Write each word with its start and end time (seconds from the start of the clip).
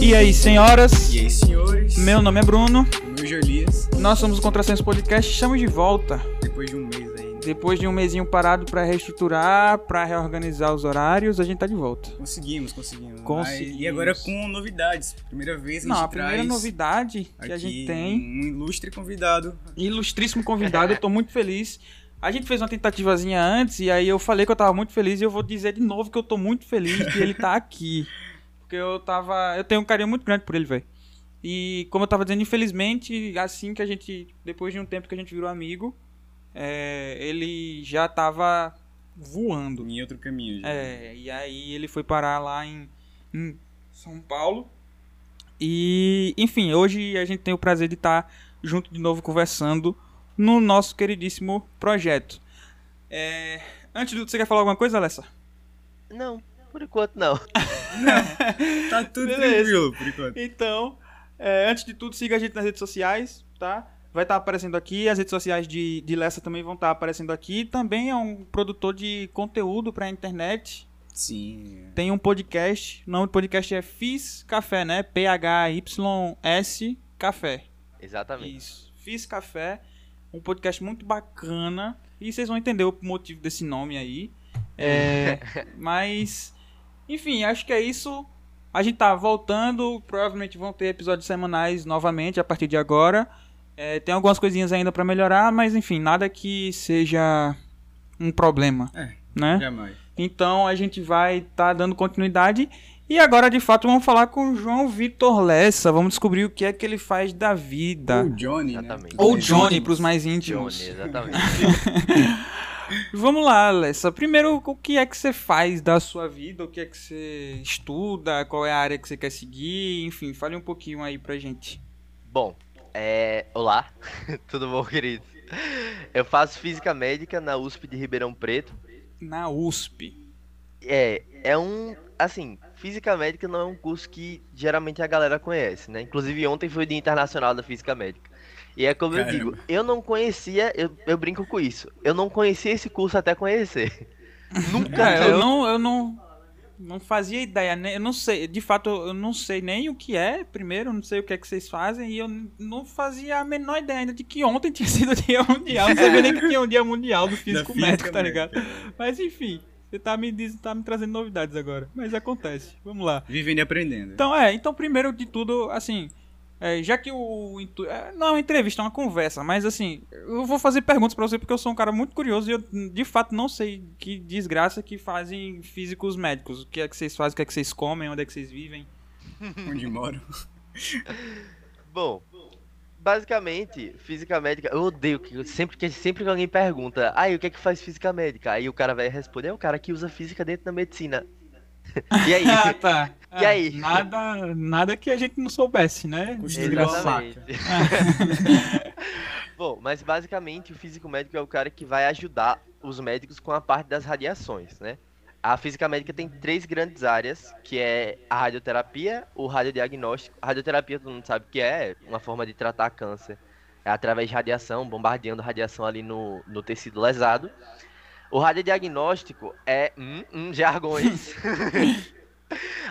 E 0.00 0.14
aí, 0.14 0.34
senhoras? 0.34 1.14
E 1.14 1.20
aí, 1.20 1.30
senhores? 1.30 1.96
Meu 1.98 2.20
nome 2.20 2.40
é 2.40 2.42
Bruno. 2.42 2.84
Meu 3.16 3.24
Jolias. 3.24 3.88
Nós 3.96 4.18
somos 4.18 4.40
o 4.40 4.42
Contrassenso 4.42 4.82
Podcast. 4.82 5.32
Estamos 5.32 5.60
de 5.60 5.68
volta. 5.68 6.20
Depois 7.44 7.78
de 7.78 7.86
um 7.86 7.92
mesinho 7.92 8.26
parado 8.26 8.66
pra 8.66 8.84
reestruturar, 8.84 9.78
pra 9.78 10.04
reorganizar 10.04 10.74
os 10.74 10.84
horários, 10.84 11.40
a 11.40 11.44
gente 11.44 11.58
tá 11.58 11.66
de 11.66 11.74
volta. 11.74 12.10
Conseguimos, 12.10 12.72
conseguimos. 12.72 13.20
Conseguimos. 13.22 13.80
E 13.80 13.88
agora 13.88 14.14
com 14.14 14.48
novidades. 14.48 15.14
Primeira 15.26 15.56
vez 15.56 15.78
a 15.84 15.88
gente 15.88 15.88
Não, 15.88 16.04
a 16.04 16.08
traz 16.08 16.28
primeira 16.28 16.44
novidade 16.52 17.30
que 17.42 17.52
a 17.52 17.56
gente 17.56 17.86
tem, 17.86 18.18
um 18.20 18.46
ilustre 18.46 18.90
convidado. 18.90 19.58
ilustríssimo 19.76 20.44
convidado, 20.44 20.92
eu 20.92 20.98
tô 20.98 21.08
muito 21.08 21.32
feliz. 21.32 21.80
A 22.20 22.30
gente 22.30 22.46
fez 22.46 22.60
uma 22.60 22.68
tentativazinha 22.68 23.42
antes 23.42 23.80
e 23.80 23.90
aí 23.90 24.06
eu 24.06 24.18
falei 24.18 24.44
que 24.44 24.52
eu 24.52 24.56
tava 24.56 24.74
muito 24.74 24.92
feliz 24.92 25.20
e 25.20 25.24
eu 25.24 25.30
vou 25.30 25.42
dizer 25.42 25.72
de 25.72 25.80
novo 25.80 26.10
que 26.10 26.18
eu 26.18 26.22
tô 26.22 26.36
muito 26.36 26.66
feliz 26.66 27.10
que 27.12 27.18
ele 27.18 27.32
tá 27.32 27.54
aqui. 27.54 28.06
Porque 28.60 28.76
eu 28.76 29.00
tava. 29.00 29.54
Eu 29.56 29.64
tenho 29.64 29.80
um 29.80 29.84
carinho 29.84 30.06
muito 30.08 30.24
grande 30.24 30.44
por 30.44 30.54
ele, 30.54 30.66
velho. 30.66 30.84
E 31.42 31.88
como 31.90 32.04
eu 32.04 32.06
tava 32.06 32.24
dizendo, 32.24 32.42
infelizmente, 32.42 33.36
assim 33.38 33.72
que 33.72 33.80
a 33.80 33.86
gente. 33.86 34.28
Depois 34.44 34.74
de 34.74 34.78
um 34.78 34.84
tempo 34.84 35.08
que 35.08 35.14
a 35.14 35.18
gente 35.18 35.34
virou 35.34 35.48
amigo, 35.48 35.96
é, 36.54 37.16
ele 37.20 37.82
já 37.84 38.08
tava 38.08 38.74
voando. 39.16 39.86
Em 39.88 40.00
outro 40.00 40.18
caminho 40.18 40.60
já. 40.60 40.68
É, 40.68 41.14
e 41.14 41.30
aí 41.30 41.72
ele 41.72 41.88
foi 41.88 42.02
parar 42.02 42.38
lá 42.38 42.64
em, 42.64 42.88
em 43.32 43.58
São 43.92 44.20
Paulo. 44.20 44.68
E, 45.60 46.34
enfim, 46.38 46.72
hoje 46.72 47.18
a 47.18 47.24
gente 47.24 47.40
tem 47.40 47.52
o 47.52 47.58
prazer 47.58 47.86
de 47.88 47.94
estar 47.94 48.32
junto 48.62 48.92
de 48.92 48.98
novo 48.98 49.20
conversando 49.20 49.96
no 50.36 50.58
nosso 50.60 50.96
queridíssimo 50.96 51.68
projeto. 51.78 52.40
É, 53.10 53.60
antes 53.94 54.12
de 54.12 54.20
tudo, 54.20 54.30
você 54.30 54.38
quer 54.38 54.46
falar 54.46 54.60
alguma 54.62 54.76
coisa, 54.76 54.96
Alessa? 54.96 55.24
Não, 56.08 56.42
por 56.72 56.82
enquanto 56.82 57.16
não. 57.16 57.38
Tá 58.88 59.04
tudo 59.04 59.26
Beleza. 59.26 59.54
tranquilo 59.54 59.92
por 59.96 60.06
enquanto. 60.08 60.36
Então, 60.38 60.98
é, 61.38 61.68
antes 61.68 61.84
de 61.84 61.92
tudo, 61.92 62.14
siga 62.14 62.36
a 62.36 62.38
gente 62.38 62.54
nas 62.54 62.64
redes 62.64 62.78
sociais, 62.78 63.44
tá? 63.58 63.86
Vai 64.12 64.24
estar 64.24 64.36
aparecendo 64.36 64.76
aqui, 64.76 65.08
as 65.08 65.18
redes 65.18 65.30
sociais 65.30 65.68
de, 65.68 66.00
de 66.00 66.16
Lessa 66.16 66.40
também 66.40 66.64
vão 66.64 66.74
estar 66.74 66.90
aparecendo 66.90 67.30
aqui. 67.30 67.64
Também 67.64 68.10
é 68.10 68.14
um 68.14 68.44
produtor 68.44 68.92
de 68.92 69.30
conteúdo 69.32 69.92
para 69.92 70.06
a 70.06 70.08
internet, 70.08 70.88
Sim. 71.12 71.86
tem 71.94 72.10
um 72.10 72.18
podcast. 72.18 73.04
O 73.06 73.10
nome 73.10 73.26
do 73.26 73.30
podcast 73.30 73.72
é 73.72 73.82
Fiz 73.82 74.42
Café, 74.48 74.84
né? 74.84 75.04
P-H-Y-S 75.04 76.98
Café. 77.16 77.64
Exatamente. 78.00 78.56
Isso. 78.56 78.92
Fiz 78.96 79.26
Café. 79.26 79.80
Um 80.32 80.40
podcast 80.40 80.82
muito 80.82 81.04
bacana. 81.04 81.96
E 82.20 82.32
vocês 82.32 82.48
vão 82.48 82.56
entender 82.56 82.84
o 82.84 82.96
motivo 83.02 83.40
desse 83.40 83.64
nome 83.64 83.96
aí. 83.96 84.32
É, 84.76 85.38
mas, 85.78 86.54
enfim, 87.08 87.44
acho 87.44 87.64
que 87.64 87.72
é 87.72 87.80
isso. 87.80 88.26
A 88.72 88.82
gente 88.82 88.96
tá 88.96 89.14
voltando. 89.14 90.00
Provavelmente 90.06 90.58
vão 90.58 90.72
ter 90.72 90.86
episódios 90.86 91.26
semanais 91.26 91.84
novamente 91.84 92.40
a 92.40 92.44
partir 92.44 92.66
de 92.66 92.76
agora. 92.76 93.28
É, 93.76 93.98
tem 94.00 94.14
algumas 94.14 94.38
coisinhas 94.38 94.72
ainda 94.72 94.92
pra 94.92 95.04
melhorar, 95.04 95.50
mas 95.50 95.74
enfim, 95.74 95.98
nada 95.98 96.28
que 96.28 96.72
seja 96.72 97.54
um 98.18 98.30
problema. 98.30 98.90
É, 98.94 99.12
né? 99.34 99.58
jamais. 99.60 99.96
Então 100.16 100.66
a 100.66 100.74
gente 100.74 101.00
vai 101.00 101.38
estar 101.38 101.72
dando 101.72 101.94
continuidade. 101.94 102.68
E 103.08 103.18
agora, 103.18 103.50
de 103.50 103.58
fato, 103.58 103.88
vamos 103.88 104.04
falar 104.04 104.28
com 104.28 104.52
o 104.52 104.56
João 104.56 104.88
Vitor 104.88 105.40
Lessa. 105.40 105.90
Vamos 105.90 106.10
descobrir 106.10 106.44
o 106.44 106.50
que 106.50 106.64
é 106.64 106.72
que 106.72 106.86
ele 106.86 106.98
faz 106.98 107.32
da 107.32 107.54
vida. 107.54 108.22
Ou 108.22 108.30
Johnny, 108.30 108.72
Exatamente. 108.74 109.16
né? 109.16 109.16
Ou 109.18 109.36
Johnny, 109.36 109.80
para 109.80 109.92
os 109.92 109.98
mais 110.00 110.22
Johnny, 110.22 110.36
íntimos. 110.36 110.80
exatamente. 110.86 111.36
Vamos 113.12 113.44
lá, 113.44 113.70
Lessa. 113.70 114.10
Primeiro, 114.12 114.62
o 114.64 114.76
que 114.76 114.96
é 114.96 115.06
que 115.06 115.16
você 115.16 115.32
faz 115.32 115.80
da 115.80 115.98
sua 116.00 116.28
vida? 116.28 116.64
O 116.64 116.68
que 116.68 116.80
é 116.80 116.86
que 116.86 116.96
você 116.96 117.60
estuda? 117.62 118.44
Qual 118.44 118.66
é 118.66 118.72
a 118.72 118.76
área 118.76 118.98
que 118.98 119.08
você 119.08 119.16
quer 119.16 119.30
seguir? 119.30 120.04
Enfim, 120.04 120.34
fale 120.34 120.54
um 120.56 120.60
pouquinho 120.60 121.02
aí 121.02 121.16
pra 121.18 121.38
gente. 121.38 121.80
Bom, 122.32 122.54
é... 122.94 123.46
olá, 123.54 123.92
tudo 124.48 124.68
bom, 124.70 124.84
querido? 124.84 125.26
Eu 126.14 126.24
faço 126.24 126.58
física 126.58 126.94
médica 126.94 127.40
na 127.40 127.56
USP 127.56 127.86
de 127.88 127.96
Ribeirão 127.96 128.34
Preto. 128.34 128.78
Na 129.20 129.48
USP. 129.48 130.18
É, 130.82 131.26
é 131.44 131.58
um, 131.58 131.96
assim, 132.18 132.58
física 132.74 133.16
médica 133.16 133.46
não 133.48 133.60
é 133.60 133.64
um 133.64 133.76
curso 133.76 134.08
que 134.08 134.42
geralmente 134.52 135.02
a 135.02 135.06
galera 135.06 135.38
conhece, 135.38 135.90
né? 135.90 136.00
Inclusive 136.00 136.46
ontem 136.46 136.68
foi 136.68 136.84
o 136.84 136.86
Dia 136.86 136.98
Internacional 136.98 137.54
da 137.54 137.62
Física 137.62 137.94
Médica. 137.94 138.30
E 138.76 138.86
é 138.86 138.94
como 138.94 139.14
eu 139.16 139.24
Caramba. 139.24 139.24
digo, 139.24 139.58
eu 139.68 139.82
não 139.82 140.00
conhecia, 140.02 140.72
eu, 140.76 140.98
eu 141.06 141.18
brinco 141.18 141.46
com 141.46 141.60
isso, 141.60 141.90
eu 142.02 142.14
não 142.14 142.30
conhecia 142.30 142.72
esse 142.72 142.88
curso 142.90 143.18
até 143.18 143.34
conhecer. 143.34 144.08
Nunca 144.62 145.02
É, 145.02 145.26
eu 145.26 145.32
eu- 145.32 145.34
não, 145.34 145.66
eu 145.66 145.78
não, 145.78 146.20
não 146.80 146.98
fazia 146.98 147.42
ideia, 147.42 147.76
né? 147.76 147.96
Eu 147.96 148.00
não 148.00 148.12
sei, 148.12 148.48
de 148.48 148.60
fato, 148.60 148.88
eu 148.88 149.14
não 149.14 149.32
sei 149.32 149.60
nem 149.60 149.88
o 149.90 149.94
que 149.94 150.16
é, 150.16 150.42
primeiro, 150.42 150.92
não 150.92 151.02
sei 151.02 151.20
o 151.20 151.22
que 151.22 151.34
é 151.34 151.38
que 151.38 151.46
vocês 151.46 151.68
fazem, 151.68 152.10
e 152.10 152.18
eu 152.18 152.28
não 152.58 152.84
fazia 152.84 153.38
a 153.38 153.44
menor 153.44 153.78
ideia 153.78 154.00
ainda 154.00 154.14
de 154.14 154.24
que 154.24 154.42
ontem 154.42 154.72
tinha 154.72 154.88
sido 154.88 155.12
o 155.12 155.14
dia 155.14 155.42
mundial, 155.42 155.90
não 155.90 155.96
sabia 155.96 156.22
nem 156.22 156.34
que 156.34 156.48
tinha 156.48 156.60
um 156.60 156.66
dia 156.66 156.82
mundial 156.82 157.28
do 157.28 157.36
físico 157.38 157.76
médico, 157.76 158.10
tá 158.10 158.22
ligado? 158.22 158.52
Mas 158.98 159.20
enfim, 159.20 159.60
você 159.90 159.98
tá 159.98 160.16
me, 160.16 160.32
diz, 160.32 160.56
tá 160.56 160.74
me 160.74 160.82
trazendo 160.82 161.12
novidades 161.12 161.54
agora, 161.54 161.88
mas 161.94 162.14
acontece, 162.14 162.76
vamos 162.82 163.04
lá. 163.04 163.22
Vivendo 163.28 163.58
e 163.58 163.60
aprendendo. 163.60 164.14
Então, 164.14 164.34
é, 164.34 164.54
então 164.54 164.72
primeiro 164.72 165.12
de 165.12 165.26
tudo, 165.26 165.70
assim, 165.70 166.08
é, 166.60 166.82
já 166.82 166.98
que 166.98 167.10
o. 167.10 167.58
intu- 167.60 167.86
é, 167.86 168.12
não 168.12 168.28
é 168.28 168.30
uma 168.32 168.40
entrevista, 168.40 168.82
é 168.82 168.84
uma 168.84 168.90
conversa, 168.90 169.42
mas 169.42 169.64
assim, 169.64 170.02
eu 170.12 170.44
vou 170.44 170.58
fazer 170.58 170.82
perguntas 170.82 171.14
pra 171.14 171.26
você 171.26 171.38
porque 171.38 171.52
eu 171.52 171.58
sou 171.58 171.72
um 171.72 171.74
cara 171.74 171.90
muito 171.90 172.14
curioso 172.14 172.50
e 172.50 172.52
eu 172.52 172.90
de 172.90 173.04
fato 173.04 173.34
não 173.34 173.48
sei 173.48 173.82
que 173.98 174.18
desgraça 174.18 174.82
que 174.82 174.98
fazem 174.98 175.62
físicos 175.62 176.16
médicos. 176.16 176.62
O 176.62 176.66
que 176.66 176.80
é 176.82 176.86
que 176.88 176.96
vocês 176.96 177.16
fazem, 177.16 177.32
o 177.32 177.36
que 177.36 177.42
é 177.42 177.44
que 177.46 177.54
vocês 177.54 177.72
comem, 177.72 178.08
onde 178.10 178.22
é 178.22 178.26
que 178.26 178.32
vocês 178.32 178.50
vivem. 178.50 178.86
Onde 179.70 179.86
moro. 179.86 180.20
Bom, 181.92 182.22
basicamente, 182.98 183.94
física 183.98 184.40
médica, 184.40 184.68
eu 184.70 184.82
odeio 184.82 185.18
que 185.18 185.42
sempre 185.44 185.76
que 185.76 185.90
sempre 185.90 186.24
que 186.24 186.30
alguém 186.30 186.46
pergunta, 186.46 187.12
aí 187.16 187.34
o 187.34 187.38
que 187.38 187.46
é 187.46 187.50
que 187.50 187.58
faz 187.58 187.80
física 187.80 188.12
médica? 188.12 188.52
Aí 188.52 188.68
o 188.68 188.72
cara 188.72 188.94
vai 188.94 189.08
responder, 189.08 189.48
é 189.48 189.52
o 189.52 189.58
cara 189.58 189.78
que 189.78 189.92
usa 189.92 190.08
física 190.08 190.44
dentro 190.44 190.66
da 190.66 190.72
medicina. 190.72 191.26
E 192.28 192.34
aí? 192.34 192.44
Ah, 192.48 192.74
tá. 192.74 193.10
E 193.40 193.46
aí? 193.46 193.70
Nada, 193.76 194.52
nada 194.56 194.96
que 194.96 195.08
a 195.08 195.16
gente 195.16 195.38
não 195.38 195.48
soubesse, 195.48 196.08
né? 196.08 196.36
Exatamente. 196.42 197.38
Bom, 199.56 199.78
mas 199.80 200.02
basicamente 200.02 200.72
o 200.72 200.74
físico 200.74 201.08
médico 201.08 201.36
é 201.36 201.40
o 201.40 201.46
cara 201.46 201.70
que 201.70 201.84
vai 201.84 202.06
ajudar 202.06 202.60
os 202.82 202.98
médicos 202.98 203.38
com 203.38 203.52
a 203.52 203.60
parte 203.60 203.86
das 203.86 204.04
radiações, 204.04 204.80
né? 204.80 204.98
A 205.42 205.56
física 205.56 205.88
médica 205.88 206.12
tem 206.12 206.28
três 206.28 206.66
grandes 206.66 207.04
áreas, 207.04 207.54
que 207.62 207.78
é 207.78 208.18
a 208.28 208.40
radioterapia, 208.40 209.26
o 209.34 209.46
radiodiagnóstico. 209.46 210.36
A 210.42 210.48
radioterapia 210.48 210.98
todo 210.98 211.12
mundo 211.12 211.26
sabe 211.26 211.46
que 211.50 211.60
é 211.60 211.94
uma 212.06 212.18
forma 212.18 212.44
de 212.44 212.52
tratar 212.52 212.90
câncer. 212.90 213.38
É 213.82 213.90
através 213.90 214.28
de 214.28 214.34
radiação, 214.34 214.86
bombardeando 214.86 215.40
radiação 215.40 215.86
ali 215.86 216.02
no, 216.02 216.42
no 216.46 216.62
tecido 216.62 217.00
lesado. 217.00 217.50
O 218.30 218.38
radiodiagnóstico 218.38 219.54
é 219.66 219.92
hum, 219.96 220.24
hum, 220.32 220.52
jargões. 220.54 221.34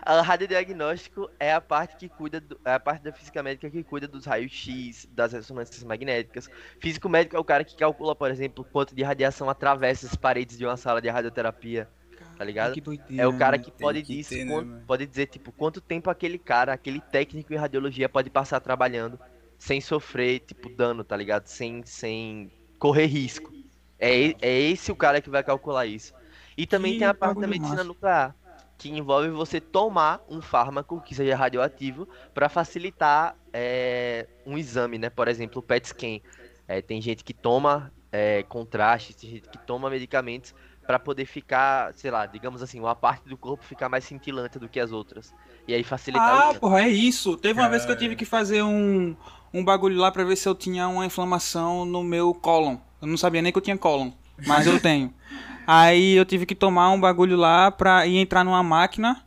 A 0.02 0.22
radiodiagnóstico 0.22 1.30
é 1.40 1.54
a 1.54 1.62
parte 1.62 1.96
que 1.96 2.10
cuida 2.10 2.40
do- 2.40 2.60
é 2.66 2.74
a 2.74 2.80
parte 2.80 3.04
da 3.04 3.12
física 3.14 3.42
médica 3.44 3.70
que 3.70 3.84
cuida 3.84 4.08
dos 4.08 4.26
raios-x, 4.26 5.06
das 5.10 5.34
ressonâncias 5.34 5.84
magnéticas. 5.84 6.50
Físico 6.80 7.10
médico 7.10 7.36
é 7.36 7.40
o 7.40 7.44
cara 7.46 7.66
que 7.66 7.76
calcula, 7.76 8.16
por 8.16 8.30
exemplo, 8.32 8.66
quanto 8.66 8.96
de 8.96 9.04
radiação 9.04 9.50
atravessa 9.50 10.08
as 10.08 10.16
paredes 10.16 10.58
de 10.58 10.66
uma 10.66 10.78
sala 10.78 11.02
de 11.02 11.10
radioterapia, 11.10 11.90
tá 12.36 12.44
ligado? 12.44 12.78
Doideira. 12.78 13.24
É 13.24 13.28
o 13.28 13.34
cara 13.34 13.60
que 13.60 13.72
pode, 13.72 14.04
que 14.04 14.16
dizer, 14.16 14.40
ter, 14.40 14.46
né, 14.46 14.66
pode 14.86 15.06
dizer, 15.06 15.28
tipo, 15.28 15.52
quanto 15.52 15.82
tempo 15.82 16.10
aquele 16.10 16.40
cara, 16.40 16.74
aquele 16.74 17.02
técnico 17.02 17.54
em 17.54 17.58
radiologia 17.58 18.10
pode 18.10 18.30
passar 18.30 18.60
trabalhando 18.62 19.20
sem 19.58 19.82
sofrer, 19.82 20.40
tipo, 20.42 20.70
dano, 20.70 21.04
tá 21.04 21.18
ligado? 21.18 21.48
Sem, 21.48 21.84
sem 21.85 22.52
correr 22.78 23.06
risco. 23.08 23.53
É, 23.99 24.35
é 24.41 24.59
esse 24.61 24.91
o 24.91 24.96
cara 24.96 25.22
que 25.22 25.29
vai 25.29 25.43
calcular 25.43 25.85
isso. 25.85 26.13
E 26.57 26.66
também 26.67 26.93
Que 26.93 26.97
tem 26.97 27.07
a 27.07 27.13
parte 27.13 27.40
da 27.40 27.47
medicina 27.47 27.84
massa. 27.84 27.84
nuclear, 27.84 28.35
que 28.78 28.90
envolve 28.90 29.29
você 29.29 29.59
tomar 29.61 30.23
um 30.29 30.41
fármaco 30.41 31.01
que 31.01 31.16
seja 31.16 31.35
radioativo 31.35 32.07
para 32.34 32.49
facilitar 32.49 33.37
é, 33.53 34.28
um 34.46 34.57
exame, 34.57 34.97
né? 34.97 35.09
Por 35.09 35.28
exemplo, 35.28 35.59
o 35.59 35.63
PET 35.63 35.87
scan. 35.90 36.19
É, 36.67 36.81
tem 36.81 37.01
gente 37.01 37.23
que 37.23 37.34
toma 37.34 37.93
é, 38.11 38.43
contrastes, 38.43 39.16
tem 39.16 39.29
gente 39.29 39.49
que 39.49 39.57
toma 39.57 39.90
medicamentos 39.90 40.53
para 40.85 40.99
poder 40.99 41.25
ficar, 41.25 41.93
sei 41.93 42.09
lá, 42.11 42.25
digamos 42.25 42.61
assim, 42.63 42.79
uma 42.79 42.96
parte 42.96 43.28
do 43.29 43.37
corpo 43.37 43.63
ficar 43.63 43.90
mais 43.90 44.05
cintilante 44.05 44.57
do 44.59 44.69
que 44.69 44.79
as 44.79 44.91
outras. 44.91 45.35
E 45.67 45.73
aí 45.73 45.84
facilitar 45.84 46.47
Ah, 46.49 46.53
porra, 46.55 46.81
é 46.81 46.90
isso. 46.90 47.37
Teve 47.37 47.59
uma 47.59 47.69
vez 47.69 47.85
que 47.85 47.91
eu 47.91 47.96
tive 47.97 48.16
que 48.16 48.25
fazer 48.25 48.63
um, 48.63 49.16
um 49.53 49.63
bagulho 49.63 49.97
lá 49.97 50.11
pra 50.11 50.23
ver 50.23 50.35
se 50.35 50.47
eu 50.47 50.55
tinha 50.55 50.87
uma 50.87 51.05
inflamação 51.05 51.85
no 51.85 52.03
meu 52.03 52.34
cólon. 52.34 52.78
Eu 53.01 53.07
não 53.07 53.17
sabia 53.17 53.41
nem 53.41 53.51
que 53.51 53.57
eu 53.57 53.61
tinha 53.61 53.78
cólon, 53.78 54.11
mas 54.46 54.67
eu 54.67 54.79
tenho. 54.79 55.13
Aí 55.66 56.13
eu 56.13 56.25
tive 56.25 56.46
que 56.47 56.55
tomar 56.55 56.90
um 56.90 56.99
bagulho 56.99 57.37
lá 57.37 57.69
pra 57.69 58.07
ir 58.07 58.17
entrar 58.17 58.43
numa 58.43 58.63
máquina. 58.63 59.23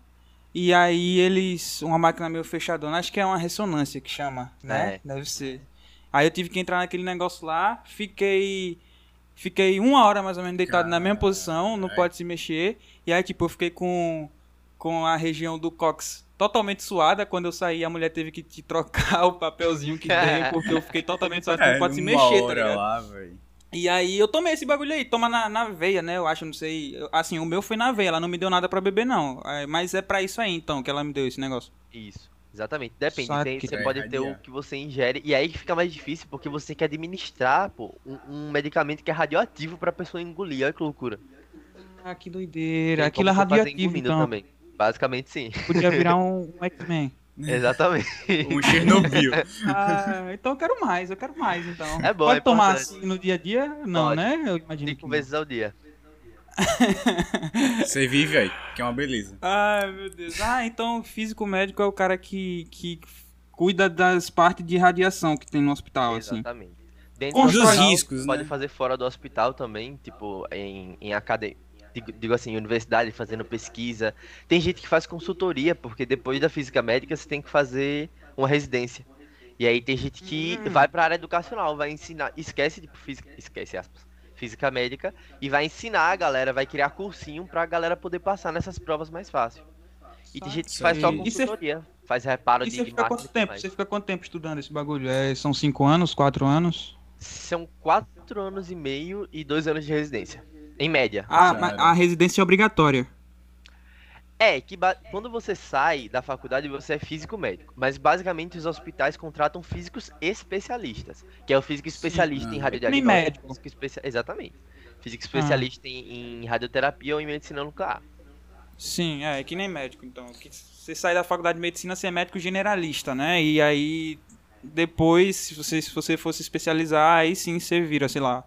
E 0.52 0.74
aí 0.74 1.18
eles. 1.20 1.80
Uma 1.82 1.98
máquina 1.98 2.28
meio 2.28 2.42
fechadona, 2.42 2.98
acho 2.98 3.12
que 3.12 3.20
é 3.20 3.24
uma 3.24 3.38
ressonância 3.38 4.00
que 4.00 4.10
chama, 4.10 4.52
né? 4.62 4.94
É. 4.94 5.00
Deve 5.04 5.30
ser. 5.30 5.62
Aí 6.12 6.26
eu 6.26 6.30
tive 6.30 6.48
que 6.48 6.58
entrar 6.58 6.78
naquele 6.78 7.04
negócio 7.04 7.46
lá, 7.46 7.80
fiquei. 7.86 8.76
Fiquei 9.34 9.80
uma 9.80 10.04
hora 10.04 10.22
mais 10.22 10.36
ou 10.36 10.42
menos 10.42 10.58
deitado 10.58 10.88
na 10.88 11.00
mesma 11.00 11.16
posição, 11.18 11.76
não 11.76 11.88
pode 11.88 12.16
se 12.16 12.24
mexer. 12.24 12.76
E 13.06 13.12
aí, 13.12 13.22
tipo, 13.22 13.44
eu 13.44 13.48
fiquei 13.48 13.70
com, 13.70 14.28
com 14.76 15.06
a 15.06 15.16
região 15.16 15.58
do 15.58 15.70
cox 15.70 16.21
totalmente 16.42 16.82
suada. 16.82 17.24
Quando 17.24 17.44
eu 17.46 17.52
saí, 17.52 17.84
a 17.84 17.88
mulher 17.90 18.08
teve 18.10 18.30
que 18.30 18.42
te 18.42 18.62
trocar 18.62 19.24
o 19.26 19.34
papelzinho 19.34 19.98
que 19.98 20.08
tem, 20.08 20.44
porque 20.52 20.72
eu 20.72 20.82
fiquei 20.82 21.02
totalmente 21.02 21.44
suado, 21.44 21.62
não 21.64 21.78
pode 21.78 21.94
se 21.94 22.02
mexer, 22.02 22.42
tá 22.46 22.54
ligado? 22.54 22.76
lá. 22.76 23.04
E 23.72 23.88
aí 23.88 24.18
eu 24.18 24.28
tomei 24.28 24.52
esse 24.52 24.66
bagulho 24.66 24.92
aí, 24.92 25.02
toma 25.04 25.28
na, 25.30 25.48
na 25.48 25.64
veia, 25.68 26.02
né? 26.02 26.18
Eu 26.18 26.26
acho, 26.26 26.44
não 26.44 26.52
sei. 26.52 26.94
eu- 26.96 27.08
Assim, 27.10 27.38
o 27.38 27.46
meu 27.46 27.62
foi 27.62 27.76
na 27.76 27.90
veia, 27.90 28.08
ela 28.08 28.20
não 28.20 28.28
me 28.28 28.36
deu 28.36 28.50
nada 28.50 28.68
pra 28.68 28.80
beber, 28.80 29.06
não. 29.06 29.40
É, 29.46 29.66
Mas 29.66 29.94
é 29.94 30.02
pra 30.02 30.20
isso 30.22 30.40
aí, 30.40 30.54
então, 30.54 30.82
que 30.82 30.90
ela 30.90 31.02
me 31.02 31.12
deu 31.12 31.26
esse 31.26 31.40
negócio. 31.40 31.72
Isso, 31.92 32.30
exatamente. 32.52 32.92
Depende, 32.98 33.28
tem- 33.44 33.60
você 33.60 33.78
pode 33.78 34.08
ter 34.10 34.18
o 34.18 34.34
que 34.34 34.50
você 34.50 34.76
ingere, 34.76 35.22
e 35.24 35.34
aí 35.34 35.48
que 35.48 35.58
fica 35.58 35.74
mais 35.74 35.90
difícil, 35.92 36.26
porque 36.30 36.48
você 36.50 36.66
tem 36.68 36.76
que 36.76 36.84
administrar, 36.84 37.70
pô, 37.70 37.94
um, 38.04 38.18
um 38.28 38.50
medicamento 38.50 39.02
que 39.02 39.10
é 39.10 39.14
radioativo 39.14 39.78
pra 39.78 39.90
pessoa 39.90 40.20
engolir, 40.20 40.64
olha 40.64 40.72
que 40.72 40.82
loucura. 40.82 41.18
Ah, 42.04 42.14
que 42.14 42.28
doideira. 42.28 43.02
Tem 43.02 43.08
Aquilo 43.08 43.28
é 43.28 43.32
radioativo, 43.32 43.96
então. 43.96 44.18
também. 44.18 44.44
Basicamente 44.86 45.30
sim. 45.30 45.50
Podia 45.66 45.90
virar 45.90 46.16
um, 46.18 46.52
um 46.60 46.64
X-Men. 46.64 47.12
Exatamente. 47.38 48.06
Um 48.50 48.60
Chernobyl. 48.62 49.30
Ah, 49.66 50.30
então 50.34 50.52
eu 50.52 50.56
quero 50.56 50.80
mais, 50.80 51.08
eu 51.10 51.16
quero 51.16 51.38
mais, 51.38 51.66
então. 51.66 52.00
É 52.02 52.12
bom, 52.12 52.26
Pode 52.26 52.38
é 52.38 52.40
tomar 52.40 52.74
importante. 52.74 52.98
assim 52.98 53.06
no 53.06 53.18
dia 53.18 53.34
a 53.34 53.38
dia? 53.38 53.68
Não, 53.86 54.08
Pode. 54.08 54.16
né? 54.16 54.34
Eu 54.44 54.56
imagino 54.58 54.90
que 54.90 54.96
Cinco 54.96 55.08
vezes 55.08 55.32
ao 55.32 55.44
dia. 55.44 55.74
Você 57.80 58.06
vive 58.06 58.36
aí, 58.36 58.50
que 58.74 58.82
é 58.82 58.84
uma 58.84 58.92
beleza. 58.92 59.38
Ai, 59.40 59.90
meu 59.92 60.10
Deus. 60.10 60.40
Ah, 60.40 60.66
então 60.66 60.98
o 61.00 61.02
físico 61.02 61.46
médico 61.46 61.80
é 61.80 61.86
o 61.86 61.92
cara 61.92 62.18
que, 62.18 62.66
que 62.70 63.00
cuida 63.50 63.88
das 63.88 64.28
partes 64.28 64.66
de 64.66 64.76
radiação 64.76 65.36
que 65.36 65.46
tem 65.50 65.62
no 65.62 65.72
hospital, 65.72 66.16
assim. 66.16 66.34
Exatamente. 66.34 66.72
Dentro 67.18 67.36
Com 67.40 67.46
os 67.46 67.54
hospital, 67.54 67.88
riscos, 67.88 68.26
Pode 68.26 68.42
né? 68.42 68.48
fazer 68.48 68.68
fora 68.68 68.96
do 68.96 69.04
hospital 69.04 69.54
também, 69.54 69.98
tipo, 70.02 70.46
em, 70.52 70.96
em 71.00 71.14
academia. 71.14 71.56
Digo, 71.94 72.12
digo 72.12 72.34
assim, 72.34 72.56
universidade, 72.56 73.10
fazendo 73.12 73.44
pesquisa. 73.44 74.14
Tem 74.48 74.60
gente 74.60 74.80
que 74.80 74.88
faz 74.88 75.06
consultoria, 75.06 75.74
porque 75.74 76.06
depois 76.06 76.40
da 76.40 76.48
física 76.48 76.82
médica 76.82 77.16
você 77.16 77.28
tem 77.28 77.42
que 77.42 77.50
fazer 77.50 78.10
uma 78.36 78.48
residência. 78.48 79.06
E 79.58 79.66
aí 79.66 79.80
tem 79.82 79.96
gente 79.96 80.22
que 80.22 80.60
Hum. 80.60 80.70
vai 80.70 80.88
pra 80.88 81.04
área 81.04 81.14
educacional, 81.16 81.76
vai 81.76 81.90
ensinar, 81.90 82.32
esquece 82.36 82.80
tipo 82.80 82.96
física, 82.98 83.28
esquece 83.36 83.76
aspas, 83.76 84.06
física 84.34 84.70
médica 84.70 85.14
e 85.40 85.48
vai 85.50 85.64
ensinar 85.66 86.10
a 86.10 86.16
galera, 86.16 86.52
vai 86.52 86.66
criar 86.66 86.90
cursinho 86.90 87.46
pra 87.46 87.66
galera 87.66 87.96
poder 87.96 88.20
passar 88.20 88.52
nessas 88.52 88.78
provas 88.78 89.10
mais 89.10 89.30
fácil. 89.30 89.64
E 90.34 90.40
tem 90.40 90.52
gente 90.52 90.70
que 90.70 90.78
faz 90.80 90.98
só 90.98 91.12
consultoria, 91.12 91.86
faz 92.04 92.24
reparo 92.24 92.66
E 92.66 92.68
de 92.68 92.82
você 92.82 92.84
fica 92.84 93.04
quanto 93.04 93.28
tempo? 93.28 93.56
Você 93.56 93.68
fica 93.70 93.84
quanto 93.86 94.04
tempo 94.06 94.24
estudando 94.24 94.58
esse 94.58 94.72
bagulho? 94.72 95.08
É, 95.08 95.34
são 95.34 95.52
cinco 95.52 95.84
anos, 95.84 96.14
quatro 96.14 96.46
anos? 96.46 96.96
São 97.18 97.66
quatro 97.80 98.40
anos 98.40 98.70
e 98.70 98.74
meio 98.74 99.26
e 99.32 99.44
dois 99.44 99.66
anos 99.66 99.84
de 99.86 99.92
residência. 99.92 100.44
Em 100.82 100.88
média. 100.88 101.24
Ah, 101.28 101.54
Cara. 101.54 101.58
mas 101.60 101.72
a 101.78 101.92
residência 101.92 102.40
é 102.40 102.42
obrigatória. 102.42 103.06
É, 104.36 104.60
que 104.60 104.76
quando 105.12 105.30
você 105.30 105.54
sai 105.54 106.08
da 106.08 106.20
faculdade, 106.20 106.68
você 106.68 106.94
é 106.94 106.98
físico 106.98 107.38
médico. 107.38 107.72
Mas 107.76 107.96
basicamente 107.96 108.58
os 108.58 108.66
hospitais 108.66 109.16
contratam 109.16 109.62
físicos 109.62 110.10
especialistas. 110.20 111.24
Que 111.46 111.54
é 111.54 111.58
o 111.58 111.62
físico 111.62 111.86
especialista 111.86 112.50
ah. 112.50 112.54
em 112.56 112.58
radiodiagnóstico. 112.58 113.06
médico. 113.06 113.46
Físico 113.46 113.68
especia- 113.68 114.02
Exatamente. 114.04 114.54
Físico 115.00 115.22
especialista 115.22 115.86
em, 115.86 116.42
em 116.42 116.46
radioterapia 116.46 117.14
ou 117.14 117.20
em 117.20 117.26
medicina 117.26 117.62
nuclear. 117.62 118.02
Sim, 118.76 119.22
é, 119.22 119.44
que 119.44 119.54
nem 119.54 119.68
médico, 119.68 120.04
então. 120.04 120.26
Que 120.26 120.50
você 120.50 120.96
sai 120.96 121.14
da 121.14 121.22
faculdade 121.22 121.58
de 121.58 121.62
medicina, 121.62 121.94
você 121.94 122.08
é 122.08 122.10
médico 122.10 122.40
generalista, 122.40 123.14
né? 123.14 123.40
E 123.40 123.62
aí, 123.62 124.18
depois, 124.60 125.36
se 125.36 125.54
você, 125.54 125.80
se 125.80 125.94
você 125.94 126.16
fosse 126.16 126.42
especializar, 126.42 127.18
aí 127.18 127.36
sim 127.36 127.60
você 127.60 127.80
vira, 127.80 128.08
sei 128.08 128.20
lá. 128.20 128.44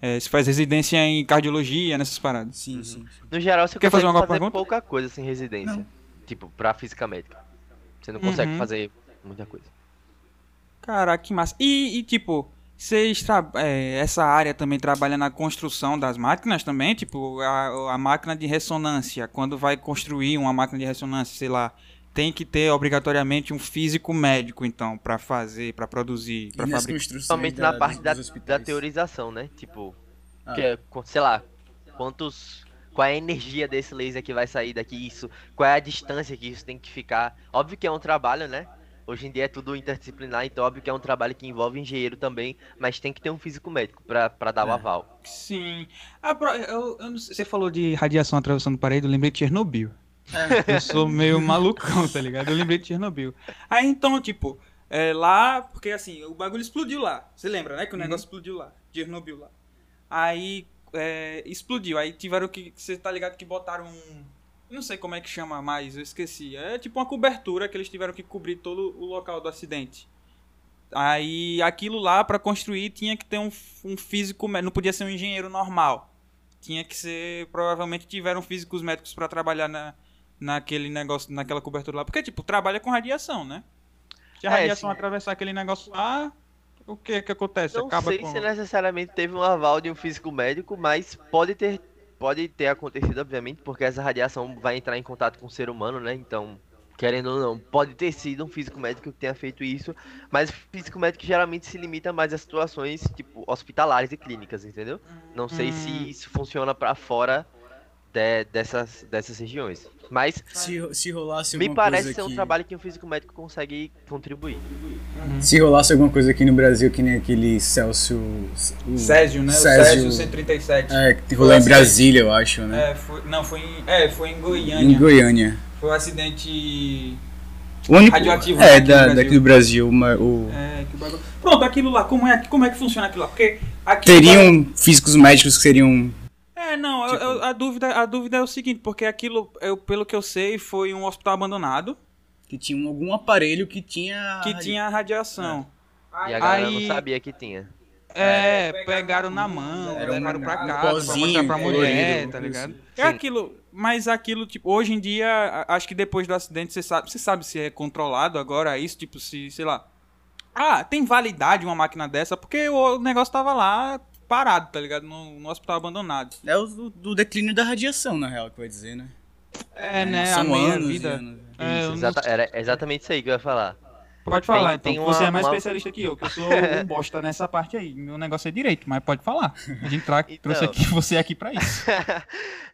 É, 0.00 0.20
você 0.20 0.28
faz 0.28 0.46
residência 0.46 0.98
em 0.98 1.24
cardiologia, 1.24 1.96
nessas 1.96 2.18
paradas. 2.18 2.56
Sim, 2.56 2.82
sim. 2.84 3.00
sim. 3.00 3.06
No 3.30 3.40
geral, 3.40 3.66
você 3.66 3.78
Quer 3.78 3.90
fazer 3.90 4.02
consegue 4.04 4.06
alguma 4.06 4.26
fazer, 4.26 4.38
pergunta? 4.40 4.52
pouca 4.52 4.80
coisa 4.80 5.08
sem 5.08 5.24
residência. 5.24 5.76
Não. 5.76 5.86
Tipo, 6.26 6.52
pra 6.56 6.74
física 6.74 7.06
médica. 7.06 7.38
Você 8.02 8.12
não 8.12 8.20
consegue 8.20 8.52
Uhum. 8.52 8.58
fazer 8.58 8.90
muita 9.24 9.46
coisa. 9.46 9.64
Caraca, 10.82 11.22
que 11.22 11.32
massa. 11.34 11.54
E, 11.58 11.98
e, 11.98 12.02
tipo, 12.02 12.48
vocês 12.76 13.22
tra- 13.22 13.50
é, 13.54 13.98
essa 13.98 14.24
área 14.24 14.54
também 14.54 14.78
trabalha 14.78 15.16
na 15.18 15.30
construção 15.30 15.98
das 15.98 16.16
máquinas 16.16 16.62
também? 16.62 16.94
Tipo, 16.94 17.40
a, 17.40 17.94
a 17.94 17.98
máquina 17.98 18.36
de 18.36 18.46
ressonância, 18.46 19.26
quando 19.26 19.56
vai 19.58 19.76
construir 19.76 20.38
uma 20.38 20.52
máquina 20.52 20.78
de 20.78 20.84
ressonância, 20.84 21.36
sei 21.36 21.48
lá, 21.48 21.72
tem 22.16 22.32
que 22.32 22.44
ter 22.46 22.70
obrigatoriamente 22.72 23.52
um 23.52 23.58
físico 23.58 24.12
médico, 24.14 24.64
então, 24.64 24.96
pra 24.96 25.18
fazer, 25.18 25.74
pra 25.74 25.86
produzir, 25.86 26.50
pra 26.56 26.66
nas 26.66 26.82
fabricar. 26.82 27.08
Principalmente 27.10 27.60
na 27.60 27.72
parte 27.74 28.00
da, 28.00 28.14
da 28.14 28.58
teorização, 28.58 29.30
né? 29.30 29.50
Tipo, 29.54 29.94
Ah. 30.46 30.54
que 30.54 30.62
é, 30.62 30.78
sei 31.04 31.20
lá, 31.20 31.42
quantos. 31.96 32.64
Qual 32.94 33.06
é 33.06 33.12
a 33.12 33.16
energia 33.16 33.68
desse 33.68 33.94
laser 33.94 34.22
que 34.22 34.32
vai 34.32 34.46
sair 34.46 34.72
daqui? 34.72 34.96
Isso. 35.06 35.28
Qual 35.54 35.68
é 35.68 35.74
a 35.74 35.78
distância 35.80 36.34
que 36.34 36.48
isso 36.48 36.64
tem 36.64 36.78
que 36.78 36.90
ficar? 36.90 37.36
Óbvio 37.52 37.76
que 37.76 37.86
é 37.86 37.90
um 37.92 37.98
trabalho, 37.98 38.48
né? 38.48 38.66
Hoje 39.06 39.26
em 39.26 39.30
dia 39.30 39.44
é 39.44 39.48
tudo 39.48 39.76
interdisciplinar, 39.76 40.46
então 40.46 40.64
óbvio 40.64 40.82
que 40.82 40.88
é 40.90 40.92
um 40.92 40.98
trabalho 40.98 41.34
que 41.34 41.46
envolve 41.46 41.78
engenheiro 41.78 42.16
também, 42.16 42.56
mas 42.80 42.98
tem 42.98 43.12
que 43.12 43.20
ter 43.20 43.30
um 43.30 43.38
físico 43.38 43.70
médico 43.70 44.02
pra, 44.02 44.28
pra 44.30 44.50
dar 44.50 44.66
o 44.66 44.70
É. 44.70 44.72
aval. 44.72 45.20
Sim. 45.22 45.86
Ah, 46.22 46.34
pro- 46.34 46.48
eu, 46.48 46.96
eu 46.98 47.10
não 47.10 47.18
sei- 47.18 47.34
você 47.36 47.44
falou 47.44 47.70
de 47.70 47.94
radiação 47.94 48.38
atravessando 48.38 48.78
parede, 48.78 49.06
eu 49.06 49.10
lembrei 49.10 49.30
de 49.30 49.38
Chernobyl. 49.40 49.90
Eu 50.66 50.80
sou 50.80 51.08
meio 51.08 51.40
malucão, 51.40 52.08
tá 52.08 52.20
ligado? 52.20 52.50
Eu 52.50 52.56
lembrei 52.56 52.78
de 52.78 52.88
Chernobyl. 52.88 53.34
Aí 53.70 53.86
então, 53.86 54.20
tipo, 54.20 54.58
é, 54.88 55.12
lá, 55.12 55.62
porque 55.62 55.90
assim, 55.90 56.24
o 56.24 56.34
bagulho 56.34 56.60
explodiu 56.60 57.00
lá. 57.00 57.28
Você 57.34 57.48
lembra, 57.48 57.76
né? 57.76 57.86
Que 57.86 57.94
o 57.94 57.98
negócio 57.98 58.24
explodiu 58.24 58.56
lá. 58.56 58.72
Chernobyl 58.92 59.38
lá. 59.38 59.50
Aí 60.10 60.66
é, 60.92 61.42
explodiu. 61.46 61.98
Aí 61.98 62.12
tiveram 62.12 62.48
que. 62.48 62.72
Você 62.76 62.96
tá 62.96 63.10
ligado 63.10 63.36
que 63.36 63.44
botaram 63.44 63.86
um. 63.86 64.24
Não 64.68 64.82
sei 64.82 64.96
como 64.96 65.14
é 65.14 65.20
que 65.20 65.28
chama 65.28 65.62
mais, 65.62 65.96
eu 65.96 66.02
esqueci. 66.02 66.56
É 66.56 66.78
tipo 66.78 66.98
uma 66.98 67.06
cobertura 67.06 67.68
que 67.68 67.76
eles 67.76 67.88
tiveram 67.88 68.12
que 68.12 68.22
cobrir 68.22 68.56
todo 68.56 68.96
o 68.98 69.04
local 69.04 69.40
do 69.40 69.48
acidente. 69.48 70.08
Aí 70.92 71.60
aquilo 71.62 71.98
lá 71.98 72.24
pra 72.24 72.38
construir 72.38 72.90
tinha 72.90 73.16
que 73.16 73.24
ter 73.24 73.38
um, 73.38 73.50
um 73.84 73.96
físico, 73.96 74.48
não 74.48 74.70
podia 74.70 74.92
ser 74.92 75.04
um 75.04 75.08
engenheiro 75.08 75.48
normal. 75.48 76.12
Tinha 76.60 76.82
que 76.82 76.96
ser, 76.96 77.46
provavelmente 77.46 78.08
tiveram 78.08 78.42
físicos 78.42 78.82
médicos 78.82 79.14
pra 79.14 79.28
trabalhar 79.28 79.68
na, 79.68 79.94
naquele 80.40 80.88
negócio, 80.90 81.32
naquela 81.32 81.60
cobertura 81.62 81.98
lá, 81.98 82.04
porque 82.04 82.22
tipo, 82.22 82.42
trabalha 82.42 82.80
com 82.80 82.90
radiação, 82.90 83.44
né? 83.44 83.64
Se 84.40 84.46
a 84.46 84.50
É, 84.50 84.52
radiação 84.52 84.90
sim. 84.90 84.90
atravessar 84.90 85.32
aquele 85.32 85.52
negócio 85.52 85.92
lá, 85.92 86.32
o 86.86 86.96
que 86.96 87.22
que 87.22 87.32
acontece? 87.32 87.78
Não 87.78 87.80
Acaba 87.80 88.12
sei 88.14 88.24
com 88.24 88.26
se 88.26 88.40
necessariamente 88.40 89.12
teve 89.12 89.34
um 89.34 89.42
aval 89.42 89.80
de 89.80 89.90
um 89.90 89.94
físico 89.94 90.30
médico, 90.32 90.76
mas 90.76 91.16
pode 91.30 91.54
ter, 91.54 91.80
pode 92.18 92.48
ter 92.48 92.68
acontecido, 92.68 93.18
obviamente, 93.18 93.60
porque 93.62 93.84
essa 93.84 94.02
radiação 94.02 94.58
vai 94.60 94.76
entrar 94.76 94.96
em 94.96 95.02
contato 95.02 95.38
com 95.38 95.46
o 95.46 95.50
ser 95.50 95.68
humano, 95.68 96.00
né? 96.00 96.14
Então, 96.14 96.60
querendo 96.96 97.26
ou 97.30 97.40
não, 97.40 97.60
pode 97.60 97.94
ter 97.94 98.12
sido 98.12 98.44
um 98.44 98.48
físico 98.48 98.78
médico 98.80 99.12
que 99.12 99.18
tenha 99.18 99.34
feito 99.34 99.62
isso, 99.64 99.94
mas 100.30 100.50
físico 100.50 100.98
médico 100.98 101.26
geralmente 101.26 101.66
se 101.66 101.76
limita 101.76 102.12
mais 102.12 102.32
a 102.32 102.38
situações, 102.38 103.02
tipo, 103.14 103.44
hospitalares 103.46 104.12
e 104.12 104.16
clínicas, 104.16 104.64
entendeu? 104.64 105.00
Não 105.34 105.48
sei 105.48 105.70
Hum. 105.70 105.72
se 105.72 106.10
isso 106.10 106.30
funciona 106.30 106.74
pra 106.74 106.94
fora 106.94 107.46
de- 108.16 108.46
dessas, 108.52 109.04
dessas 109.10 109.38
regiões. 109.38 109.86
Mas 110.08 110.36
Se, 110.54 110.80
se 110.92 111.10
rolasse 111.10 111.58
me 111.58 111.68
parece 111.74 112.04
coisa 112.04 112.14
ser 112.14 112.22
um 112.22 112.26
aqui- 112.26 112.34
trabalho 112.36 112.64
que 112.64 112.74
um 112.76 112.78
físico 112.78 113.06
médico 113.08 113.34
consegue 113.34 113.90
contribuir. 114.08 114.56
Se 115.40 115.58
rolasse 115.58 115.92
alguma 115.92 116.08
coisa 116.10 116.30
aqui 116.30 116.44
no 116.44 116.52
Brasil, 116.54 116.90
que 116.92 117.02
nem 117.02 117.16
aquele 117.16 117.58
Celso... 117.60 118.14
o- 118.14 118.96
Césio, 118.96 119.42
né? 119.42 119.52
Césio- 119.52 120.08
O 120.08 120.12
Césio 120.12 120.12
137. 120.12 120.94
É, 120.94 121.14
que 121.28 121.34
rolou 121.34 121.54
em 121.54 121.62
Brasília, 121.64 122.20
eu 122.20 122.32
acho, 122.32 122.62
né? 122.62 122.92
É, 122.92 122.94
foi, 122.94 123.20
não, 123.26 123.42
foi 123.44 123.58
em, 123.60 123.82
é, 123.86 124.08
foi 124.08 124.30
em 124.30 124.40
Goiânia. 124.40 124.84
em 124.94 124.96
Goiânia. 124.98 125.56
Foi 125.80 125.90
um 125.90 125.92
acidente 125.92 127.16
O 127.88 127.96
único, 127.96 128.16
Radioativo, 128.16 128.60
É, 128.62 128.76
aqui 128.76 128.80
no 128.80 128.86
da, 128.86 128.96
Brasil. 128.98 129.16
daqui 129.16 129.30
do 129.34 129.40
Brasil. 129.40 129.88
uma- 129.88 130.14
o, 130.16 130.48
É, 130.54 130.84
que 130.90 130.96
bagulho. 130.96 131.20
Pronto, 131.42 131.64
aquilo 131.64 131.90
lá, 131.90 132.04
como 132.04 132.26
é, 132.28 132.38
como 132.48 132.64
é 132.64 132.70
que 132.70 132.78
funciona 132.78 133.08
aquilo 133.08 133.22
lá? 133.24 133.28
Porque 133.28 133.58
aquilo 133.84 134.16
teriam 134.16 134.66
físicos 134.76 135.14
médicos 135.16 135.56
que 135.56 135.62
seriam... 135.64 136.10
É, 136.76 136.80
não, 136.80 137.06
Tipo- 137.08 137.22
eu- 137.24 137.44
a, 137.44 137.52
dúvida, 137.52 137.88
a 138.00 138.06
dúvida 138.06 138.36
é 138.38 138.42
o 138.42 138.46
seguinte, 138.46 138.80
porque 138.82 139.04
aquilo, 139.04 139.50
eu, 139.60 139.76
pelo 139.76 140.04
que 140.06 140.14
eu 140.16 140.22
sei, 140.22 140.58
foi 140.58 140.92
um 140.94 141.04
hospital 141.04 141.34
abandonado 141.34 141.96
Que 142.48 142.56
tinham 142.56 142.86
algum 142.88 143.12
aparelho 143.12 143.66
que 143.66 143.82
tinha... 143.82 144.40
que 144.44 144.56
tinha 144.58 144.88
radiação. 144.88 145.66
E 146.28 146.34
a 146.34 146.38
galera 146.38 146.66
Aí- 146.68 146.74
não 146.88 146.94
sabia 146.94 147.18
que 147.20 147.32
tinha. 147.32 147.68
É, 148.14 148.72
pegaram 148.86 149.28
na 149.28 149.46
mão, 149.46 149.98
Era 149.98 150.10
um- 150.10 150.14
levaram 150.14 150.40
pra 150.40 150.54
um 150.64 150.66
casa 150.66 150.80
pra 151.12 151.16
mostrar 151.18 151.44
pra 151.44 151.58
mulher, 151.58 152.26
colorido, 152.26 152.32
tá 152.32 152.38
isso. 152.38 152.46
ligado? 152.46 152.74
É 152.96 153.02
Sim. 153.02 153.08
aquilo, 153.08 153.54
mas 153.70 154.08
aquilo, 154.08 154.46
tipo, 154.46 154.70
hoje 154.72 154.94
em 154.94 154.98
dia, 155.00 155.66
acho 155.68 155.86
que 155.86 155.94
depois 155.94 156.26
do 156.26 156.32
acidente, 156.32 156.72
você 156.72 156.82
sabe, 156.82 157.10
você 157.10 157.18
sabe 157.18 157.44
se 157.44 157.58
é 157.60 157.68
controlado 157.68 158.38
agora 158.38 158.78
isso, 158.78 158.96
tipo, 158.96 159.20
se, 159.20 159.50
sei 159.50 159.66
lá. 159.66 159.86
Ah, 160.54 160.82
tem 160.82 161.04
validade 161.04 161.66
uma 161.66 161.74
máquina 161.74 162.08
dessa, 162.08 162.38
porque 162.38 162.66
o 162.70 162.98
negócio 162.98 163.30
tava 163.30 163.52
lá 163.52 164.00
parado, 164.26 164.70
tá 164.72 164.80
ligado? 164.80 165.06
No, 165.06 165.38
no 165.40 165.48
hospital 165.48 165.76
abandonado. 165.76 166.36
É 166.46 166.56
o 166.56 166.66
do, 166.66 166.90
do 166.90 167.14
declínio 167.14 167.54
da 167.54 167.62
radiação, 167.64 168.16
na 168.18 168.28
real, 168.28 168.50
que 168.50 168.58
vai 168.58 168.68
dizer, 168.68 168.94
né? 168.96 169.08
É, 169.74 170.04
né? 170.04 170.26
São 170.26 170.40
a 170.40 170.44
meia 170.44 170.74
anos 170.74 170.88
e 170.88 170.92
vida. 170.92 171.08
anos. 171.10 171.40
É, 171.58 171.78
Isso, 171.80 171.88
não 171.88 171.94
exata- 171.94 172.28
era 172.28 172.50
exatamente 172.58 173.02
isso 173.02 173.12
aí 173.12 173.22
que 173.22 173.28
eu 173.30 173.32
ia 173.34 173.38
falar. 173.38 173.76
Pode 174.24 174.44
falar, 174.44 174.76
Tem- 174.78 174.94
então. 174.94 175.04
tem 175.04 175.14
Você 175.14 175.20
uma- 175.22 175.28
é 175.28 175.30
mais 175.30 175.46
uma- 175.46 175.52
especialista 175.54 175.92
que 175.92 176.02
eu, 176.02 176.16
que 176.16 176.24
eu 176.24 176.30
sou 176.30 176.44
um 176.82 176.84
bosta 176.84 177.22
nessa 177.22 177.46
parte 177.46 177.76
aí. 177.76 177.94
Meu 177.94 178.18
negócio 178.18 178.48
é 178.48 178.50
direito, 178.50 178.88
mas 178.88 178.98
pode 179.04 179.22
falar. 179.22 179.54
A 179.82 179.88
gente 179.88 180.04
tra 180.04 180.20
Então. 180.28 180.36
trouxe 180.42 180.64
aqui, 180.64 180.84
você 180.90 181.16
aqui 181.16 181.32
pra 181.34 181.52
isso. 181.54 181.88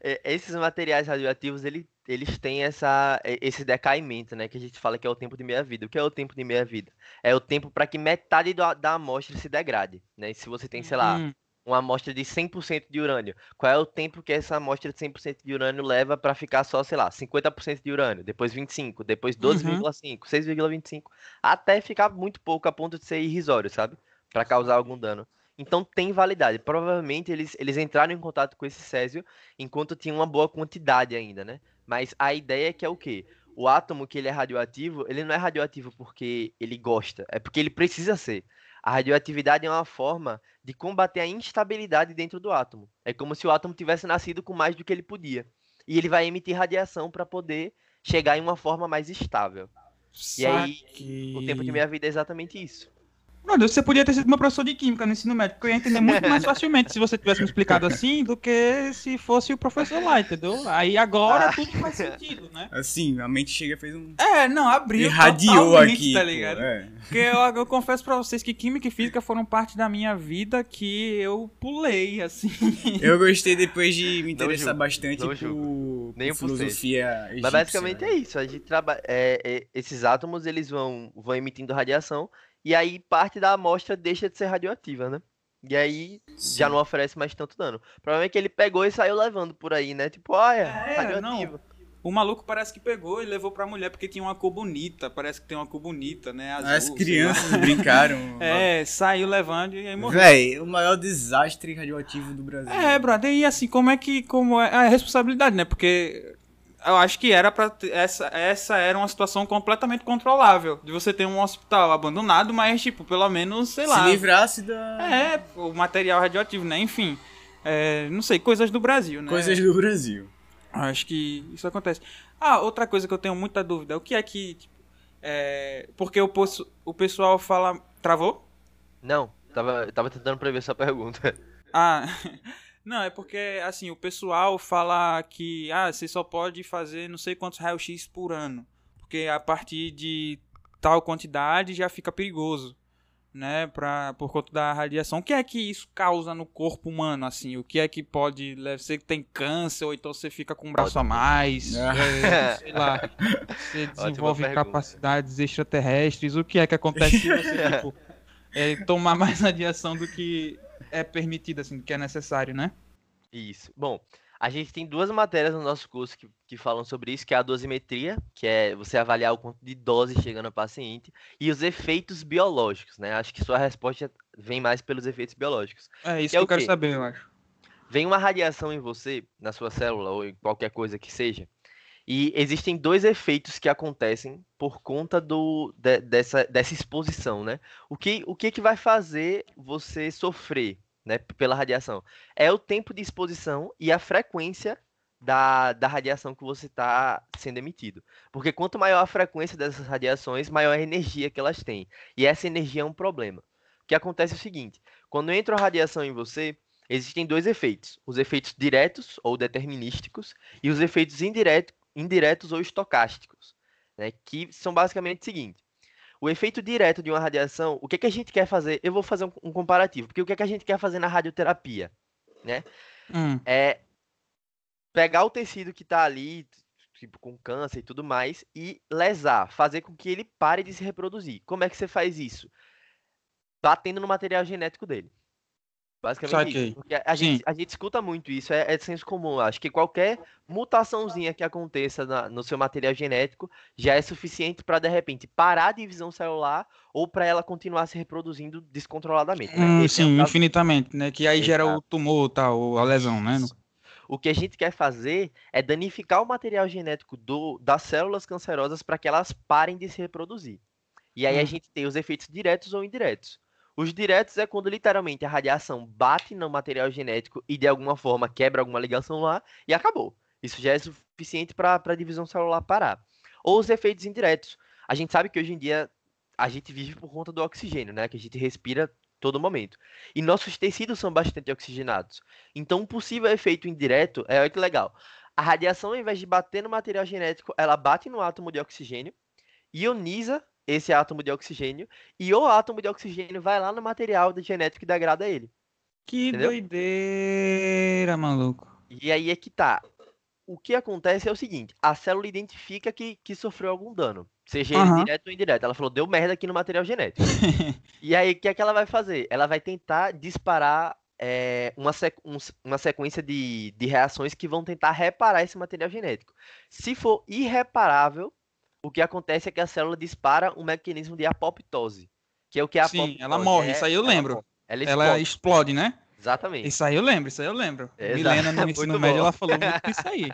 É, 0.00 0.18
Esses 0.24 0.54
materiais 0.56 1.06
radioativos, 1.06 1.62
ele- 1.64 1.86
eles 2.08 2.38
têm 2.38 2.64
essa, 2.64 3.20
é, 3.22 3.38
esse 3.42 3.64
decaimento, 3.66 4.34
né? 4.34 4.48
Que 4.48 4.56
a 4.56 4.60
gente 4.60 4.78
fala 4.78 4.96
que 4.96 5.06
é 5.06 5.10
o 5.10 5.14
tempo 5.14 5.36
de 5.36 5.44
meia-vida. 5.44 5.84
O 5.84 5.88
que 5.90 5.98
é 5.98 6.02
o 6.02 6.10
tempo 6.10 6.34
de 6.34 6.42
meia-vida? 6.42 6.90
É 7.22 7.34
o 7.34 7.38
tempo 7.40 7.70
para 7.70 7.86
que 7.86 7.98
metade 7.98 8.54
da, 8.54 8.72
da 8.72 8.94
amostra 8.94 9.36
se 9.36 9.48
degrade, 9.48 10.02
né? 10.16 10.30
E 10.30 10.34
se 10.34 10.48
você 10.48 10.66
tem, 10.66 10.82
sei 10.82 10.96
lá, 10.96 11.16
Hum, 11.16 11.32
uma 11.64 11.78
amostra 11.78 12.12
de 12.12 12.24
100% 12.24 12.86
de 12.90 13.00
urânio, 13.00 13.34
qual 13.56 13.72
é 13.72 13.78
o 13.78 13.86
tempo 13.86 14.22
que 14.22 14.32
essa 14.32 14.56
amostra 14.56 14.92
de 14.92 14.98
100% 14.98 15.38
de 15.44 15.54
urânio 15.54 15.84
leva 15.84 16.16
para 16.16 16.34
ficar 16.34 16.64
só, 16.64 16.82
sei 16.82 16.98
lá, 16.98 17.10
50% 17.10 17.80
de 17.84 17.92
urânio, 17.92 18.24
depois 18.24 18.52
25, 18.52 19.04
depois 19.04 19.36
12,5, 19.36 20.20
6,25, 20.26 21.04
até 21.42 21.80
ficar 21.80 22.10
muito 22.10 22.40
pouco 22.40 22.68
a 22.68 22.72
ponto 22.72 22.98
de 22.98 23.04
ser 23.04 23.20
irrisório, 23.20 23.70
sabe? 23.70 23.96
Para 24.32 24.44
causar 24.44 24.74
algum 24.74 24.98
dano. 24.98 25.26
Então 25.56 25.84
tem 25.84 26.12
validade. 26.12 26.58
Provavelmente 26.58 27.30
eles, 27.30 27.56
eles 27.58 27.76
entraram 27.76 28.12
em 28.12 28.18
contato 28.18 28.56
com 28.56 28.66
esse 28.66 28.80
césio 28.80 29.24
enquanto 29.58 29.94
tinha 29.94 30.14
uma 30.14 30.26
boa 30.26 30.48
quantidade 30.48 31.14
ainda, 31.14 31.44
né? 31.44 31.60
Mas 31.86 32.14
a 32.18 32.32
ideia 32.34 32.68
é 32.70 32.72
que 32.72 32.84
é 32.84 32.88
o 32.88 32.96
quê? 32.96 33.26
O 33.54 33.68
átomo 33.68 34.06
que 34.06 34.18
ele 34.18 34.28
é 34.28 34.30
radioativo, 34.30 35.04
ele 35.08 35.24
não 35.24 35.34
é 35.34 35.38
radioativo 35.38 35.92
porque 35.92 36.54
ele 36.58 36.78
gosta, 36.78 37.26
é 37.30 37.38
porque 37.38 37.60
ele 37.60 37.70
precisa 37.70 38.16
ser. 38.16 38.44
A 38.82 38.90
radioatividade 38.90 39.64
é 39.64 39.70
uma 39.70 39.84
forma 39.84 40.42
de 40.64 40.74
combater 40.74 41.20
a 41.20 41.26
instabilidade 41.26 42.14
dentro 42.14 42.40
do 42.40 42.50
átomo. 42.50 42.90
É 43.04 43.12
como 43.12 43.34
se 43.34 43.46
o 43.46 43.50
átomo 43.50 43.74
tivesse 43.74 44.06
nascido 44.06 44.42
com 44.42 44.52
mais 44.52 44.74
do 44.74 44.84
que 44.84 44.92
ele 44.92 45.02
podia. 45.02 45.46
E 45.86 45.96
ele 45.98 46.08
vai 46.08 46.26
emitir 46.26 46.56
radiação 46.56 47.10
para 47.10 47.24
poder 47.24 47.72
chegar 48.02 48.36
em 48.36 48.40
uma 48.40 48.56
forma 48.56 48.88
mais 48.88 49.08
estável. 49.08 49.70
E 50.36 50.44
aí. 50.44 51.34
O 51.36 51.46
tempo 51.46 51.62
de 51.62 51.70
meia 51.70 51.86
vida 51.86 52.06
é 52.06 52.08
exatamente 52.08 52.62
isso. 52.62 52.90
Brother, 53.44 53.68
você 53.68 53.82
podia 53.82 54.04
ter 54.04 54.14
sido 54.14 54.28
meu 54.28 54.38
professor 54.38 54.64
de 54.64 54.74
química 54.74 55.04
no 55.04 55.12
ensino 55.12 55.34
médio, 55.34 55.56
porque 55.56 55.66
eu 55.66 55.70
ia 55.70 55.76
entender 55.76 56.00
muito 56.00 56.28
mais 56.28 56.44
facilmente 56.44 56.92
se 56.92 56.98
você 56.98 57.18
tivesse 57.18 57.40
me 57.40 57.46
explicado 57.46 57.86
assim 57.86 58.22
do 58.22 58.36
que 58.36 58.92
se 58.94 59.18
fosse 59.18 59.52
o 59.52 59.58
professor 59.58 60.02
lá, 60.02 60.20
entendeu? 60.20 60.68
Aí 60.68 60.96
agora 60.96 61.46
Ah. 61.46 61.52
tudo 61.52 61.72
faz 61.72 61.96
sentido, 61.96 62.48
né? 62.52 62.68
Assim, 62.70 63.20
a 63.20 63.26
mente 63.28 63.50
chega 63.50 63.74
e 63.74 63.76
fez 63.76 63.94
um. 63.96 64.14
É, 64.18 64.46
não, 64.48 64.68
abriu 64.68 65.06
Irradiou 65.06 65.76
aqui. 65.76 66.12
tá 66.12 66.20
pô, 66.20 66.26
ligado? 66.26 66.60
é. 66.60 66.88
Porque 67.00 67.18
eu, 67.18 67.38
eu 67.56 67.66
confesso 67.66 68.04
pra 68.04 68.16
vocês 68.16 68.42
que 68.42 68.54
química 68.54 68.86
e 68.86 68.90
física 68.90 69.20
foram 69.20 69.44
parte 69.44 69.76
da 69.76 69.88
minha 69.88 70.14
vida 70.14 70.62
que 70.62 71.14
eu 71.16 71.50
pulei, 71.60 72.22
assim. 72.22 72.50
Eu 73.02 73.18
gostei 73.18 73.56
depois 73.56 73.94
de 73.94 74.22
me 74.22 74.32
interessar 74.32 74.68
julgo, 74.68 74.78
bastante 74.78 75.18
por, 75.22 75.36
por 75.36 76.14
Nem 76.16 76.32
filosofia 76.34 77.08
egípcia. 77.30 77.40
Mas 77.42 77.52
basicamente 77.52 78.00
né? 78.02 78.08
é 78.08 78.14
isso. 78.14 78.38
A 78.38 78.42
gente 78.44 78.60
traba... 78.60 79.00
é, 79.06 79.40
é, 79.44 79.66
esses 79.74 80.04
átomos 80.04 80.46
eles 80.46 80.70
vão, 80.70 81.12
vão 81.16 81.34
emitindo 81.34 81.74
radiação 81.74 82.30
e 82.64 82.74
aí 82.74 82.98
parte 82.98 83.40
da 83.40 83.52
amostra 83.52 83.96
deixa 83.96 84.28
de 84.28 84.36
ser 84.38 84.46
radioativa, 84.46 85.08
né? 85.08 85.20
E 85.68 85.76
aí 85.76 86.20
já 86.56 86.68
não 86.68 86.76
oferece 86.76 87.16
mais 87.16 87.34
tanto 87.34 87.56
dano. 87.56 87.80
O 87.98 88.00
problema 88.00 88.24
é 88.24 88.28
que 88.28 88.36
ele 88.36 88.48
pegou 88.48 88.84
e 88.84 88.90
saiu 88.90 89.14
levando 89.14 89.54
por 89.54 89.72
aí, 89.72 89.94
né? 89.94 90.10
Tipo, 90.10 90.34
olha, 90.34 90.62
É, 90.62 90.96
radioativo. 90.96 91.60
O 92.02 92.10
maluco 92.10 92.42
parece 92.44 92.72
que 92.72 92.80
pegou 92.80 93.22
e 93.22 93.26
levou 93.26 93.52
pra 93.52 93.64
mulher 93.64 93.88
porque 93.88 94.08
tinha 94.08 94.24
uma 94.24 94.34
cor 94.34 94.50
bonita. 94.50 95.08
Parece 95.08 95.40
que 95.40 95.46
tem 95.46 95.56
uma 95.56 95.66
cor 95.66 95.80
bonita, 95.80 96.32
né? 96.32 96.52
Azul, 96.54 96.70
As 96.70 96.90
crianças 96.90 97.52
brincaram. 97.60 98.16
É, 98.40 98.84
saiu 98.84 99.28
levando 99.28 99.76
e 99.76 99.86
aí 99.86 99.94
morreu. 99.94 100.18
Véi, 100.18 100.58
o 100.58 100.66
maior 100.66 100.96
desastre 100.96 101.74
radioativo 101.74 102.34
do 102.34 102.42
Brasil. 102.42 102.72
É, 102.72 102.98
brother, 102.98 103.32
e 103.32 103.44
assim, 103.44 103.68
como 103.68 103.88
é 103.88 103.96
que. 103.96 104.24
Como 104.24 104.60
é 104.60 104.68
a 104.68 104.88
responsabilidade, 104.88 105.54
né? 105.54 105.64
Porque 105.64 106.31
eu 106.86 106.96
acho 106.96 107.18
que 107.18 107.32
era 107.32 107.50
pra. 107.50 107.70
ter- 107.70 107.92
Essa, 107.92 108.26
essa 108.28 108.76
era 108.76 108.96
uma 108.98 109.08
situação 109.08 109.44
completamente 109.46 110.04
controlável. 110.04 110.80
De 110.82 110.92
você 110.92 111.12
ter 111.12 111.26
um 111.26 111.40
hospital 111.40 111.92
abandonado, 111.92 112.52
mas, 112.52 112.80
tipo, 112.82 113.04
pelo 113.04 113.28
menos, 113.28 113.70
sei 113.70 113.86
lá. 113.86 114.04
Se 114.04 114.10
livrasse 114.10 114.62
da. 114.62 114.74
É, 115.10 115.42
o 115.56 115.72
material 115.72 116.20
radioativo, 116.20 116.64
né? 116.64 116.78
Enfim. 116.78 117.18
é, 117.64 118.08
não 118.10 118.22
sei, 118.22 118.38
coisas 118.38 118.70
do 118.70 118.80
Brasil, 118.80 119.22
né? 119.22 119.28
Coisas 119.28 119.58
do 119.58 119.74
Brasil. 119.74 120.28
Acho 120.72 121.06
que 121.06 121.44
isso 121.52 121.66
acontece. 121.66 122.00
Ah, 122.40 122.58
outra 122.60 122.86
coisa 122.86 123.06
que 123.06 123.14
eu 123.14 123.18
tenho 123.18 123.34
muita 123.36 123.62
dúvida. 123.62 123.96
O 123.96 124.00
que 124.00 124.14
é 124.14 124.22
que. 124.22 124.54
Tipo, 124.54 124.72
é, 125.22 125.88
porque 125.96 126.20
o, 126.20 126.26
poço- 126.28 126.66
o 126.84 126.92
pessoal 126.94 127.38
fala. 127.38 127.78
Travou? 128.00 128.48
Não, 129.00 129.30
tava, 129.54 129.86
tava 129.92 130.10
tentando 130.10 130.38
prever 130.38 130.62
sua 130.62 130.74
pergunta. 130.74 131.34
Ah, 131.72 132.06
não, 132.84 133.02
é 133.02 133.10
porque, 133.10 133.60
assim, 133.64 133.90
o 133.90 133.96
pessoal 133.96 134.58
fala 134.58 135.22
que, 135.22 135.70
ah, 135.70 135.92
você 135.92 136.08
só 136.08 136.24
pode 136.24 136.64
fazer 136.64 137.08
não 137.08 137.18
sei 137.18 137.34
quantos 137.34 137.58
raio-x 137.58 138.06
por 138.08 138.32
ano, 138.32 138.66
porque 138.98 139.28
a 139.32 139.38
partir 139.38 139.92
de 139.92 140.38
tal 140.80 141.00
quantidade 141.00 141.74
já 141.74 141.88
fica 141.88 142.10
perigoso, 142.10 142.76
né, 143.32 143.66
pra, 143.68 144.14
por 144.14 144.30
conta 144.30 144.52
da 144.52 144.72
radiação. 144.72 145.20
O 145.20 145.22
que 145.22 145.32
é 145.32 145.42
que 145.42 145.70
isso 145.70 145.88
causa 145.94 146.34
no 146.34 146.44
corpo 146.44 146.90
humano, 146.90 147.24
assim? 147.24 147.56
O 147.56 147.64
que 147.64 147.78
é 147.78 147.88
que 147.88 148.02
pode, 148.02 148.56
você 148.76 148.98
tem 148.98 149.26
câncer, 149.32 149.84
ou 149.84 149.94
então 149.94 150.12
você 150.12 150.28
fica 150.28 150.54
com 150.54 150.68
um 150.68 150.72
braço 150.72 150.98
a 150.98 151.04
mais, 151.04 151.74
é, 151.74 152.56
sei 152.58 152.72
lá, 152.72 153.10
você 153.48 153.86
desenvolve 153.86 154.42
capacidades 154.52 155.38
extraterrestres, 155.38 156.34
o 156.34 156.44
que 156.44 156.58
é 156.58 156.66
que 156.66 156.74
acontece 156.74 157.20
se 157.20 157.28
você, 157.28 157.70
tipo, 157.70 157.94
é, 158.54 158.76
tomar 158.84 159.14
mais 159.14 159.40
radiação 159.40 159.96
do 159.96 160.06
que 160.06 160.58
é 160.92 161.02
permitido, 161.02 161.60
assim, 161.60 161.80
que 161.80 161.92
é 161.92 161.98
necessário, 161.98 162.54
né? 162.54 162.70
Isso. 163.32 163.72
Bom, 163.76 163.98
a 164.38 164.50
gente 164.50 164.72
tem 164.72 164.86
duas 164.86 165.10
matérias 165.10 165.54
no 165.54 165.62
nosso 165.62 165.88
curso 165.88 166.16
que, 166.18 166.28
que 166.46 166.56
falam 166.56 166.84
sobre 166.84 167.12
isso, 167.12 167.26
que 167.26 167.32
é 167.34 167.36
a 167.36 167.42
dosimetria, 167.42 168.18
que 168.34 168.46
é 168.46 168.74
você 168.76 168.98
avaliar 168.98 169.32
o 169.32 169.38
quanto 169.38 169.58
de 169.62 169.74
dose 169.74 170.20
chega 170.20 170.42
no 170.42 170.52
paciente, 170.52 171.12
e 171.40 171.50
os 171.50 171.62
efeitos 171.62 172.22
biológicos, 172.22 172.98
né? 172.98 173.12
Acho 173.14 173.32
que 173.32 173.42
sua 173.42 173.56
resposta 173.56 174.10
vem 174.36 174.60
mais 174.60 174.82
pelos 174.82 175.06
efeitos 175.06 175.34
biológicos. 175.34 175.88
É 176.04 176.20
isso 176.22 176.30
Que 176.30 176.36
é 176.36 176.38
que 176.38 176.42
eu 176.42 176.44
o 176.44 176.46
quero 176.46 176.60
saber, 176.60 176.94
eu 176.94 177.02
acho. 177.02 177.30
Vem 177.88 178.06
uma 178.06 178.18
radiação 178.18 178.72
em 178.72 178.80
você, 178.80 179.24
na 179.38 179.52
sua 179.52 179.70
célula, 179.70 180.10
ou 180.10 180.24
em 180.24 180.34
qualquer 180.36 180.70
coisa 180.70 180.98
que 180.98 181.12
seja, 181.12 181.48
e 182.06 182.32
existem 182.34 182.76
dois 182.76 183.04
efeitos 183.04 183.58
que 183.58 183.68
acontecem 183.68 184.44
por 184.58 184.80
conta 184.82 185.20
do, 185.20 185.72
de- 185.76 186.00
dessa, 186.00 186.44
dessa 186.44 186.74
exposição, 186.74 187.44
né? 187.44 187.60
O 187.88 187.96
que, 187.96 188.22
o 188.26 188.34
que, 188.34 188.50
que 188.50 188.60
vai 188.60 188.76
fazer 188.76 189.44
você 189.56 190.10
sofrer, 190.10 190.78
né, 191.04 191.18
pela 191.18 191.54
radiação? 191.54 192.02
É 192.34 192.50
o 192.50 192.58
tempo 192.58 192.92
de 192.94 193.02
exposição 193.02 193.72
e 193.78 193.92
a 193.92 193.98
frequência 193.98 194.78
da, 195.20 195.72
da 195.72 195.86
radiação 195.86 196.34
que 196.34 196.42
você 196.42 196.66
está 196.66 197.22
sendo 197.38 197.58
emitido. 197.58 198.02
Porque 198.32 198.52
quanto 198.52 198.78
maior 198.78 199.00
a 199.02 199.06
frequência 199.06 199.56
dessas 199.56 199.86
radiações, 199.86 200.50
maior 200.50 200.72
a 200.76 200.80
energia 200.82 201.30
que 201.30 201.38
elas 201.38 201.62
têm. 201.62 201.88
E 202.16 202.26
essa 202.26 202.46
energia 202.46 202.82
é 202.82 202.84
um 202.84 202.92
problema. 202.92 203.40
O 203.82 203.86
que 203.86 203.94
acontece 203.94 204.34
é 204.34 204.36
o 204.36 204.40
seguinte: 204.40 204.82
quando 205.08 205.30
entra 205.32 205.54
a 205.54 205.60
radiação 205.60 206.04
em 206.04 206.12
você, 206.12 206.56
existem 206.88 207.24
dois 207.24 207.46
efeitos: 207.46 207.98
os 208.04 208.18
efeitos 208.18 208.54
diretos 208.58 209.20
ou 209.22 209.36
determinísticos 209.36 210.34
e 210.62 210.70
os 210.70 210.80
efeitos 210.80 211.22
indireto, 211.22 211.72
indiretos 211.94 212.52
ou 212.52 212.60
estocásticos, 212.60 213.54
né? 213.96 214.12
que 214.24 214.52
são 214.52 214.72
basicamente 214.72 215.22
o 215.22 215.24
seguinte. 215.24 215.62
O 216.20 216.30
efeito 216.30 216.62
direto 216.62 217.02
de 217.02 217.10
uma 217.10 217.18
radiação, 217.18 217.78
o 217.82 217.88
que, 217.88 217.98
que 217.98 218.06
a 218.06 218.10
gente 218.10 218.32
quer 218.32 218.46
fazer? 218.46 218.78
Eu 218.82 218.92
vou 218.92 219.02
fazer 219.02 219.24
um, 219.24 219.32
um 219.42 219.52
comparativo, 219.52 220.06
porque 220.06 220.22
o 220.22 220.26
que, 220.26 220.36
que 220.36 220.42
a 220.42 220.46
gente 220.46 220.64
quer 220.64 220.78
fazer 220.78 220.98
na 220.98 221.08
radioterapia? 221.08 221.90
Né? 222.44 222.62
Hum, 223.12 223.40
é 223.44 223.80
pegar 224.92 225.24
o 225.24 225.30
tecido 225.30 225.72
que 225.72 225.84
tá 225.84 226.04
ali, 226.04 226.48
tipo, 226.94 227.18
com 227.18 227.36
câncer 227.36 227.80
e 227.80 227.82
tudo 227.82 228.04
mais, 228.04 228.44
e 228.54 228.80
lesar, 228.90 229.50
fazer 229.50 229.80
com 229.80 229.96
que 229.96 230.08
ele 230.08 230.24
pare 230.38 230.62
de 230.62 230.72
se 230.72 230.84
reproduzir. 230.84 231.42
Como 231.44 231.64
é 231.64 231.68
que 231.68 231.76
você 231.76 231.88
faz 231.88 232.18
isso? 232.18 232.50
Batendo 233.60 234.00
no 234.00 234.06
material 234.06 234.44
genético 234.44 234.86
dele. 234.86 235.10
Basicamente 236.02 236.58
isso. 236.58 236.74
Porque 236.74 236.94
a 237.04 237.14
Sim. 237.16 237.36
gente, 237.36 237.42
a 237.46 237.52
gente 237.52 237.68
escuta 237.70 238.02
muito 238.02 238.30
isso, 238.32 238.52
é, 238.52 238.72
é 238.72 238.76
de 238.76 238.84
senso 238.84 239.06
comum. 239.06 239.38
Acho 239.38 239.60
que 239.60 239.70
qualquer 239.70 240.18
mutaçãozinha 240.48 241.32
que 241.32 241.44
aconteça 241.44 242.04
na- 242.04 242.28
no 242.28 242.42
seu 242.42 242.58
material 242.58 242.92
genético 242.94 243.50
já 243.76 243.94
é 243.94 244.02
suficiente 244.02 244.64
para, 244.64 244.78
de 244.80 244.88
repente, 244.88 245.26
parar 245.28 245.68
a 245.68 245.72
divisão 245.72 246.10
celular 246.10 246.66
ou 246.92 247.06
para 247.06 247.24
ela 247.26 247.42
continuar 247.42 247.86
se 247.86 247.96
reproduzindo 247.96 248.60
descontroladamente. 248.60 249.58
né? 249.58 249.66
hum, 249.66 249.84
é 249.84 249.88
sim, 249.88 250.16
caso 250.16 250.30
infinitamente, 250.30 250.96
né? 250.96 251.10
Que 251.10 251.26
aí 251.26 251.42
gera 251.42 251.66
o 251.66 251.74
Exato. 251.74 251.86
tumor, 251.88 252.28
tal, 252.30 252.78
a 252.78 252.84
lesão, 252.84 253.20
né? 253.22 253.36
Isso. 253.36 253.54
O 254.08 254.18
que 254.18 254.28
a 254.28 254.32
gente 254.34 254.56
quer 254.56 254.72
fazer 254.72 255.32
é 255.52 255.62
danificar 255.62 256.22
o 256.22 256.26
material 256.26 256.68
genético 256.68 257.16
do, 257.16 257.58
das 257.58 257.82
células 257.82 258.26
cancerosas 258.26 258.82
para 258.82 258.98
que 258.98 259.08
elas 259.08 259.32
parem 259.32 259.76
de 259.78 259.88
se 259.88 259.98
reproduzir. 260.00 260.60
E 261.16 261.26
aí 261.26 261.38
a 261.38 261.42
Hum. 261.42 261.46
gente 261.46 261.70
tem 261.70 261.86
os 261.86 261.96
efeitos 261.96 262.28
diretos 262.28 262.74
ou 262.74 262.84
indiretos. 262.84 263.40
Os 263.76 263.92
diretos 263.94 264.36
é 264.36 264.46
quando 264.46 264.68
literalmente 264.68 265.24
a 265.24 265.28
radiação 265.28 265.86
bate 265.86 266.34
no 266.34 266.50
material 266.50 266.90
genético 266.90 267.42
e 267.48 267.56
de 267.56 267.66
alguma 267.66 267.96
forma 267.96 268.28
quebra 268.28 268.60
alguma 268.60 268.78
ligação 268.78 269.20
lá 269.20 269.42
e 269.66 269.72
acabou. 269.72 270.16
Isso 270.42 270.60
já 270.60 270.72
é 270.72 270.78
suficiente 270.78 271.54
para 271.54 271.80
a 271.84 271.94
divisão 271.94 272.26
celular 272.26 272.60
parar. 272.62 273.02
Ou 273.42 273.58
os 273.58 273.70
efeitos 273.70 274.04
indiretos. 274.04 274.58
A 274.86 274.94
gente 274.94 275.12
sabe 275.12 275.28
que 275.28 275.38
hoje 275.38 275.52
em 275.52 275.58
dia 275.58 275.90
a 276.36 276.48
gente 276.48 276.72
vive 276.72 276.96
por 276.96 277.10
conta 277.10 277.32
do 277.32 277.42
oxigênio, 277.42 277.94
né? 277.94 278.08
Que 278.08 278.16
a 278.16 278.20
gente 278.20 278.36
respira 278.36 278.90
todo 279.20 279.40
momento. 279.40 279.78
E 280.14 280.20
nossos 280.20 280.58
tecidos 280.58 280.98
são 280.98 281.12
bastante 281.12 281.50
oxigenados. 281.50 282.20
Então, 282.54 282.80
um 282.80 282.86
possível 282.86 283.30
efeito 283.30 283.68
indireto 283.68 284.24
é 284.28 284.40
olha 284.40 284.50
que 284.50 284.58
legal. 284.58 284.94
A 285.36 285.40
radiação, 285.40 285.90
ao 285.90 285.96
invés 285.96 286.18
de 286.18 286.26
bater 286.26 286.62
no 286.62 286.68
material 286.68 287.06
genético, 287.06 287.54
ela 287.56 287.76
bate 287.76 288.10
no 288.10 288.20
átomo 288.20 288.52
de 288.52 288.60
oxigênio, 288.60 289.14
ioniza 289.72 290.44
esse 290.66 290.92
átomo 290.92 291.22
de 291.22 291.30
oxigênio 291.30 291.88
e 292.18 292.32
o 292.34 292.46
átomo 292.46 292.80
de 292.80 292.88
oxigênio 292.88 293.40
vai 293.42 293.58
lá 293.60 293.72
no 293.72 293.82
material 293.82 294.32
genético 294.38 294.80
que 294.80 294.86
degrada 294.86 295.28
ele. 295.28 295.50
Que 296.06 296.28
Entendeu? 296.28 296.50
doideira, 296.50 298.16
maluco. 298.16 298.66
E 298.90 299.10
aí 299.10 299.30
é 299.30 299.36
que 299.36 299.50
tá. 299.50 299.82
O 300.46 300.58
que 300.58 300.74
acontece 300.74 301.28
é 301.28 301.32
o 301.32 301.36
seguinte: 301.36 301.74
a 301.80 301.94
célula 301.94 302.26
identifica 302.26 302.92
que, 302.92 303.16
que 303.16 303.34
sofreu 303.34 303.70
algum 303.70 303.94
dano, 303.94 304.28
seja 304.44 304.74
ele 304.74 304.82
Aham. 304.82 305.04
direto 305.04 305.26
ou 305.26 305.32
indireto. 305.32 305.64
Ela 305.64 305.74
falou, 305.74 305.90
deu 305.90 306.06
merda 306.06 306.34
aqui 306.34 306.46
no 306.46 306.54
material 306.54 306.84
genético. 306.84 307.22
e 308.02 308.14
aí, 308.16 308.32
o 308.32 308.40
que 308.40 308.48
é 308.48 308.54
que 308.54 308.60
ela 308.60 308.72
vai 308.72 308.86
fazer? 308.86 309.26
Ela 309.30 309.46
vai 309.46 309.60
tentar 309.60 310.12
disparar 310.12 310.96
é, 311.18 311.72
uma, 311.76 311.92
sequ- 311.92 312.20
um 312.24 312.36
uma 312.64 312.78
sequência 312.78 313.22
de, 313.22 313.70
de 313.72 313.86
reações 313.86 314.34
que 314.34 314.48
vão 314.48 314.64
tentar 314.64 314.90
reparar 314.90 315.42
esse 315.42 315.56
material 315.56 315.88
genético. 315.88 316.34
Se 316.68 316.94
for 316.94 317.24
irreparável, 317.28 318.32
o 318.82 318.90
que 318.90 319.00
acontece 319.00 319.48
é 319.48 319.52
que 319.52 319.60
a 319.60 319.66
célula 319.66 319.96
dispara 319.96 320.52
um 320.58 320.64
mecanismo 320.64 321.16
de 321.16 321.24
apoptose. 321.26 322.10
Que 322.50 322.60
é 322.60 322.64
o 322.64 322.68
que 322.68 322.78
a 322.78 322.86
Sim, 322.88 323.16
ela 323.20 323.38
morre, 323.38 323.68
É- 323.68 323.72
isso 323.72 323.84
aí 323.84 323.94
eu 323.94 324.00
ela 324.02 324.08
lembro. 324.08 324.34
morre. 324.34 324.46
Ela 324.68 324.84
Ela 324.90 325.18
explode. 325.18 325.72
né? 325.72 325.98
Exatamente. 326.18 326.68
Isso 326.68 326.84
aí 326.84 326.94
eu 326.94 327.02
lembro, 327.02 327.28
isso 327.28 327.40
aí 327.42 327.48
eu 327.48 327.52
lembro. 327.52 327.90
Exato, 327.98 328.16
Milena 328.16 328.52
no 328.52 328.62
ensino 328.70 329.00
médio, 329.00 329.20
ela 329.20 329.32
falou 329.32 329.58
muito 329.58 329.86
disso 329.86 330.06
aí. 330.08 330.30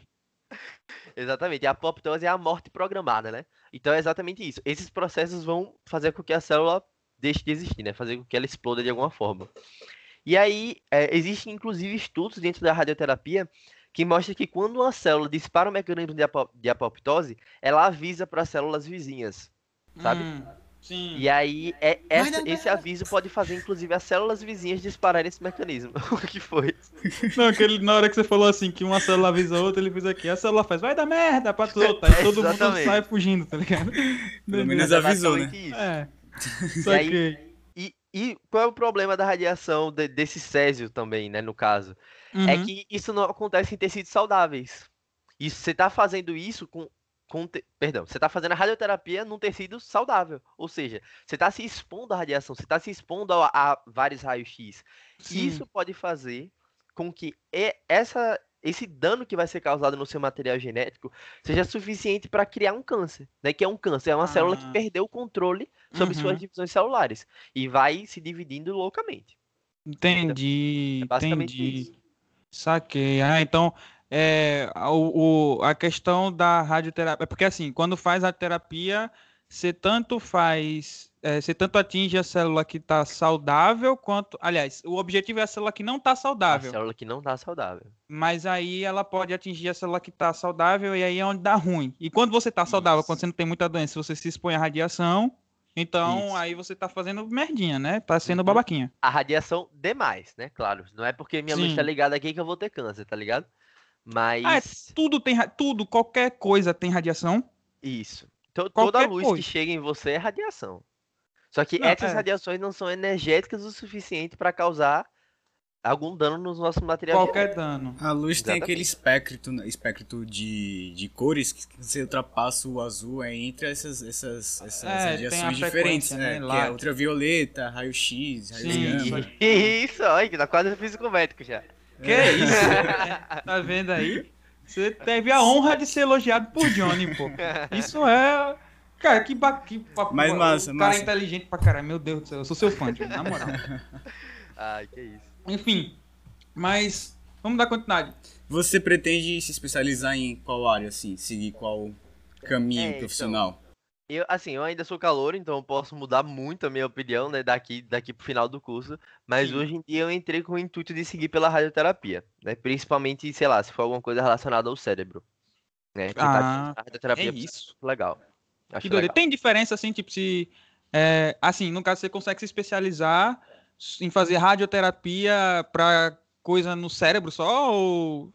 Exatamente. 1.16 1.66
A 1.66 1.70
apoptose 1.70 2.24
é 2.24 2.28
a 2.28 2.38
morte 2.38 2.70
programada, 2.70 3.30
né? 3.32 3.44
Então 3.72 3.92
é 3.92 3.98
exatamente 3.98 4.46
isso. 4.46 4.60
Esses 4.64 4.88
processos 4.90 5.44
vão 5.44 5.74
fazer 5.86 6.12
com 6.12 6.22
que 6.22 6.32
a 6.32 6.40
célula 6.40 6.82
deixe 7.18 7.42
de 7.44 7.50
existir, 7.50 7.82
né? 7.82 7.92
Fazer 7.92 8.16
com 8.16 8.24
que 8.24 8.36
ela 8.36 8.46
exploda 8.46 8.82
de 8.82 8.90
alguma 8.90 9.10
forma. 9.10 9.48
E 10.24 10.36
aí, 10.36 10.76
é, 10.90 11.14
existem 11.16 11.54
inclusive 11.54 11.94
estudos 11.94 12.38
dentro 12.38 12.60
da 12.62 12.72
radioterapia 12.72 13.48
que 13.98 14.04
mostram 14.04 14.32
que 14.32 14.46
quando 14.46 14.76
uma 14.76 14.92
célula 14.92 15.28
dispara 15.28 15.68
um 15.68 15.72
mecanismo 15.72 16.14
de, 16.14 16.22
apo- 16.22 16.48
de 16.54 16.68
apoptose, 16.70 17.36
ela 17.60 17.84
avisa 17.86 18.28
para 18.28 18.42
as 18.42 18.48
células 18.48 18.86
vizinhas. 18.86 19.50
Sabe? 20.00 20.22
Hum, 20.22 20.42
sim. 20.80 21.16
E 21.18 21.28
aí, 21.28 21.74
é, 21.80 21.98
essa- 22.08 22.40
esse 22.48 22.68
aviso 22.68 23.04
pode 23.06 23.28
fazer, 23.28 23.56
inclusive, 23.56 23.92
as 23.92 24.04
células 24.04 24.40
vizinhas 24.40 24.80
dispararem 24.80 25.28
esse 25.28 25.42
mecanismo. 25.42 25.90
o 26.12 26.16
que 26.24 26.38
foi? 26.38 26.76
Não, 27.36 27.52
que 27.52 27.60
ele, 27.60 27.80
na 27.80 27.94
hora 27.96 28.08
que 28.08 28.14
você 28.14 28.22
falou 28.22 28.46
assim, 28.46 28.70
que 28.70 28.84
uma 28.84 29.00
célula 29.00 29.30
avisa 29.30 29.56
a 29.56 29.60
outra, 29.60 29.82
ele 29.82 29.90
fez 29.90 30.06
aqui. 30.06 30.28
A 30.28 30.36
célula 30.36 30.62
faz, 30.62 30.80
vai 30.80 30.94
dar 30.94 31.04
merda 31.04 31.52
pra 31.52 31.66
tu 31.66 31.82
outra. 31.82 32.08
Aí 32.08 32.20
É, 32.20 32.22
todo 32.22 32.40
mundo 32.40 32.56
sai 32.84 33.02
fugindo, 33.02 33.46
tá 33.46 33.56
ligado? 33.56 33.90
Pelo 34.48 34.64
menos 34.64 34.92
avisou, 34.92 35.36
né? 35.38 35.50
isso. 35.52 35.74
É. 35.74 36.08
E 36.62 36.82
Só 36.84 36.92
aí- 36.92 37.10
que. 37.10 37.38
E, 37.76 37.94
e 38.14 38.36
qual 38.48 38.62
é 38.62 38.66
o 38.68 38.72
problema 38.72 39.16
da 39.16 39.24
radiação 39.24 39.90
de- 39.90 40.06
desse 40.06 40.38
césio 40.38 40.88
também, 40.88 41.28
né, 41.28 41.42
no 41.42 41.52
caso? 41.52 41.96
É 42.46 42.56
Uhum. 42.56 42.58
que 42.58 42.86
isso 42.90 43.12
não 43.12 43.24
acontece 43.24 43.74
em 43.74 43.78
tecidos 43.78 44.10
saudáveis. 44.10 44.88
Isso, 45.38 45.56
você 45.56 45.74
tá 45.74 45.88
fazendo 45.90 46.36
isso 46.36 46.66
com, 46.68 46.88
com 47.28 47.46
te- 47.46 47.64
perdão, 47.78 48.06
você 48.06 48.18
tá 48.18 48.28
fazendo 48.28 48.52
a 48.52 48.54
radioterapia 48.54 49.24
num 49.24 49.38
tecido 49.38 49.78
saudável. 49.80 50.40
Ou 50.56 50.68
seja, 50.68 51.00
você 51.26 51.36
tá 51.38 51.50
se 51.50 51.64
expondo 51.64 52.14
à 52.14 52.16
radiação, 52.18 52.54
você 52.54 52.66
tá 52.66 52.78
se 52.80 52.90
expondo 52.90 53.32
a, 53.34 53.50
a 53.54 53.82
vários 53.86 54.22
raios-x. 54.22 54.82
Isso 55.30 55.66
pode 55.66 55.92
fazer 55.94 56.50
com 56.94 57.12
que 57.12 57.32
essa, 57.88 58.38
esse 58.62 58.86
dano 58.86 59.24
que 59.26 59.36
vai 59.36 59.46
ser 59.46 59.60
causado 59.60 59.96
no 59.96 60.06
seu 60.06 60.20
material 60.20 60.58
genético 60.58 61.12
seja 61.46 61.64
suficiente 61.64 62.28
para 62.28 62.44
criar 62.46 62.72
um 62.72 62.82
câncer, 62.82 63.28
né? 63.42 63.52
Que 63.52 63.64
é 63.64 63.68
um 63.68 63.76
câncer, 63.76 64.10
é 64.10 64.16
uma 64.16 64.26
célula 64.26 64.56
que 64.56 64.66
Ah. 64.66 64.72
perdeu 64.72 65.04
o 65.04 65.08
controle 65.08 65.70
sobre 65.92 66.14
Uhum. 66.14 66.16
suas 66.16 66.38
divisões 66.38 66.70
celulares 66.72 67.26
e 67.54 67.68
vai 67.68 68.06
se 68.06 68.20
dividindo 68.20 68.72
loucamente. 68.74 69.38
Entendi, 69.84 71.02
É 71.02 71.06
basicamente 71.06 71.56
entendi. 71.56 71.66
isso. 71.68 71.97
Saquei. 72.50 73.20
Ah, 73.22 73.40
então, 73.40 73.72
é, 74.10 74.70
a- 74.74 74.90
o, 74.90 75.58
o- 75.58 75.62
a 75.62 75.74
questão 75.74 76.32
da 76.32 76.62
radioterapia. 76.62 77.22
É 77.24 77.26
porque 77.26 77.44
assim, 77.44 77.72
quando 77.72 77.96
faz 77.96 78.24
a 78.24 78.32
terapia, 78.32 79.10
você 79.48 79.72
tanto 79.72 80.18
faz. 80.18 81.10
é, 81.22 81.40
você 81.40 81.52
tanto 81.52 81.76
atinge 81.78 82.16
a 82.16 82.22
célula 82.22 82.64
que 82.64 82.76
está 82.78 83.04
saudável, 83.04 83.96
quanto. 83.96 84.38
Aliás, 84.40 84.82
o 84.86 84.96
objetivo 84.96 85.40
é 85.40 85.42
a 85.42 85.46
célula 85.46 85.72
que 85.72 85.82
não 85.82 85.96
está 85.96 86.12
A 86.12 86.16
saudável. 86.16 86.70
célula 86.70 86.94
que 86.94 87.04
não 87.04 87.20
tá 87.20 87.36
saudável. 87.36 87.86
Mas 88.06 88.46
aí 88.46 88.84
ela 88.84 89.02
pode 89.04 89.34
atingir 89.34 89.68
a 89.68 89.74
célula 89.74 90.00
que 90.00 90.10
está 90.10 90.32
saudável 90.32 90.94
e 90.96 91.02
aí 91.04 91.18
é 91.18 91.24
onde 91.26 91.42
dá 91.42 91.54
ruim. 91.56 91.94
E 92.00 92.08
quando 92.10 92.30
você 92.30 92.48
está 92.50 92.64
saudável, 92.64 93.02
quando 93.04 93.18
você 93.20 93.26
não 93.26 93.32
tem 93.32 93.46
muita 93.46 93.68
doença, 93.68 94.00
você 94.02 94.14
se 94.16 94.28
expõe 94.28 94.54
à 94.54 94.58
radiação. 94.58 95.32
Então 95.80 96.26
Isso. 96.28 96.36
aí 96.36 96.54
você 96.54 96.74
tá 96.74 96.88
fazendo 96.88 97.26
merdinha, 97.28 97.78
né? 97.78 98.00
Tá 98.00 98.18
sendo 98.18 98.40
Uhum. 98.40 98.44
babaquinha. 98.44 98.92
A 99.00 99.08
radiação 99.08 99.68
demais, 99.72 100.34
né? 100.36 100.48
Claro. 100.50 100.84
Não 100.94 101.04
é 101.04 101.12
porque 101.12 101.40
minha 101.42 101.56
luz 101.56 101.74
tá 101.74 101.82
Sim. 101.82 101.86
ligada 101.86 102.16
aqui 102.16 102.32
que 102.34 102.40
eu 102.40 102.44
vou 102.44 102.56
ter 102.56 102.70
câncer, 102.70 103.04
tá 103.04 103.14
ligado? 103.14 103.46
Mas. 104.04 104.44
Ah, 104.44 104.56
é 104.56 104.62
tudo 104.94 105.20
tem. 105.20 105.36
Tudo, 105.56 105.86
qualquer 105.86 106.30
coisa 106.32 106.74
tem 106.74 106.90
radiação. 106.90 107.48
Isso. 107.82 108.28
To- 108.52 108.68
toda 108.70 109.06
luz 109.06 109.24
coisa. 109.24 109.42
que 109.42 109.48
chega 109.48 109.70
em 109.70 109.78
você 109.78 110.12
é 110.12 110.16
radiação. 110.16 110.82
Só 111.50 111.64
que 111.64 111.78
Não, 111.78 111.86
essas 111.88 112.10
é. 112.10 112.14
radiações 112.14 112.58
não 112.58 112.72
são 112.72 112.90
energéticas 112.90 113.64
o 113.64 113.70
suficiente 113.70 114.36
para 114.36 114.52
causar 114.52 115.06
algum 115.90 116.16
dano 116.16 116.38
nos 116.38 116.58
nossos 116.58 116.82
materiais. 116.82 117.18
Qualquer 117.18 117.54
dano. 117.54 117.94
A 118.00 118.12
luz 118.12 118.40
tem 118.42 118.56
aquele 118.62 118.80
Exatamente. 118.82 119.28
espectro, 119.38 119.64
espectro 119.66 120.26
de, 120.26 120.92
de 120.94 121.08
cores 121.08 121.52
que 121.52 121.66
você 121.78 122.02
ultrapassa 122.02 122.68
o 122.68 122.80
azul 122.80 123.22
é 123.22 123.34
entre 123.34 123.70
essas, 123.70 124.02
essas, 124.02 124.60
essas 124.62 124.84
É, 124.84 125.10
radiações 125.10 125.56
diferentes, 125.56 126.10
né, 126.12 126.38
né? 126.40 126.46
Que 126.46 126.56
é 126.66 126.70
ultravioleta, 126.70 127.68
raio-x, 127.68 128.50
raio. 128.50 129.26
Isso, 129.40 130.02
olha, 130.02 130.28
que 130.28 130.36
tá 130.38 130.46
quase 130.46 130.74
físico 130.76 131.10
médico 131.10 131.42
já. 131.44 131.62
Que 132.02 132.12
isso? 132.12 132.54
É, 132.54 133.42
tá 133.44 133.60
vendo 133.60 133.90
aí? 133.90 134.30
Você 134.64 134.90
teve 134.90 135.32
a 135.32 135.42
honra 135.42 135.76
de 135.76 135.86
ser 135.86 136.00
elogiado 136.02 136.52
por 136.52 136.68
Johnny, 136.70 137.12
pô. 137.16 137.28
Isso 137.74 138.06
é. 138.06 138.54
Cara, 139.00 139.20
que 139.24 139.34
ba... 139.34 139.52
que 139.52 139.78
papo- 139.78 140.14
Mas 140.14 140.32
massa, 140.34 140.72
o 140.72 140.76
cara 140.76 140.88
massa. 140.88 140.98
é 140.98 141.02
inteligente 141.02 141.46
pra 141.46 141.58
caralho. 141.58 141.86
Meu 141.86 141.98
Deus 141.98 142.20
do 142.22 142.28
céu, 142.28 142.38
eu 142.38 142.44
sou 142.44 142.54
seu 142.56 142.70
fã, 142.70 142.92
Johnny, 142.92 143.08
na 143.10 143.22
moral. 143.24 143.48
Ai, 144.56 144.86
que 144.88 145.00
isso. 145.00 145.27
Enfim, 145.48 145.96
mas 146.54 147.18
vamos 147.42 147.58
dar 147.58 147.66
continuidade. 147.66 148.14
Você 148.48 148.80
pretende 148.80 149.40
se 149.40 149.50
especializar 149.50 150.16
em 150.16 150.36
qual 150.36 150.66
área, 150.68 150.88
assim? 150.88 151.16
Seguir 151.16 151.52
qual 151.52 151.90
caminho 152.42 152.80
É, 152.82 152.86
então, 152.88 152.98
profissional? 153.00 153.62
Eu, 154.10 154.24
assim, 154.26 154.52
eu 154.52 154.64
ainda 154.64 154.84
sou 154.84 154.98
calor, 154.98 155.34
então 155.34 155.56
eu 155.56 155.62
posso 155.62 155.94
mudar 155.94 156.22
muito 156.22 156.66
a 156.66 156.70
minha 156.70 156.86
opinião, 156.86 157.28
né, 157.28 157.42
daqui, 157.42 157.82
daqui 157.82 158.10
pro 158.10 158.24
final 158.24 158.48
do 158.48 158.58
curso. 158.58 158.98
Mas 159.26 159.50
Sim. 159.50 159.56
hoje 159.56 159.74
em 159.74 159.84
dia 159.86 160.00
eu 160.00 160.10
entrei 160.10 160.42
com 160.42 160.52
o 160.52 160.58
intuito 160.58 160.94
de 160.94 161.04
seguir 161.04 161.28
pela 161.28 161.48
radioterapia, 161.50 162.24
né? 162.42 162.54
Principalmente, 162.54 163.30
sei 163.34 163.46
lá, 163.46 163.62
se 163.62 163.70
for 163.70 163.82
alguma 163.82 164.00
coisa 164.00 164.22
relacionada 164.22 164.70
ao 164.70 164.76
cérebro. 164.76 165.22
Né? 165.94 166.14
Que 166.14 166.20
Ah, 166.20 166.72
a 166.74 166.82
radioterapia 166.82 167.28
é 167.30 167.34
isso. 167.34 167.76
legal. 167.82 168.18
Acho 168.72 168.80
Que 168.82 168.88
doido. 168.88 169.02
legal. 169.02 169.14
Tem 169.14 169.28
diferença, 169.28 169.74
assim, 169.74 169.92
tipo, 169.92 170.10
se. 170.10 170.48
é, 170.90 171.36
assim, 171.42 171.70
no 171.70 171.82
caso, 171.82 172.00
você 172.00 172.08
consegue 172.08 172.38
se 172.38 172.46
especializar 172.46 173.38
em 174.00 174.10
fazer 174.10 174.36
radioterapia 174.36 175.66
pra 175.72 176.16
coisa 176.42 176.74
no 176.74 176.90
cérebro 176.90 177.30
só? 177.30 177.72
Ou. 177.72 178.32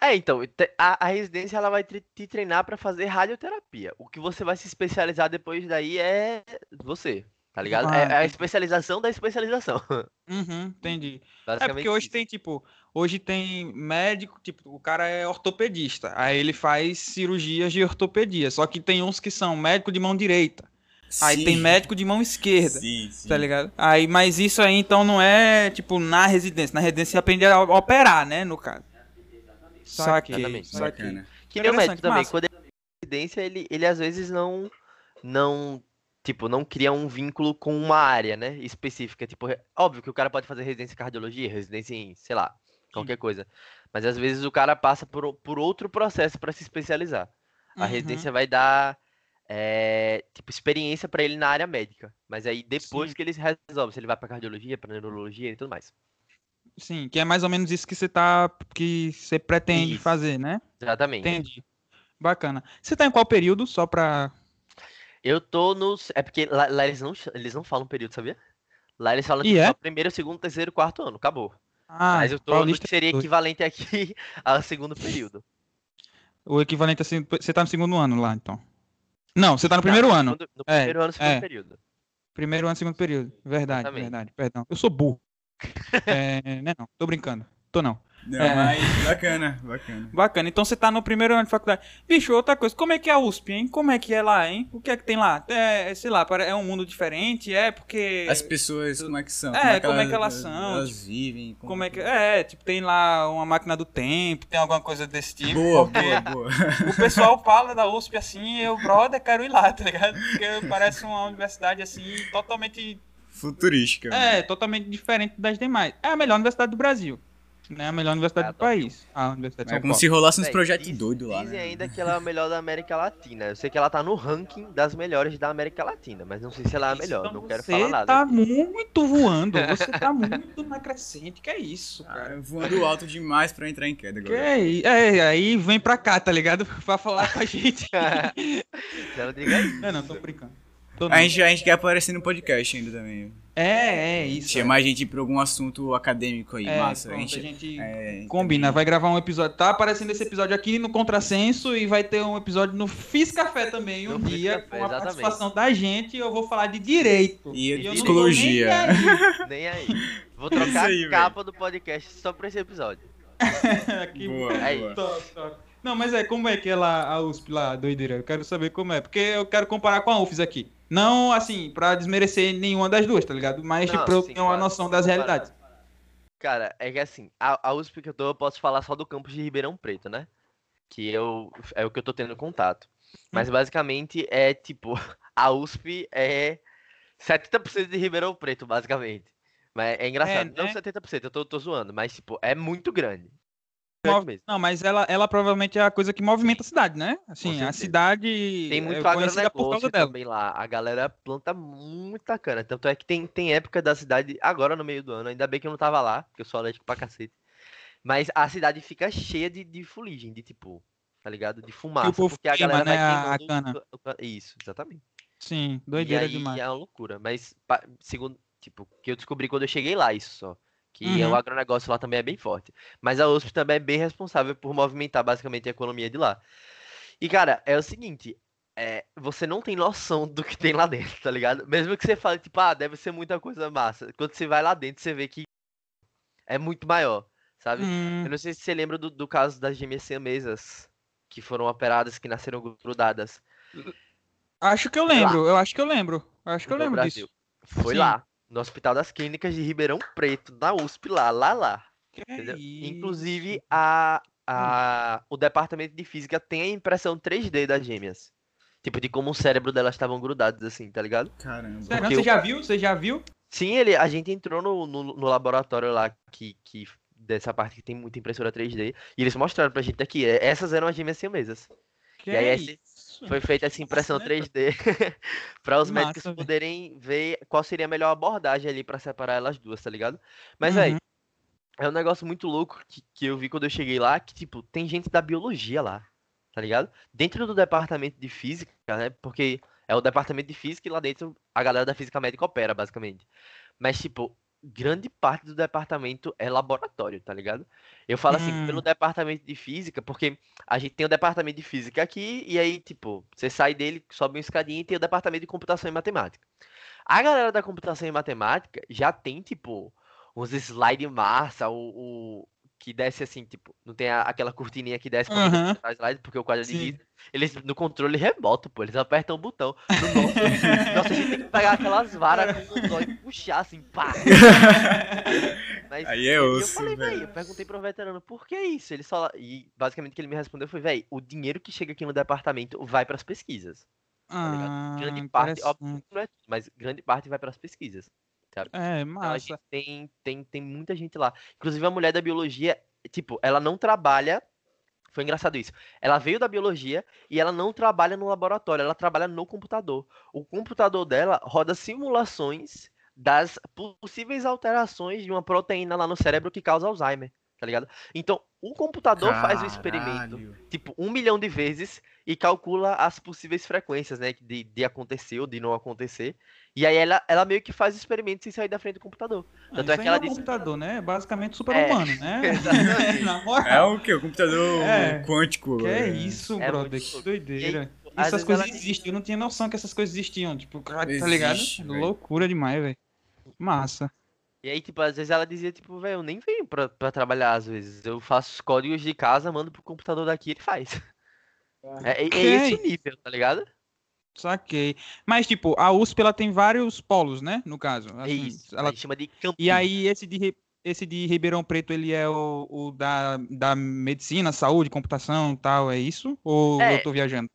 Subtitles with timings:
[0.00, 0.40] É, então,
[0.78, 3.92] a, a residência ela vai te, treinar para fazer radioterapia.
[3.98, 6.42] O que você vai se especializar depois daí é
[6.82, 7.88] você, tá ligado?
[7.88, 9.80] Ah, é, é a especialização da especialização.
[10.30, 11.20] Uhum, entendi.
[11.44, 12.12] É porque hoje isso.
[12.12, 12.64] tem, tipo,
[12.94, 18.64] hoje tem médico, tipo, o cara é ortopedista, aí ele faz cirurgias de ortopedia, só
[18.64, 20.69] que tem uns que são médico de mão direita,
[21.22, 21.44] aí Sim.
[21.44, 23.28] tem médico de mão esquerda, Sim, sim.
[23.28, 23.72] tá ligado?
[23.76, 27.60] Aí, mas isso aí então não é, tipo, na residência, na residência você aprende a
[27.62, 28.84] operar, né, no caso.
[29.84, 30.68] Saquei, Exatamente.
[30.68, 31.04] saquei.
[31.06, 31.26] Bacana.
[31.48, 32.30] Que nem o médico também, massa.
[32.30, 32.70] quando ele é
[33.04, 34.70] residência, ele, ele às vezes não,
[35.22, 35.82] não,
[36.22, 39.26] tipo, não cria um vínculo com uma área, né, específica.
[39.26, 42.54] Tipo, é óbvio que o cara pode fazer residência em cardiologia, residência em, sei lá,
[42.92, 43.46] qualquer coisa.
[43.92, 47.28] Mas às vezes o cara passa por, por outro processo para se especializar.
[47.76, 47.90] A Uhum.
[47.90, 48.96] residência vai dar,
[49.50, 52.14] é, tipo, experiência para ele na área médica.
[52.28, 53.14] Mas aí depois Sim.
[53.16, 55.92] que ele resolve, se ele vai para cardiologia, para neurologia e tudo mais.
[56.78, 60.02] Sim, que é mais ou menos isso que você tá, que você pretende Isso.
[60.02, 60.60] fazer, né?
[60.80, 61.28] Exatamente.
[61.28, 61.64] Entendi.
[62.20, 62.62] Bacana.
[62.80, 64.32] Você tá em qual período, só pra...
[65.22, 66.10] Eu tô nos.
[66.14, 68.36] É porque lá, lá eles, não, eles não falam período, sabia?
[68.98, 69.72] Lá eles falam E tipo, é?
[69.74, 71.54] primeiro, segundo, terceiro, quarto ano, acabou.
[71.88, 73.24] Ah, Mas eu tô no que seria dois.
[73.24, 75.44] equivalente aqui ao segundo período.
[76.44, 78.60] O equivalente assim, você tá no segundo ano lá, então.
[79.36, 80.30] Não, você tá no primeiro Não, ano.
[80.32, 81.40] segundo- no É, primeiro ano, segundo é.
[81.40, 81.78] período.
[82.34, 83.32] Primeiro ano, segundo período.
[83.44, 84.02] Verdade, Exatamente.
[84.02, 84.66] verdade, perdão.
[84.68, 85.20] Eu sou burro.
[86.06, 87.44] é, né, não, tô brincando.
[87.70, 87.98] Tô não.
[88.26, 88.54] Não, É.
[88.54, 90.10] mas bacana, bacana.
[90.12, 90.48] Bacana.
[90.48, 91.82] Então você tá no primeiro ano de faculdade.
[92.08, 92.74] Bicho, outra coisa.
[92.74, 93.68] Como é que é a USP, hein?
[93.68, 94.68] Como é que é lá, hein?
[94.72, 95.44] O que é que tem lá?
[95.48, 97.54] É, sei lá, é um mundo diferente?
[97.54, 98.26] É porque...
[98.28, 99.54] As pessoas, como é que são?
[99.54, 101.56] É, como é que elas são, Elas tipo, vivem.
[101.60, 102.00] Como é que...
[102.00, 105.54] É, tipo, tem lá uma máquina do tempo, tem alguma coisa desse tipo.
[105.54, 106.48] Boa, boa, boa.
[106.90, 110.18] O pessoal fala da USP assim, eu, brother, quero ir lá, tá ligado?
[110.18, 114.14] Porque parece uma universidade assim, totalmente Futurística.
[114.14, 115.94] É, totalmente diferente das demais.
[116.02, 117.18] É a melhor universidade do Brasil.
[117.70, 117.86] Né?
[117.86, 118.64] A melhor universidade Ah, do tá.
[118.66, 119.06] país.
[119.14, 120.00] A Universidade de É São como Paulo.
[120.00, 121.64] se rolasse uns projetos diz- doidos lá, Dizem né?
[121.66, 123.44] ainda que ela é a melhor da América Latina.
[123.44, 126.64] Eu sei que ela tá no ranking das melhores da América Latina, mas não sei
[126.64, 127.20] se ela é a melhor.
[127.26, 128.06] Então não quero você falar nada.
[128.06, 128.32] tá aqui.
[128.32, 129.56] muito voando.
[129.70, 131.40] Você tá muito na crescente.
[131.40, 132.34] Que é isso, cara?
[132.36, 134.48] Ah, voando alto demais pra entrar em queda Que agora.
[134.48, 134.86] é isso?
[134.88, 136.66] É, aí vem pra cá, tá ligado?
[136.84, 137.88] Pra falar com a gente.
[137.88, 138.64] Você
[139.80, 140.50] não não, não, tô brincando.
[140.98, 141.06] Tô.
[141.06, 143.32] A gente, a gente quer aparecer no podcast ainda também.
[143.60, 144.48] É, é isso.
[144.48, 147.08] Chamar a gente pra algum assunto acadêmico aí, é, massa.
[147.08, 149.56] pronto, a gente, a gente é, Combina, vai gravar um episódio.
[149.56, 153.66] Tá aparecendo esse episódio aqui no Contrassenso e vai ter um episódio no Fiz Café
[153.66, 155.02] também um No Fiz dia Café, com a exatamente.
[155.02, 156.16] participação da gente.
[156.16, 157.52] Eu vou falar de direito.
[157.54, 158.66] E tô psicologia.
[158.66, 159.38] nem aí.
[159.48, 159.86] Nem aí.
[160.36, 163.02] Vou trocar aí, a capa do podcast só pra esse episódio.
[164.14, 164.94] Que Boa, É boa.
[164.94, 165.56] top, top.
[165.82, 168.16] Não, mas é, como é que é lá a USP lá, doideira?
[168.16, 170.70] Eu quero saber como é, porque eu quero comparar com a UFES aqui.
[170.90, 173.62] Não, assim, pra desmerecer nenhuma das duas, tá ligado?
[173.64, 174.60] Mas Não, pra eu ter uma claro.
[174.60, 175.52] noção das realidades.
[176.38, 179.06] Cara, é que assim, a, a USP que eu tô, eu posso falar só do
[179.06, 180.26] campus de Ribeirão Preto, né?
[180.88, 182.88] Que eu, é o que eu tô tendo contato.
[183.30, 183.52] Mas Hum.
[183.52, 184.94] basicamente é tipo,
[185.36, 186.58] a USP é
[187.18, 189.30] 70% de Ribeirão Preto, basicamente.
[189.74, 190.72] Mas é engraçado, não né?
[190.72, 193.30] 70%, eu tô, tô zoando, mas tipo, é muito grande.
[194.04, 194.42] Mov- Grande mesmo.
[194.46, 197.18] Não, mas ela, ela provavelmente é a coisa que movimenta a cidade, né?
[197.28, 200.06] Assim, a cidade Tem é muito conhecida por causa agronegócio dela.
[200.06, 200.50] também lá.
[200.52, 202.64] A galera planta muita cana.
[202.64, 205.60] Tanto é que tem, tem época da cidade, agora no meio do ano, ainda bem
[205.60, 207.32] que eu não tava lá, porque eu sou alérgico pra cacete.
[208.02, 210.82] Mas a cidade fica cheia de, de fuligem, de tipo,
[211.22, 211.60] tá ligado?
[211.62, 212.12] De fumaça.
[212.12, 213.82] povo porque a galera né, vai a- cana.
[214.18, 215.02] Isso, exatamente.
[215.38, 216.60] Sim, E doideira aí demais.
[216.60, 217.18] é uma loucura.
[217.18, 217.54] Mas,
[218.00, 220.56] segundo, tipo, que eu descobri quando eu cheguei lá, isso só.
[220.92, 221.32] Que é Uhum.
[221.32, 222.72] o agronegócio lá também é bem forte.
[223.00, 226.40] Mas a USP também é bem responsável por movimentar basicamente a economia de lá.
[227.20, 228.36] E, cara, é o seguinte.
[228.76, 231.66] É, você não tem noção do que tem lá dentro, tá ligado?
[231.66, 234.12] Mesmo que você fale, tipo, ah, deve ser muita coisa massa.
[234.14, 235.44] Quando você vai lá dentro, você vê que
[236.46, 237.26] é muito maior,
[237.58, 237.82] sabe?
[237.84, 240.88] Hum, Eu não sei se você lembra do, do caso das gêmeas siamesas,
[241.28, 243.42] que foram operadas, que nasceram grudadas.
[244.60, 246.24] acho que eu lembro, eu acho que eu lembro.
[246.44, 247.26] Acho que eu lembro Brasil.
[247.26, 247.30] disso.
[247.64, 247.98] Foi Sim.
[247.98, 251.84] lá, no Hospital das Clínicas de Ribeirão Preto, na USP, lá, lá, lá.
[252.12, 252.56] Que entendeu?
[252.56, 252.84] isso?
[252.92, 258.32] Inclusive, a, a, o departamento de física tem a impressão 3D das gêmeas.
[258.82, 261.30] Tipo, de como o cérebro delas estavam grudados, assim, tá ligado?
[261.38, 261.78] Caramba.
[261.86, 262.62] Porque você eu- já viu?
[262.62, 263.22] Você já viu?
[263.50, 267.82] Sim, ele, a gente entrou no, no, no laboratório lá, que, que dessa parte que
[267.82, 271.18] tem muita impressora 3D, e eles mostraram pra gente aqui, é, essas eram as gêmeas
[271.18, 271.68] siamesas.
[272.18, 272.56] Que E aí, é?
[273.26, 274.70] Foi feita essa impressão Massa, né, 3D
[275.62, 276.36] para os médicos velho.
[276.36, 280.18] poderem ver qual seria a melhor abordagem ali pra separar elas duas, tá ligado?
[280.58, 280.74] Mas, Uhum.
[280.74, 280.98] velho,
[281.78, 284.62] é um negócio muito louco que, que eu vi quando eu cheguei lá, que, tipo,
[284.64, 286.06] tem gente da biologia lá,
[286.54, 286.90] tá ligado?
[287.12, 289.10] Dentro do departamento de física, né?
[289.10, 292.74] Porque é o departamento de física e lá dentro a galera da física médica opera,
[292.74, 293.26] basicamente.
[293.78, 297.66] Mas, tipo, grande parte do departamento é laboratório, tá ligado?
[298.08, 298.66] Eu falo assim, Hum.
[298.66, 302.80] pelo departamento de física, porque a gente tem o departamento de física aqui, e aí,
[302.80, 306.46] tipo, você sai dele, sobe uma escadinha e tem o departamento de computação e matemática.
[307.04, 309.92] A galera da computação e matemática já tem, tipo,
[310.36, 312.48] uns slide massa, o, o-
[312.80, 315.74] que desce assim, tipo, não tem a- aquela cortininha que desce pra Aham.
[315.74, 317.04] botar slide, porque o quadro é dividido.
[317.32, 319.76] Eles, no controle remoto, pô, eles apertam o botão.
[319.98, 320.34] No nosso,
[320.94, 324.14] nossa, a gente tem que pegar aquelas varas com o zóio e puxar assim, pá.
[325.88, 327.22] Mas, Aí é e eu osso, falei, velho.
[327.24, 328.94] eu perguntei pro veterano, por que isso?
[328.94, 329.28] Ele só.
[329.34, 332.12] E basicamente o que ele me respondeu foi, velho, o dinheiro que chega aqui no
[332.12, 333.86] departamento vai pras pesquisas.
[334.50, 334.72] ligado?
[334.72, 338.10] Ah, Grande parte, óbvio, não é mas grande parte vai pras pesquisas.
[338.72, 339.38] É, Então, massa.
[339.38, 341.32] gente tem, tem, tem muita gente lá.
[341.56, 344.42] Inclusive a mulher da biologia, tipo, ela não trabalha.
[345.12, 345.72] Foi engraçado isso.
[346.00, 350.06] Ela veio da biologia e ela não trabalha no laboratório, ela trabalha no computador.
[350.32, 356.62] O computador dela roda simulações das possíveis alterações de uma proteína lá no cérebro que
[356.62, 357.86] causa Alzheimer, tá ligado?
[358.14, 360.56] Então, o computador faz o experimento Caralho.
[360.70, 364.34] tipo, um milhão de vezes e calcula as possíveis frequências, né?
[364.40, 366.34] De, de acontecer ou de não acontecer.
[366.74, 369.44] E aí ela, ela meio que faz o experimento sem sair da frente do computador.
[369.70, 370.96] Ah, Tanto isso é que ela é um disse- computador, né?
[370.96, 372.42] É basicamente super-humano, né?
[373.24, 373.66] Na moral.
[373.66, 374.12] É o que?
[374.14, 375.22] O computador É.
[375.26, 375.78] quântico.
[375.78, 376.08] Que é é.
[376.10, 377.00] isso, É brother?
[377.00, 377.28] Que louco.
[377.28, 377.90] E aí, doideira.
[378.16, 379.08] essas coisas ela- existem.
[379.08, 380.56] Eu não tinha noção que essas coisas existiam.
[380.56, 381.54] Tipo, tá ligado?
[381.54, 382.00] Existe, velho.
[382.00, 382.96] Loucura demais, velho.
[383.58, 384.10] Massa.
[384.62, 387.54] E aí, tipo, às vezes ela dizia, tipo, velho, eu nem venho pra, pra trabalhar
[387.54, 388.04] às vezes.
[388.04, 391.00] Eu faço os códigos de casa, mando pro computador daqui e ele faz.
[392.04, 393.66] É, é, é esse o nível, tá ligado?
[394.36, 394.96] Saquei.
[395.26, 397.62] Mas, tipo, a USP ela tem vários polos, né?
[397.64, 398.08] No caso.
[398.18, 398.76] É Assim, isso.
[398.76, 399.56] ela chama de campus.
[399.58, 404.52] E aí, esse de, esse de Ribeirão Preto, ele é o, o da, da medicina,
[404.52, 406.38] saúde, computação e tal, é isso?
[406.44, 406.96] Ou É.
[406.96, 407.48] eu tô viajando?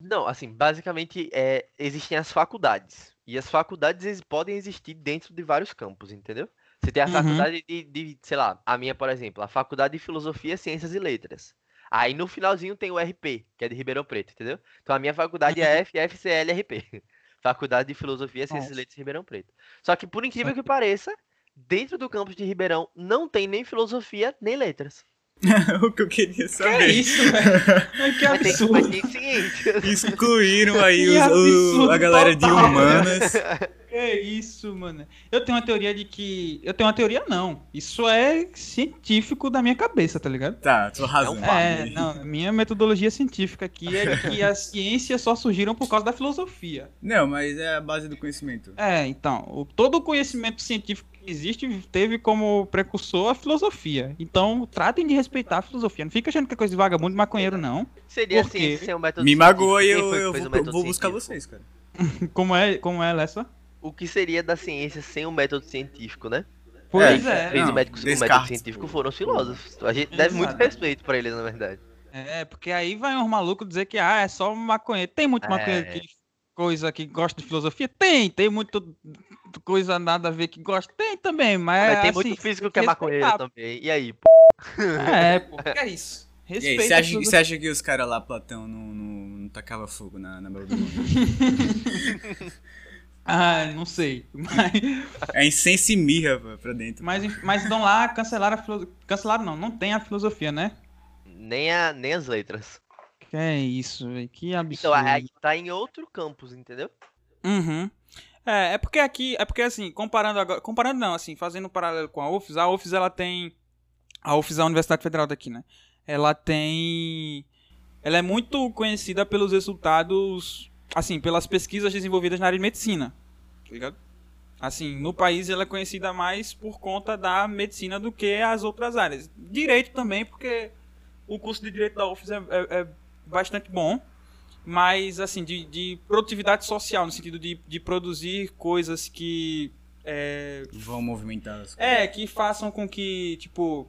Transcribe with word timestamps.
Não, 0.00 0.26
assim, 0.26 0.52
basicamente 0.52 1.30
é, 1.32 1.66
existem 1.78 2.18
as 2.18 2.30
faculdades. 2.30 3.13
E 3.26 3.38
as 3.38 3.48
faculdades 3.50 4.20
podem 4.22 4.56
existir 4.56 4.94
dentro 4.94 5.34
de 5.34 5.42
vários 5.42 5.72
campos, 5.72 6.12
entendeu? 6.12 6.48
Você 6.82 6.92
tem 6.92 7.02
a 7.02 7.06
Uhum. 7.06 7.46
faculdade 7.46 7.64
de, 7.66 7.84
de, 7.84 8.18
sei 8.22 8.36
lá, 8.36 8.62
a 8.66 8.76
minha, 8.76 8.94
por 8.94 9.08
exemplo, 9.08 9.42
a 9.42 9.48
faculdade 9.48 9.92
de 9.92 9.98
Filosofia, 9.98 10.56
Ciências 10.56 10.94
e 10.94 10.98
Letras. 10.98 11.54
Aí 11.90 12.12
no 12.14 12.26
finalzinho 12.26 12.76
tem 12.76 12.90
o 12.90 12.98
RP, 12.98 13.46
que 13.56 13.64
é 13.64 13.68
de 13.68 13.74
Ribeirão 13.74 14.04
Preto, 14.04 14.32
entendeu? 14.32 14.58
Então 14.82 14.94
a 14.94 14.98
minha 14.98 15.14
faculdade 15.14 15.60
é 15.60 15.78
a 15.78 15.80
FFCLRP. 15.84 16.82
Faculdade 17.42 17.88
de 17.88 17.94
Filosofia, 17.94 18.46
Ciências 18.46 18.72
e. 18.72 18.74
Letras 18.74 18.94
de 18.94 19.00
Ribeirão 19.00 19.22
Preto. 19.24 19.52
Só 19.82 19.94
que 19.96 20.06
por 20.06 20.24
incrível 20.24 20.54
que 20.54 20.62
pareça, 20.62 21.14
dentro 21.54 21.98
do 21.98 22.08
campus 22.08 22.34
de 22.34 22.44
Ribeirão 22.44 22.88
não 22.96 23.28
tem 23.28 23.46
nem 23.46 23.64
filosofia 23.64 24.34
nem 24.40 24.56
letras. 24.56 25.04
o 25.82 25.90
que 25.92 26.02
eu 26.02 26.08
queria 26.08 26.34
Que 26.34 26.48
saber. 26.48 26.86
isso, 26.86 27.18
velho? 27.30 27.60
Que 27.60 27.98
Mas 27.98 28.18
tem, 28.18 28.28
absurdo. 28.50 28.72
mas 28.72 28.86
tem 28.88 29.02
ciências. 29.06 29.84
Excluíram 29.84 30.82
aí 30.82 31.04
Que 31.04 31.18
os- 31.18 31.74
o- 31.78 31.90
a 31.90 31.98
galera 31.98 32.34
de 32.34 32.40
total, 32.40 32.66
humanas. 32.66 33.32
Que 33.90 34.12
isso, 34.20 34.74
mano. 34.74 35.06
Eu 35.30 35.44
tenho 35.44 35.56
uma 35.58 35.64
teoria 35.64 35.94
de 35.94 36.04
que. 36.04 36.60
Eu 36.64 36.72
tenho 36.74 36.86
uma 36.88 36.94
teoria, 36.94 37.22
não. 37.28 37.62
Isso 37.72 38.08
é 38.08 38.48
científico 38.54 39.48
da 39.50 39.62
minha 39.62 39.74
cabeça, 39.76 40.18
tá 40.18 40.28
ligado? 40.28 40.56
Tá, 40.56 40.90
tô 40.90 41.04
razão. 41.06 41.36
fato. 41.36 41.52
É, 41.52 41.90
não, 41.90 42.24
minha 42.24 42.50
metodologia 42.50 43.10
científica 43.10 43.66
aqui 43.66 43.94
é 43.96 44.16
de 44.16 44.22
que 44.30 44.42
as 44.42 44.66
ciências 44.66 45.20
só 45.20 45.36
surgiram 45.36 45.74
por 45.76 45.88
causa 45.88 46.04
da 46.06 46.12
filosofia. 46.12 46.90
Não, 47.02 47.26
mas 47.26 47.56
é 47.58 47.76
a 47.76 47.80
base 47.80 48.08
do 48.08 48.16
conhecimento. 48.16 48.72
É, 48.76 49.06
então, 49.06 49.44
o- 49.48 49.64
todo 49.64 49.96
o 49.96 50.00
conhecimento 50.02 50.60
científico 50.62 51.08
que 51.12 51.13
existe 51.26 51.66
teve 51.90 52.18
como 52.18 52.66
precursor 52.66 53.30
a 53.30 53.34
filosofia. 53.34 54.14
Então, 54.18 54.66
tratem 54.70 55.06
de 55.06 55.14
respeitar 55.14 55.58
a 55.58 55.62
filosofia. 55.62 56.04
Não 56.04 56.12
fica 56.12 56.30
achando 56.30 56.46
que 56.46 56.54
é 56.54 56.56
coisa 56.56 56.70
de 56.70 56.76
vagabundo 56.76 57.14
e 57.14 57.16
maconheiro, 57.16 57.56
não. 57.58 57.86
Seria 58.08 58.44
ciência 58.44 58.86
sem 58.86 58.94
o 58.94 58.98
método 58.98 59.24
Me 59.24 59.34
magoa 59.36 59.82
e 59.82 59.86
científico. 59.88 60.14
eu, 60.16 60.34
eu 60.36 60.50
vou, 60.50 60.72
vou 60.72 60.84
buscar 60.84 61.08
vocês, 61.08 61.46
cara. 61.46 61.62
Como 62.34 62.54
é, 62.56 62.76
como 62.78 63.02
é 63.02 63.12
Lessa? 63.12 63.46
O 63.80 63.92
que 63.92 64.08
seria 64.08 64.42
da 64.42 64.56
ciência 64.56 65.00
sem 65.02 65.26
o 65.26 65.30
método 65.30 65.64
científico, 65.64 66.28
né? 66.28 66.44
Pois 66.90 67.24
É, 67.26 67.46
é. 67.46 67.50
Fez 67.50 67.62
não, 67.64 67.70
o 67.70 67.74
método, 67.74 67.96
o 67.96 68.00
método 68.04 68.20
Descartes. 68.20 68.48
científico 68.48 68.86
foram 68.88 69.10
os 69.10 69.16
filósofos. 69.16 69.78
A 69.82 69.92
gente 69.92 70.16
deve 70.16 70.34
muito 70.34 70.50
Exato. 70.50 70.64
respeito 70.64 71.04
pra 71.04 71.18
eles, 71.18 71.32
na 71.34 71.42
verdade. 71.42 71.80
É, 72.12 72.44
porque 72.44 72.70
aí 72.70 72.94
vai 72.94 73.16
uns 73.16 73.28
malucos 73.28 73.66
dizer 73.68 73.86
que 73.86 73.98
ah, 73.98 74.20
é 74.22 74.28
só 74.28 74.54
maconheiro. 74.54 75.10
Tem 75.14 75.26
muito 75.26 75.48
maconheiro 75.50 75.86
É. 75.88 75.92
que 75.98 76.06
coisa 76.54 76.92
que 76.92 77.04
gosta 77.04 77.40
de 77.40 77.46
filosofia? 77.46 77.88
Tem, 77.88 78.30
tem 78.30 78.48
muito 78.48 78.94
coisa 79.60 79.98
nada 79.98 80.28
a 80.28 80.30
ver 80.30 80.48
que 80.48 80.62
gosta? 80.62 80.92
Tem 80.96 81.16
também, 81.16 81.58
mas, 81.58 81.92
Mas 81.92 82.00
tem 82.00 82.10
assim, 82.10 82.28
muito 82.28 82.40
físico 82.40 82.70
que 82.70 82.78
é 82.78 82.82
maconheiro 82.82 83.32
também. 83.36 83.82
E 83.82 83.90
aí, 83.90 84.12
pô? 84.12 84.28
É, 85.06 85.38
pô, 85.40 85.56
que 85.62 85.78
é 85.78 85.86
isso. 85.88 86.28
Aí, 86.48 86.54
Respeita 86.54 86.82
você 86.82 86.94
acha, 86.94 87.18
você 87.20 87.36
acha 87.36 87.58
que 87.58 87.68
os 87.68 87.80
caras 87.80 88.06
lá, 88.08 88.20
Platão, 88.20 88.68
não, 88.68 88.78
não, 88.94 89.38
não 89.38 89.48
tacava 89.48 89.86
fogo 89.88 90.18
na, 90.18 90.40
na 90.40 90.50
Babilônia? 90.50 91.04
Ah, 93.24 93.66
não 93.74 93.86
sei. 93.86 94.28
Mas, 94.32 94.72
é 95.32 95.46
incenso 95.46 95.92
e 95.92 95.96
mirra 95.96 96.38
pô, 96.38 96.58
pra 96.58 96.72
dentro. 96.74 97.04
mas, 97.04 97.42
mas 97.42 97.64
então 97.64 97.80
lá 97.82 98.08
cancelaram 98.08 98.56
a 98.56 98.62
filosofia. 98.62 98.94
Cancelaram 99.06 99.44
não, 99.44 99.56
não 99.56 99.70
tem 99.70 99.94
a 99.94 100.00
filosofia, 100.00 100.52
né? 100.52 100.76
Nem, 101.24 101.72
a, 101.72 101.92
nem 101.92 102.12
as 102.14 102.26
letras. 102.26 102.80
Que 103.18 103.36
é 103.36 103.58
isso, 103.58 104.08
velho. 104.08 104.28
Que 104.28 104.54
Então, 104.70 104.92
absurdo. 104.94 104.94
aí 104.94 105.28
tá 105.40 105.56
em 105.56 105.70
outro 105.70 106.06
campus, 106.06 106.52
entendeu? 106.52 106.90
Uhum. 107.44 107.90
É, 108.46 108.74
é 108.74 108.78
porque 108.78 108.98
aqui, 108.98 109.36
é 109.38 109.44
porque 109.44 109.62
assim, 109.62 109.90
comparando 109.90 110.38
agora, 110.38 110.60
comparando 110.60 111.00
não, 111.00 111.14
assim, 111.14 111.34
fazendo 111.34 111.66
um 111.66 111.70
paralelo 111.70 112.08
com 112.08 112.20
a 112.20 112.28
UFES, 112.30 112.56
a 112.56 112.68
UFES 112.68 112.92
ela 112.92 113.08
tem 113.10 113.54
a 114.22 114.36
UFES 114.36 114.58
é 114.58 114.62
a 114.62 114.66
Universidade 114.66 115.02
Federal 115.02 115.26
daqui, 115.26 115.50
né? 115.50 115.64
Ela 116.06 116.34
tem 116.34 117.44
ela 118.02 118.18
é 118.18 118.22
muito 118.22 118.70
conhecida 118.72 119.24
pelos 119.24 119.52
resultados, 119.52 120.70
assim, 120.94 121.18
pelas 121.18 121.46
pesquisas 121.46 121.92
desenvolvidas 121.92 122.38
na 122.38 122.46
área 122.46 122.58
de 122.58 122.62
medicina, 122.62 123.14
tá 123.66 123.72
ligado? 123.72 123.96
Assim, 124.60 124.94
no 124.98 125.12
país 125.12 125.48
ela 125.48 125.62
é 125.62 125.66
conhecida 125.66 126.12
mais 126.12 126.52
por 126.52 126.78
conta 126.78 127.16
da 127.16 127.48
medicina 127.48 127.98
do 127.98 128.12
que 128.12 128.36
as 128.36 128.62
outras 128.62 128.96
áreas. 128.96 129.30
Direito 129.36 129.90
também, 129.92 130.24
porque 130.24 130.70
o 131.26 131.38
curso 131.38 131.62
de 131.62 131.70
direito 131.70 131.96
da 131.96 132.06
UFES 132.06 132.30
é, 132.30 132.36
é- 132.36 132.80
é 132.80 132.86
bastante 133.26 133.70
bom 133.70 133.98
mas 134.64 135.20
assim 135.20 135.44
de, 135.44 135.64
de 135.66 135.98
produtividade 136.08 136.64
social 136.64 137.04
no 137.06 137.12
sentido 137.12 137.38
de, 137.38 137.60
de 137.66 137.80
produzir 137.80 138.50
coisas 138.56 139.08
que 139.08 139.70
é, 140.04 140.64
Vão 140.72 141.00
movimentar 141.00 141.60
as 141.60 141.74
coisas. 141.74 141.78
é 141.78 142.06
que 142.06 142.26
façam 142.26 142.70
com 142.70 142.88
que 142.88 143.36
tipo 143.40 143.88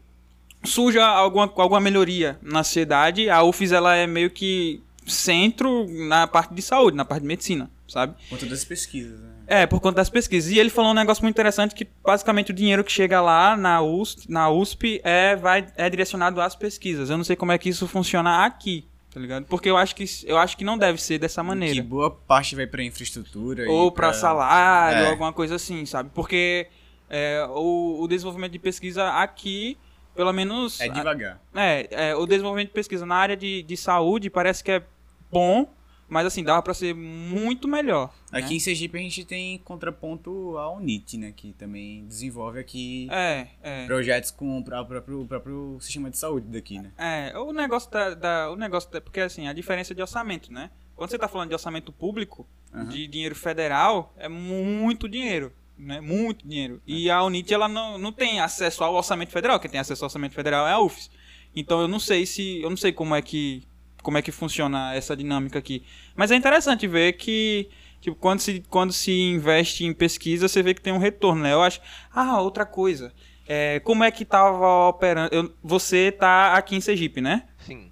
surja 0.63 1.05
alguma 1.05 1.51
alguma 1.57 1.79
melhoria 1.79 2.39
na 2.41 2.63
sociedade 2.63 3.29
a 3.29 3.43
UFES 3.43 3.71
ela 3.71 3.95
é 3.95 4.07
meio 4.07 4.29
que 4.31 4.81
centro 5.05 5.85
na 6.07 6.25
parte 6.25 6.53
de 6.53 6.61
saúde 6.61 6.95
na 6.97 7.05
parte 7.05 7.21
de 7.21 7.27
medicina 7.27 7.69
sabe 7.87 8.15
Por 8.23 8.29
conta 8.37 8.45
das 8.47 8.63
pesquisas, 8.65 9.19
né? 9.19 9.29
é, 9.47 9.65
por 9.67 9.79
conta 9.79 9.97
das 9.97 10.09
pesquisas. 10.09 10.51
E 10.51 10.57
ele 10.57 10.71
falou 10.71 10.89
um 10.89 10.95
negócio 10.95 11.23
muito 11.23 11.35
interessante 11.35 11.75
que 11.75 11.87
basicamente 12.03 12.49
o 12.51 12.53
dinheiro 12.53 12.83
que 12.83 12.91
chega 12.91 13.21
lá 13.21 13.55
na 13.55 13.79
USP, 13.81 14.25
na 14.27 14.49
USP 14.49 14.99
é, 15.03 15.35
vai, 15.35 15.67
é 15.75 15.87
direcionado 15.87 16.41
às 16.41 16.55
pesquisas. 16.55 17.11
Eu 17.11 17.17
não 17.17 17.23
sei 17.23 17.35
como 17.35 17.51
é 17.51 17.57
que 17.59 17.69
isso 17.69 17.87
funciona 17.87 18.43
aqui, 18.43 18.85
tá 19.15 19.19
ligado? 19.21 19.45
Porque 19.45 19.69
eu 19.69 19.77
acho 19.77 19.95
que, 19.95 20.03
eu 20.25 20.37
acho 20.37 20.57
que 20.57 20.65
não 20.65 20.77
deve 20.77 21.01
ser 21.01 21.17
dessa 21.17 21.41
Que 21.41 21.47
maneira. 21.47 21.81
boa 21.81 22.11
parte 22.11 22.53
vai 22.53 22.67
pra 22.67 22.83
infraestrutura. 22.83 23.65
Ou 23.71 23.87
e 23.87 23.91
pra 23.91 24.11
salário, 24.11 25.05
É. 25.05 25.09
alguma 25.09 25.31
coisa 25.31 25.55
assim, 25.55 25.85
sabe? 25.85 26.11
Porque 26.13 26.67
é, 27.09 27.47
o, 27.49 28.01
o 28.01 28.07
desenvolvimento 28.09 28.51
de 28.51 28.59
pesquisa 28.59 29.09
aqui, 29.13 29.77
pelo 30.13 30.33
menos... 30.33 30.81
É 30.81 30.89
devagar. 30.89 31.39
É, 31.55 32.09
é, 32.09 32.15
o 32.15 32.25
desenvolvimento 32.25 32.67
de 32.67 32.73
pesquisa 32.73 33.05
na 33.05 33.15
área 33.15 33.37
de, 33.37 33.63
de 33.63 33.77
saúde 33.77 34.29
parece 34.29 34.61
que 34.61 34.71
é 34.71 34.83
bom, 35.31 35.65
mas 36.07 36.25
assim, 36.27 36.43
dava 36.43 36.61
pra 36.61 36.73
ser 36.73 36.93
muito 36.93 37.67
melhor. 37.67 38.13
Aqui 38.31 38.49
né? 38.49 38.55
em 38.55 38.59
Sergipe 38.59 38.97
a 38.97 39.01
gente 39.01 39.25
tem 39.25 39.57
contraponto 39.59 40.57
à 40.57 40.71
Unit, 40.71 41.17
né? 41.17 41.33
Que 41.35 41.53
também 41.53 42.05
desenvolve 42.05 42.59
aqui 42.59 43.07
É, 43.11 43.47
é. 43.63 43.85
projetos 43.85 44.31
com 44.31 44.59
o 44.59 44.63
próprio, 44.63 45.21
o 45.21 45.27
próprio 45.27 45.77
sistema 45.79 46.09
de 46.09 46.17
saúde 46.17 46.47
daqui, 46.47 46.79
né? 46.79 46.91
É, 46.97 47.37
o 47.37 47.51
negócio 47.53 47.89
da, 47.91 48.13
da- 48.13 48.51
o 48.51 48.55
negócio 48.55 48.91
da, 48.91 49.01
porque 49.01 49.19
assim, 49.19 49.47
a 49.47 49.53
diferença 49.53 49.95
de 49.95 50.01
orçamento, 50.01 50.51
né? 50.53 50.69
Quando 50.95 51.09
você 51.09 51.17
tá 51.17 51.27
falando 51.27 51.49
de 51.49 51.55
orçamento 51.55 51.91
público, 51.91 52.47
Aham. 52.73 52.85
de 52.89 53.07
dinheiro 53.07 53.35
federal, 53.35 54.13
é 54.17 54.29
muito 54.29 55.09
dinheiro, 55.09 55.51
né? 55.77 55.99
Muito 55.99 56.47
dinheiro. 56.47 56.81
E 56.87 57.09
a 57.09 57.21
Unit, 57.23 57.53
ela 57.53 57.67
não, 57.67 57.97
não 57.97 58.11
tem 58.11 58.39
acesso 58.39 58.83
ao 58.83 58.93
orçamento 58.95 59.31
federal, 59.31 59.59
quem 59.59 59.69
tem 59.71 59.79
acesso 59.79 60.03
ao 60.03 60.07
orçamento 60.07 60.33
federal 60.33 60.67
é 60.67 60.71
a 60.71 60.79
UFES. 60.79 61.09
Então 61.55 61.81
eu 61.81 61.87
não 61.87 61.99
sei 61.99 62.25
se, 62.25 62.61
eu 62.61 62.69
não 62.69 62.77
sei 62.77 62.91
como 62.91 63.15
é 63.15 63.21
que, 63.21 63.63
como 64.05 64.17
é 64.17 64.21
que 64.21 64.31
funciona 64.31 64.93
essa 64.93 65.15
dinâmica 65.17 65.59
aqui. 65.59 65.83
Mas 66.15 66.31
é 66.31 66.35
interessante 66.35 66.87
ver 66.87 67.13
que 67.13 67.69
Tipo, 68.05 68.15
quando 68.17 68.39
se, 68.39 68.63
quando 68.69 68.93
se 68.93 69.11
investe 69.11 69.83
em 69.83 69.91
pesquisa, 69.91 70.47
você 70.47 70.61
vê 70.61 70.75
que 70.75 70.81
tem 70.81 70.93
um 70.93 70.99
retorno, 70.99 71.41
né? 71.41 71.53
Eu 71.53 71.63
acho. 71.63 71.81
Ah, 72.13 72.39
outra 72.39 72.63
coisa. 72.63 73.11
É, 73.47 73.79
como 73.79 74.03
é 74.03 74.11
que 74.11 74.23
tava 74.23 74.87
operando? 74.89 75.33
eu- 75.33 75.51
você 75.63 76.11
tá 76.11 76.53
aqui 76.53 76.75
em 76.75 76.81
Sergipe, 76.81 77.19
né? 77.19 77.47
Sim. 77.57 77.91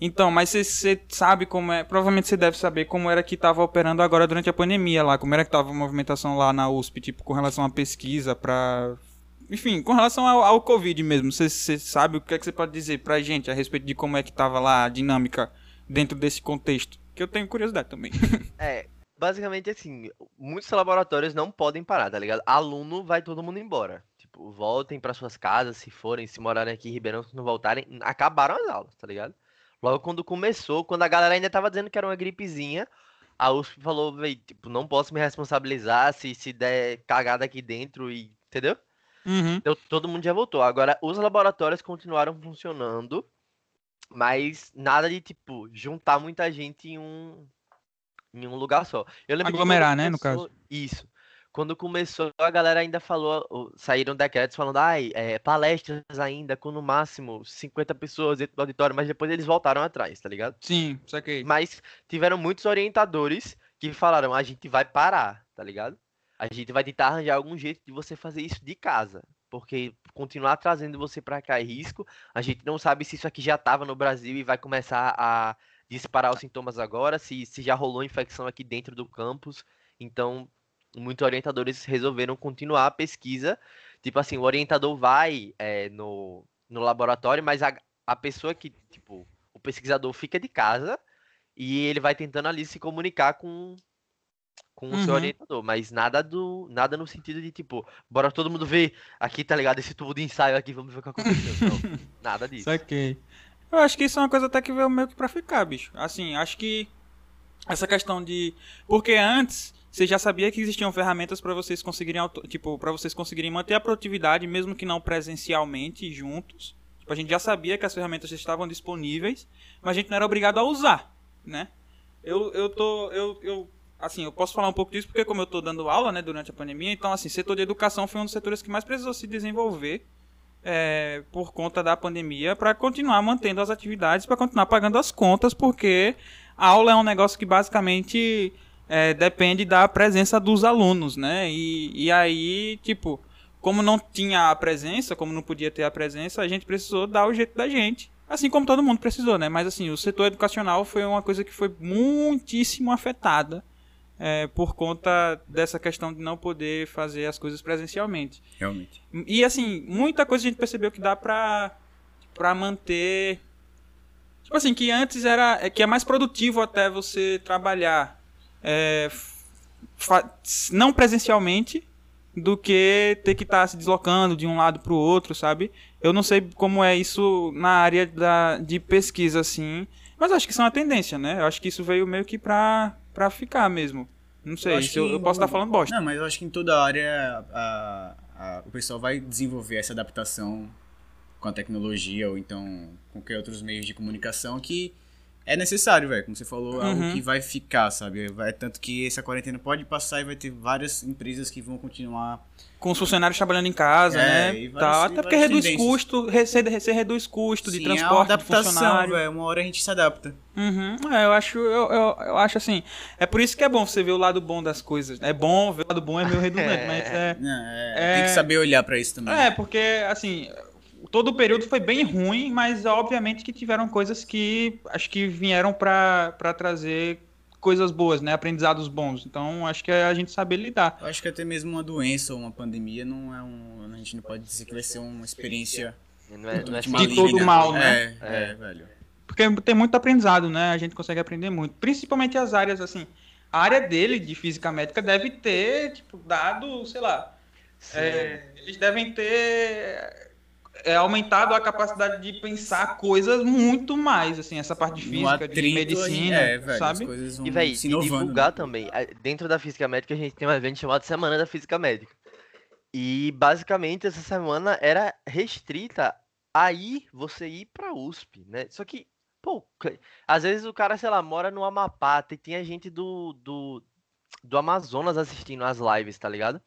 Então, 0.00 0.30
mas 0.30 0.48
você, 0.48 0.98
sabe 1.10 1.44
como 1.44 1.72
é. 1.72 1.84
Provavelmente 1.84 2.26
você 2.26 2.38
deve 2.38 2.56
saber 2.56 2.86
como 2.86 3.10
era 3.10 3.22
que 3.22 3.36
tava 3.36 3.62
operando 3.62 4.00
agora 4.02 4.26
durante 4.26 4.48
a 4.48 4.52
pandemia 4.52 5.02
lá. 5.02 5.18
Como 5.18 5.34
era 5.34 5.44
que 5.44 5.50
tava 5.50 5.68
a 5.68 5.74
movimentação 5.74 6.38
lá 6.38 6.54
na 6.54 6.70
USP, 6.70 6.98
tipo, 7.02 7.22
com 7.22 7.34
relação 7.34 7.62
à 7.62 7.68
pesquisa 7.68 8.34
pra. 8.34 8.96
Enfim, 9.50 9.82
com 9.82 9.92
relação 9.92 10.26
ao, 10.26 10.44
ao 10.44 10.62
Covid 10.62 11.02
mesmo. 11.02 11.32
Você, 11.32 11.48
sabe 11.78 12.16
o 12.16 12.20
que 12.20 12.34
é 12.34 12.38
que 12.38 12.44
você 12.44 12.52
pode 12.52 12.70
dizer 12.70 12.98
pra 12.98 13.20
gente 13.20 13.50
a 13.50 13.54
respeito 13.54 13.84
de 13.84 13.94
como 13.94 14.16
é 14.16 14.22
que 14.22 14.32
tava 14.32 14.60
lá 14.60 14.84
a 14.84 14.88
dinâmica 14.88 15.52
dentro 15.88 16.16
desse 16.16 16.40
contexto? 16.40 17.00
Que 17.14 17.22
eu 17.22 17.28
tenho 17.28 17.48
curiosidade 17.48 17.88
também. 17.88 18.12
É, 18.62 18.88
basicamente 19.18 19.70
assim, 19.70 20.10
muitos 20.38 20.70
laboratórios 20.70 21.32
não 21.32 21.50
podem 21.50 21.82
parar, 21.82 22.10
tá 22.10 22.18
ligado? 22.18 22.42
Aluno 22.44 23.02
vai 23.02 23.22
todo 23.22 23.42
mundo 23.42 23.58
embora. 23.58 24.04
Tipo, 24.18 24.50
voltem 24.50 25.00
para 25.00 25.14
suas 25.14 25.36
casas, 25.36 25.78
se 25.78 25.90
forem, 25.90 26.26
se 26.26 26.38
morarem 26.40 26.74
aqui 26.74 26.90
em 26.90 26.92
Ribeirão, 26.92 27.22
se 27.22 27.34
não 27.34 27.42
voltarem, 27.42 27.86
acabaram 28.02 28.54
as 28.54 28.68
aulas, 28.68 28.94
tá 28.96 29.06
ligado? 29.06 29.34
Logo 29.82 29.98
quando 30.00 30.22
começou, 30.22 30.84
quando 30.84 31.02
a 31.04 31.08
galera 31.08 31.34
ainda 31.34 31.48
tava 31.48 31.70
dizendo 31.70 31.88
que 31.88 31.96
era 31.96 32.06
uma 32.06 32.14
gripezinha, 32.14 32.86
a 33.38 33.50
USP 33.50 33.80
falou, 33.80 34.14
véi, 34.14 34.36
tipo, 34.36 34.68
não 34.68 34.86
posso 34.86 35.14
me 35.14 35.20
responsabilizar 35.20 36.12
se, 36.12 36.34
se 36.34 36.52
der 36.52 36.98
cagada 37.06 37.44
aqui 37.44 37.62
dentro 37.62 38.12
e. 38.12 38.30
Entendeu? 38.48 38.76
Uhum. 39.24 39.56
Então 39.56 39.76
todo 39.88 40.08
mundo 40.08 40.24
já 40.24 40.32
voltou. 40.32 40.62
Agora, 40.62 40.98
os 41.02 41.18
laboratórios 41.18 41.82
continuaram 41.82 42.34
funcionando, 42.40 43.24
mas 44.08 44.72
nada 44.74 45.08
de, 45.08 45.20
tipo, 45.20 45.68
juntar 45.72 46.18
muita 46.18 46.50
gente 46.50 46.88
em 46.88 46.98
um, 46.98 47.46
em 48.34 48.46
um 48.46 48.56
lugar 48.56 48.84
só. 48.84 49.04
Eu 49.28 49.36
lembro 49.36 49.52
Aglomerar, 49.52 49.96
né, 49.96 50.08
no 50.08 50.18
caso. 50.18 50.50
Isso. 50.70 51.08
Quando 51.52 51.74
começou, 51.74 52.30
a 52.38 52.50
galera 52.50 52.78
ainda 52.78 53.00
falou, 53.00 53.72
saíram 53.76 54.14
decretos 54.14 54.54
falando, 54.54 54.76
ai, 54.76 55.10
é, 55.14 55.36
palestras 55.36 56.04
ainda 56.16 56.56
com 56.56 56.70
no 56.70 56.80
máximo 56.80 57.44
50 57.44 57.92
pessoas 57.96 58.38
dentro 58.38 58.54
do 58.54 58.60
auditório, 58.60 58.94
mas 58.94 59.08
depois 59.08 59.30
eles 59.32 59.46
voltaram 59.46 59.82
atrás, 59.82 60.20
tá 60.20 60.28
ligado? 60.28 60.54
Sim, 60.60 61.00
saquei. 61.08 61.42
Mas 61.42 61.82
tiveram 62.08 62.38
muitos 62.38 62.66
orientadores 62.66 63.56
que 63.80 63.92
falaram, 63.92 64.32
a 64.32 64.42
gente 64.44 64.68
vai 64.68 64.84
parar, 64.84 65.44
tá 65.56 65.64
ligado? 65.64 65.98
A 66.40 66.46
gente 66.50 66.72
vai 66.72 66.82
tentar 66.82 67.08
arranjar 67.08 67.36
algum 67.36 67.54
jeito 67.54 67.82
de 67.86 67.92
você 67.92 68.16
fazer 68.16 68.40
isso 68.40 68.64
de 68.64 68.74
casa. 68.74 69.22
Porque 69.50 69.94
continuar 70.14 70.56
trazendo 70.56 70.98
você 70.98 71.20
pra 71.20 71.42
cá 71.42 71.60
é 71.60 71.62
risco. 71.62 72.06
A 72.34 72.40
gente 72.40 72.64
não 72.64 72.78
sabe 72.78 73.04
se 73.04 73.16
isso 73.16 73.26
aqui 73.26 73.42
já 73.42 73.58
tava 73.58 73.84
no 73.84 73.94
Brasil 73.94 74.34
e 74.34 74.42
vai 74.42 74.56
começar 74.56 75.14
a 75.18 75.54
disparar 75.86 76.32
os 76.32 76.40
sintomas 76.40 76.78
agora, 76.78 77.18
se, 77.18 77.44
se 77.44 77.60
já 77.60 77.74
rolou 77.74 78.02
infecção 78.02 78.46
aqui 78.46 78.64
dentro 78.64 78.96
do 78.96 79.06
campus. 79.06 79.62
Então, 79.98 80.48
muitos 80.96 81.26
orientadores 81.26 81.84
resolveram 81.84 82.34
continuar 82.34 82.86
a 82.86 82.90
pesquisa. 82.90 83.58
Tipo 84.02 84.18
assim, 84.18 84.38
o 84.38 84.42
orientador 84.42 84.96
vai 84.96 85.54
é, 85.58 85.90
no, 85.90 86.46
no 86.70 86.80
laboratório, 86.80 87.44
mas 87.44 87.62
a, 87.62 87.76
a 88.06 88.16
pessoa 88.16 88.54
que, 88.54 88.70
tipo, 88.88 89.28
o 89.52 89.60
pesquisador 89.60 90.10
fica 90.14 90.40
de 90.40 90.48
casa 90.48 90.98
e 91.54 91.84
ele 91.84 92.00
vai 92.00 92.14
tentando 92.14 92.48
ali 92.48 92.64
se 92.64 92.78
comunicar 92.78 93.34
com, 93.34 93.76
com 94.80 94.88
o 94.88 94.98
seu 95.04 95.10
Uhum. 95.10 95.14
orientador, 95.14 95.62
mas 95.62 95.90
nada 95.92 96.22
do 96.22 96.66
nada 96.70 96.96
no 96.96 97.06
sentido 97.06 97.40
de 97.42 97.52
tipo, 97.52 97.86
bora 98.08 98.32
todo 98.32 98.48
mundo 98.48 98.64
ver 98.64 98.94
aqui, 99.20 99.44
tá 99.44 99.54
ligado? 99.54 99.78
Esse 99.78 99.92
tubo 99.92 100.14
de 100.14 100.22
ensaio 100.22 100.56
aqui, 100.56 100.72
vamos 100.72 100.92
ver 100.94 101.00
o 101.00 101.02
que 101.02 101.08
aconteceu. 101.10 101.68
Não, 101.68 101.98
nada 102.22 102.48
disso. 102.48 102.64
Saquei. 102.64 103.18
Eu 103.70 103.78
acho 103.78 103.96
que 103.98 104.04
isso 104.04 104.18
é 104.18 104.22
uma 104.22 104.28
coisa 104.30 104.46
até 104.46 104.62
que 104.62 104.72
veio 104.72 104.88
meio 104.88 105.06
que 105.06 105.14
pra 105.14 105.28
ficar, 105.28 105.64
bicho. 105.66 105.92
Assim, 105.94 106.34
acho 106.34 106.56
que 106.56 106.88
essa 107.68 107.86
questão 107.86 108.24
de. 108.24 108.54
Porque 108.88 109.12
antes. 109.14 109.78
Você 109.92 110.06
já 110.06 110.20
sabia 110.20 110.52
que 110.52 110.60
existiam 110.60 110.92
ferramentas 110.92 111.40
para 111.40 111.52
vocês 111.52 111.82
conseguirem 111.82 112.22
tipo 112.48 112.78
para 112.78 112.92
vocês 112.92 113.12
conseguirem 113.12 113.50
manter 113.50 113.74
a 113.74 113.80
produtividade 113.80 114.46
mesmo 114.46 114.72
que 114.72 114.86
não 114.86 115.00
presencialmente 115.00 116.12
juntos. 116.12 116.76
Tipo, 117.00 117.12
a 117.12 117.16
gente 117.16 117.28
já 117.28 117.40
sabia 117.40 117.76
que 117.76 117.84
as 117.84 117.92
ferramentas 117.92 118.30
estavam 118.30 118.68
disponíveis, 118.68 119.48
mas 119.82 119.90
a 119.90 119.94
gente 119.94 120.08
não 120.08 120.14
era 120.14 120.24
obrigado 120.24 120.58
a 120.58 120.62
usar, 120.62 121.12
né? 121.44 121.66
Eu, 122.22 122.52
eu 122.52 122.68
tô 122.68 123.10
eu, 123.10 123.40
eu 123.42 123.70
assim, 124.00 124.24
eu 124.24 124.32
posso 124.32 124.54
falar 124.54 124.68
um 124.68 124.72
pouco 124.72 124.92
disso 124.92 125.06
porque 125.06 125.24
como 125.24 125.42
eu 125.42 125.46
tô 125.46 125.60
dando 125.60 125.88
aula, 125.88 126.10
né, 126.10 126.22
durante 126.22 126.50
a 126.50 126.54
pandemia, 126.54 126.92
então 126.92 127.12
assim, 127.12 127.28
setor 127.28 127.56
de 127.56 127.62
educação 127.62 128.06
foi 128.06 128.20
um 128.20 128.24
dos 128.24 128.32
setores 128.32 128.62
que 128.62 128.70
mais 128.70 128.84
precisou 128.84 129.12
se 129.12 129.26
desenvolver 129.26 130.04
é, 130.64 131.22
por 131.32 131.52
conta 131.52 131.82
da 131.82 131.96
pandemia 131.96 132.54
para 132.54 132.74
continuar 132.74 133.20
mantendo 133.22 133.60
as 133.60 133.70
atividades, 133.70 134.26
para 134.26 134.36
continuar 134.36 134.66
pagando 134.66 134.98
as 134.98 135.10
contas, 135.10 135.54
porque 135.54 136.14
a 136.56 136.68
aula 136.68 136.92
é 136.92 136.94
um 136.94 137.02
negócio 137.02 137.38
que 137.38 137.46
basicamente 137.46 138.52
é, 138.88 139.14
depende 139.14 139.64
da 139.64 139.86
presença 139.88 140.38
dos 140.38 140.64
alunos, 140.64 141.16
né? 141.16 141.50
E, 141.50 141.92
e 141.94 142.12
aí, 142.12 142.78
tipo, 142.82 143.20
como 143.60 143.82
não 143.82 143.98
tinha 143.98 144.50
a 144.50 144.56
presença, 144.56 145.16
como 145.16 145.32
não 145.32 145.42
podia 145.42 145.70
ter 145.70 145.84
a 145.84 145.90
presença, 145.90 146.42
a 146.42 146.48
gente 146.48 146.66
precisou 146.66 147.06
dar 147.06 147.26
o 147.26 147.32
jeito 147.32 147.56
da 147.56 147.68
gente. 147.68 148.10
Assim 148.28 148.48
como 148.48 148.66
todo 148.66 148.82
mundo 148.82 149.00
precisou, 149.00 149.38
né? 149.38 149.48
Mas 149.48 149.66
assim, 149.66 149.90
o 149.90 149.96
setor 149.96 150.26
educacional 150.26 150.84
foi 150.84 151.04
uma 151.04 151.22
coisa 151.22 151.42
que 151.42 151.52
foi 151.52 151.74
muitíssimo 151.80 152.92
afetada 152.92 153.64
é, 154.22 154.46
por 154.48 154.74
conta 154.74 155.40
dessa 155.48 155.78
questão 155.78 156.12
de 156.12 156.20
não 156.20 156.36
poder 156.36 156.86
fazer 156.86 157.24
as 157.24 157.38
coisas 157.38 157.62
presencialmente. 157.62 158.42
Realmente. 158.58 159.02
E 159.26 159.42
assim, 159.42 159.82
muita 159.88 160.26
coisa 160.26 160.46
a 160.46 160.48
gente 160.50 160.58
percebeu 160.58 160.90
que 160.90 161.00
dá 161.00 161.16
pra, 161.16 161.74
pra 162.34 162.54
manter. 162.54 163.40
Tipo 164.44 164.58
assim, 164.58 164.74
que 164.74 164.90
antes 164.90 165.24
era. 165.24 165.58
é 165.62 165.70
Que 165.70 165.82
é 165.82 165.86
mais 165.86 166.04
produtivo 166.04 166.60
até 166.60 166.90
você 166.90 167.40
trabalhar 167.42 168.22
é, 168.62 169.10
não 170.70 170.92
presencialmente 170.92 171.82
do 172.36 172.58
que 172.58 173.18
ter 173.24 173.34
que 173.34 173.44
estar 173.44 173.66
se 173.66 173.76
deslocando 173.76 174.36
de 174.36 174.46
um 174.46 174.58
lado 174.58 174.80
pro 174.80 174.94
outro, 174.94 175.34
sabe? 175.34 175.72
Eu 176.02 176.12
não 176.12 176.22
sei 176.22 176.46
como 176.54 176.84
é 176.84 176.94
isso 176.94 177.52
na 177.54 177.70
área 177.70 178.06
da, 178.06 178.58
de 178.58 178.78
pesquisa, 178.78 179.40
assim. 179.40 179.86
Mas 180.18 180.30
acho 180.30 180.46
que 180.46 180.52
isso 180.52 180.60
é 180.60 180.64
uma 180.64 180.70
tendência, 180.70 181.16
né? 181.16 181.40
Eu 181.40 181.46
acho 181.46 181.60
que 181.60 181.68
isso 181.68 181.82
veio 181.82 182.06
meio 182.06 182.24
que 182.26 182.36
pra, 182.36 182.94
pra 183.14 183.30
ficar 183.30 183.68
mesmo. 183.68 184.08
Não 184.44 184.56
sei, 184.56 184.74
eu, 184.76 184.80
que- 184.80 184.98
eu 184.98 185.20
posso 185.20 185.38
estar 185.38 185.48
falando 185.48 185.70
bosta. 185.70 185.94
Não, 185.94 186.02
mas 186.04 186.16
eu 186.16 186.24
acho 186.24 186.38
que 186.38 186.44
em 186.44 186.50
toda 186.50 186.82
área 186.82 187.44
a- 187.52 188.14
a- 188.36 188.62
o 188.66 188.70
pessoal 188.70 188.98
vai 188.98 189.20
desenvolver 189.20 189.76
essa 189.76 189.92
adaptação 189.92 190.68
com 191.38 191.48
a 191.48 191.52
tecnologia 191.52 192.28
ou 192.30 192.38
então 192.38 192.64
com 193.12 193.20
qualquer 193.20 193.36
outros 193.36 193.60
meios 193.62 193.84
de 193.86 193.92
comunicação 193.94 194.58
que 194.60 194.94
é 195.52 195.56
necessário, 195.56 196.08
velho. 196.08 196.24
Como 196.24 196.36
você 196.36 196.44
falou, 196.44 196.82
é 196.82 196.86
algo 196.86 197.02
Uhum. 197.02 197.12
que 197.12 197.20
vai 197.20 197.40
ficar, 197.40 197.90
sabe? 197.90 198.28
Vai, 198.28 198.52
tanto 198.52 198.80
que 198.80 199.06
essa 199.06 199.22
quarentena 199.22 199.58
pode 199.58 199.84
passar 199.84 200.20
e 200.20 200.24
vai 200.24 200.36
ter 200.36 200.50
várias 200.50 201.02
empresas 201.02 201.50
que 201.50 201.60
vão 201.60 201.76
continuar. 201.78 202.40
com 202.78 202.90
os 202.92 202.98
funcionários 202.98 203.36
trabalhando 203.36 203.66
em 203.66 203.74
casa, 203.74 204.18
É, 204.18 204.52
né? 204.52 204.58
e 204.58 204.68
várias- 204.68 205.02
e 205.02 205.04
Até 205.12 205.20
porque 205.20 205.36
reduz 205.36 205.64
tendências. 205.66 205.86
custo, 205.86 206.30
você, 206.30 206.62
você 206.62 206.92
reduz 206.92 207.26
custo 207.26 207.70
de 207.70 207.76
Sim, 207.76 207.84
é 207.84 207.88
uma 207.88 207.94
transporte 207.94 208.28
do 208.28 208.32
adaptação, 208.32 208.64
funcionário. 208.72 209.12
velho. 209.12 209.30
Uma 209.32 209.44
hora 209.44 209.60
a 209.60 209.64
gente 209.64 209.82
se 209.84 209.90
adapta. 209.90 210.34
Uhum. 210.56 210.96
É, 211.12 211.26
eu 211.26 211.32
acho, 211.34 211.58
eu, 211.58 211.90
eu, 211.92 212.16
eu 212.28 212.36
acho 212.38 212.56
assim. 212.56 212.82
É 213.18 213.26
por 213.26 213.38
isso 213.42 213.54
que 213.54 213.62
é 213.62 213.68
bom 213.68 213.84
você 213.84 214.02
ver 214.02 214.12
o 214.12 214.16
lado 214.16 214.40
bom 214.40 214.62
das 214.62 214.80
coisas. 214.80 215.18
É 215.20 215.30
bom 215.30 215.70
ver 215.74 215.82
o 215.82 215.88
lado 215.90 216.00
bom 216.00 216.18
é 216.18 216.24
meio 216.24 216.40
redundante, 216.40 216.86
mas 216.86 217.04
é. 217.04 217.36
É- 217.44 217.94
É. 217.98 218.14
Tem 218.14 218.22
que 218.24 218.30
saber 218.30 218.56
olhar 218.56 218.82
pra 218.82 218.98
isso 218.98 219.14
também. 219.14 219.34
É, 219.34 219.50
porque 219.50 220.02
assim. 220.08 220.48
Todo 221.10 221.28
o 221.28 221.34
período 221.34 221.66
foi 221.66 221.80
bem 221.80 222.04
ruim, 222.04 222.52
mas 222.52 222.86
obviamente 222.86 223.44
que 223.44 223.52
tiveram 223.52 223.88
coisas 223.88 224.24
que 224.24 224.78
acho 224.90 225.10
que 225.10 225.26
vieram 225.26 225.72
pra 225.72 226.34
pra 226.38 226.54
trazer 226.54 227.18
coisas 227.60 227.90
boas, 227.90 228.20
né? 228.20 228.32
Aprendizados 228.32 228.88
bons. 228.88 229.26
Então 229.26 229.66
acho 229.66 229.84
que 229.84 229.90
é 229.90 230.04
a 230.04 230.14
gente 230.14 230.30
saber 230.30 230.56
lidar. 230.56 230.98
Eu 231.00 231.08
acho 231.08 231.20
que 231.20 231.28
até 231.28 231.44
mesmo 231.44 231.70
uma 231.70 231.82
doença 231.82 232.32
ou 232.32 232.40
uma 232.40 232.50
pandemia 232.50 233.04
não 233.04 233.34
é 233.34 233.42
um. 233.42 233.92
A 233.92 233.96
gente 233.96 234.16
não 234.16 234.22
pode 234.22 234.44
dizer 234.44 234.64
que 234.64 234.72
vai 234.72 234.82
ser 234.82 234.98
uma 234.98 235.24
experiência 235.24 235.94
Não 236.30 236.48
é, 236.48 236.64
não 236.64 236.76
é 236.76 236.80
De 236.80 237.14
todo 237.14 237.38
mal, 237.40 237.72
né? 237.72 238.16
É, 238.20 238.50
é, 238.50 238.54
velho. 238.54 238.88
Porque 239.26 239.48
tem 239.62 239.74
muito 239.74 239.94
aprendizado, 239.94 240.48
né? 240.48 240.70
A 240.70 240.78
gente 240.78 240.94
consegue 240.94 241.20
aprender 241.20 241.50
muito. 241.50 241.74
Principalmente 241.74 242.38
as 242.38 242.54
áreas, 242.54 242.80
assim. 242.80 243.06
A 243.52 243.60
área 243.60 243.80
dele, 243.80 244.18
de 244.18 244.34
física 244.34 244.72
médica, 244.72 245.02
deve 245.02 245.30
ter, 245.30 245.92
tipo, 245.92 246.18
dado, 246.18 246.86
sei 246.86 247.00
lá. 247.00 247.36
é, 247.94 248.44
eles 248.56 248.76
devem 248.76 249.12
ter 249.12 250.29
é, 250.84 250.96
aumentado 250.96 251.54
a 251.54 251.60
capacidade 251.60 252.22
de 252.22 252.40
pensar 252.40 252.96
coisas 252.96 253.42
muito 253.44 253.96
mais, 253.96 254.38
assim, 254.38 254.58
essa 254.58 254.74
parte 254.74 254.96
de 254.96 255.02
física, 255.10 255.38
de 255.38 255.44
atrito, 255.44 255.74
medicina, 255.74 256.36
é, 256.36 256.58
velho, 256.58 256.78
sabe? 256.78 257.04
E, 257.44 257.50
véi, 257.50 257.74
se 257.76 257.86
e 257.86 257.90
inovando. 257.90 258.10
divulgar 258.10 258.52
também. 258.52 258.88
A- 258.92 259.04
Dentro 259.22 259.48
da 259.48 259.58
física 259.58 259.86
médica, 259.88 260.14
a 260.14 260.16
gente 260.16 260.34
tem 260.34 260.46
um 260.46 260.52
evento 260.52 260.78
chamado 260.78 261.02
Semana 261.04 261.36
da 261.38 261.46
Física 261.46 261.78
Médica. 261.78 262.14
E 262.92 263.32
basicamente 263.36 264.06
essa 264.06 264.20
semana 264.20 264.76
era 264.80 265.14
restrita 265.26 266.14
a 266.52 266.72
ir, 266.72 267.06
você 267.12 267.46
ir 267.46 267.66
pra 267.66 267.92
USP, 267.94 268.44
né? 268.48 268.66
Só 268.68 268.84
que, 268.84 269.06
pô, 269.40 269.64
às 270.26 270.42
vezes 270.42 270.64
o 270.64 270.72
cara, 270.74 270.96
sei 270.96 271.08
lá, 271.08 271.22
mora 271.22 271.50
no 271.50 271.62
Amapá, 271.64 272.20
tem, 272.22 272.36
tem 272.36 272.56
a 272.56 272.64
gente 272.64 272.90
do, 272.90 273.32
do, 273.34 273.82
do 274.42 274.58
Amazonas 274.58 275.16
assistindo 275.16 275.64
as 275.64 275.78
lives, 275.78 276.18
tá 276.18 276.28
ligado? 276.28 276.60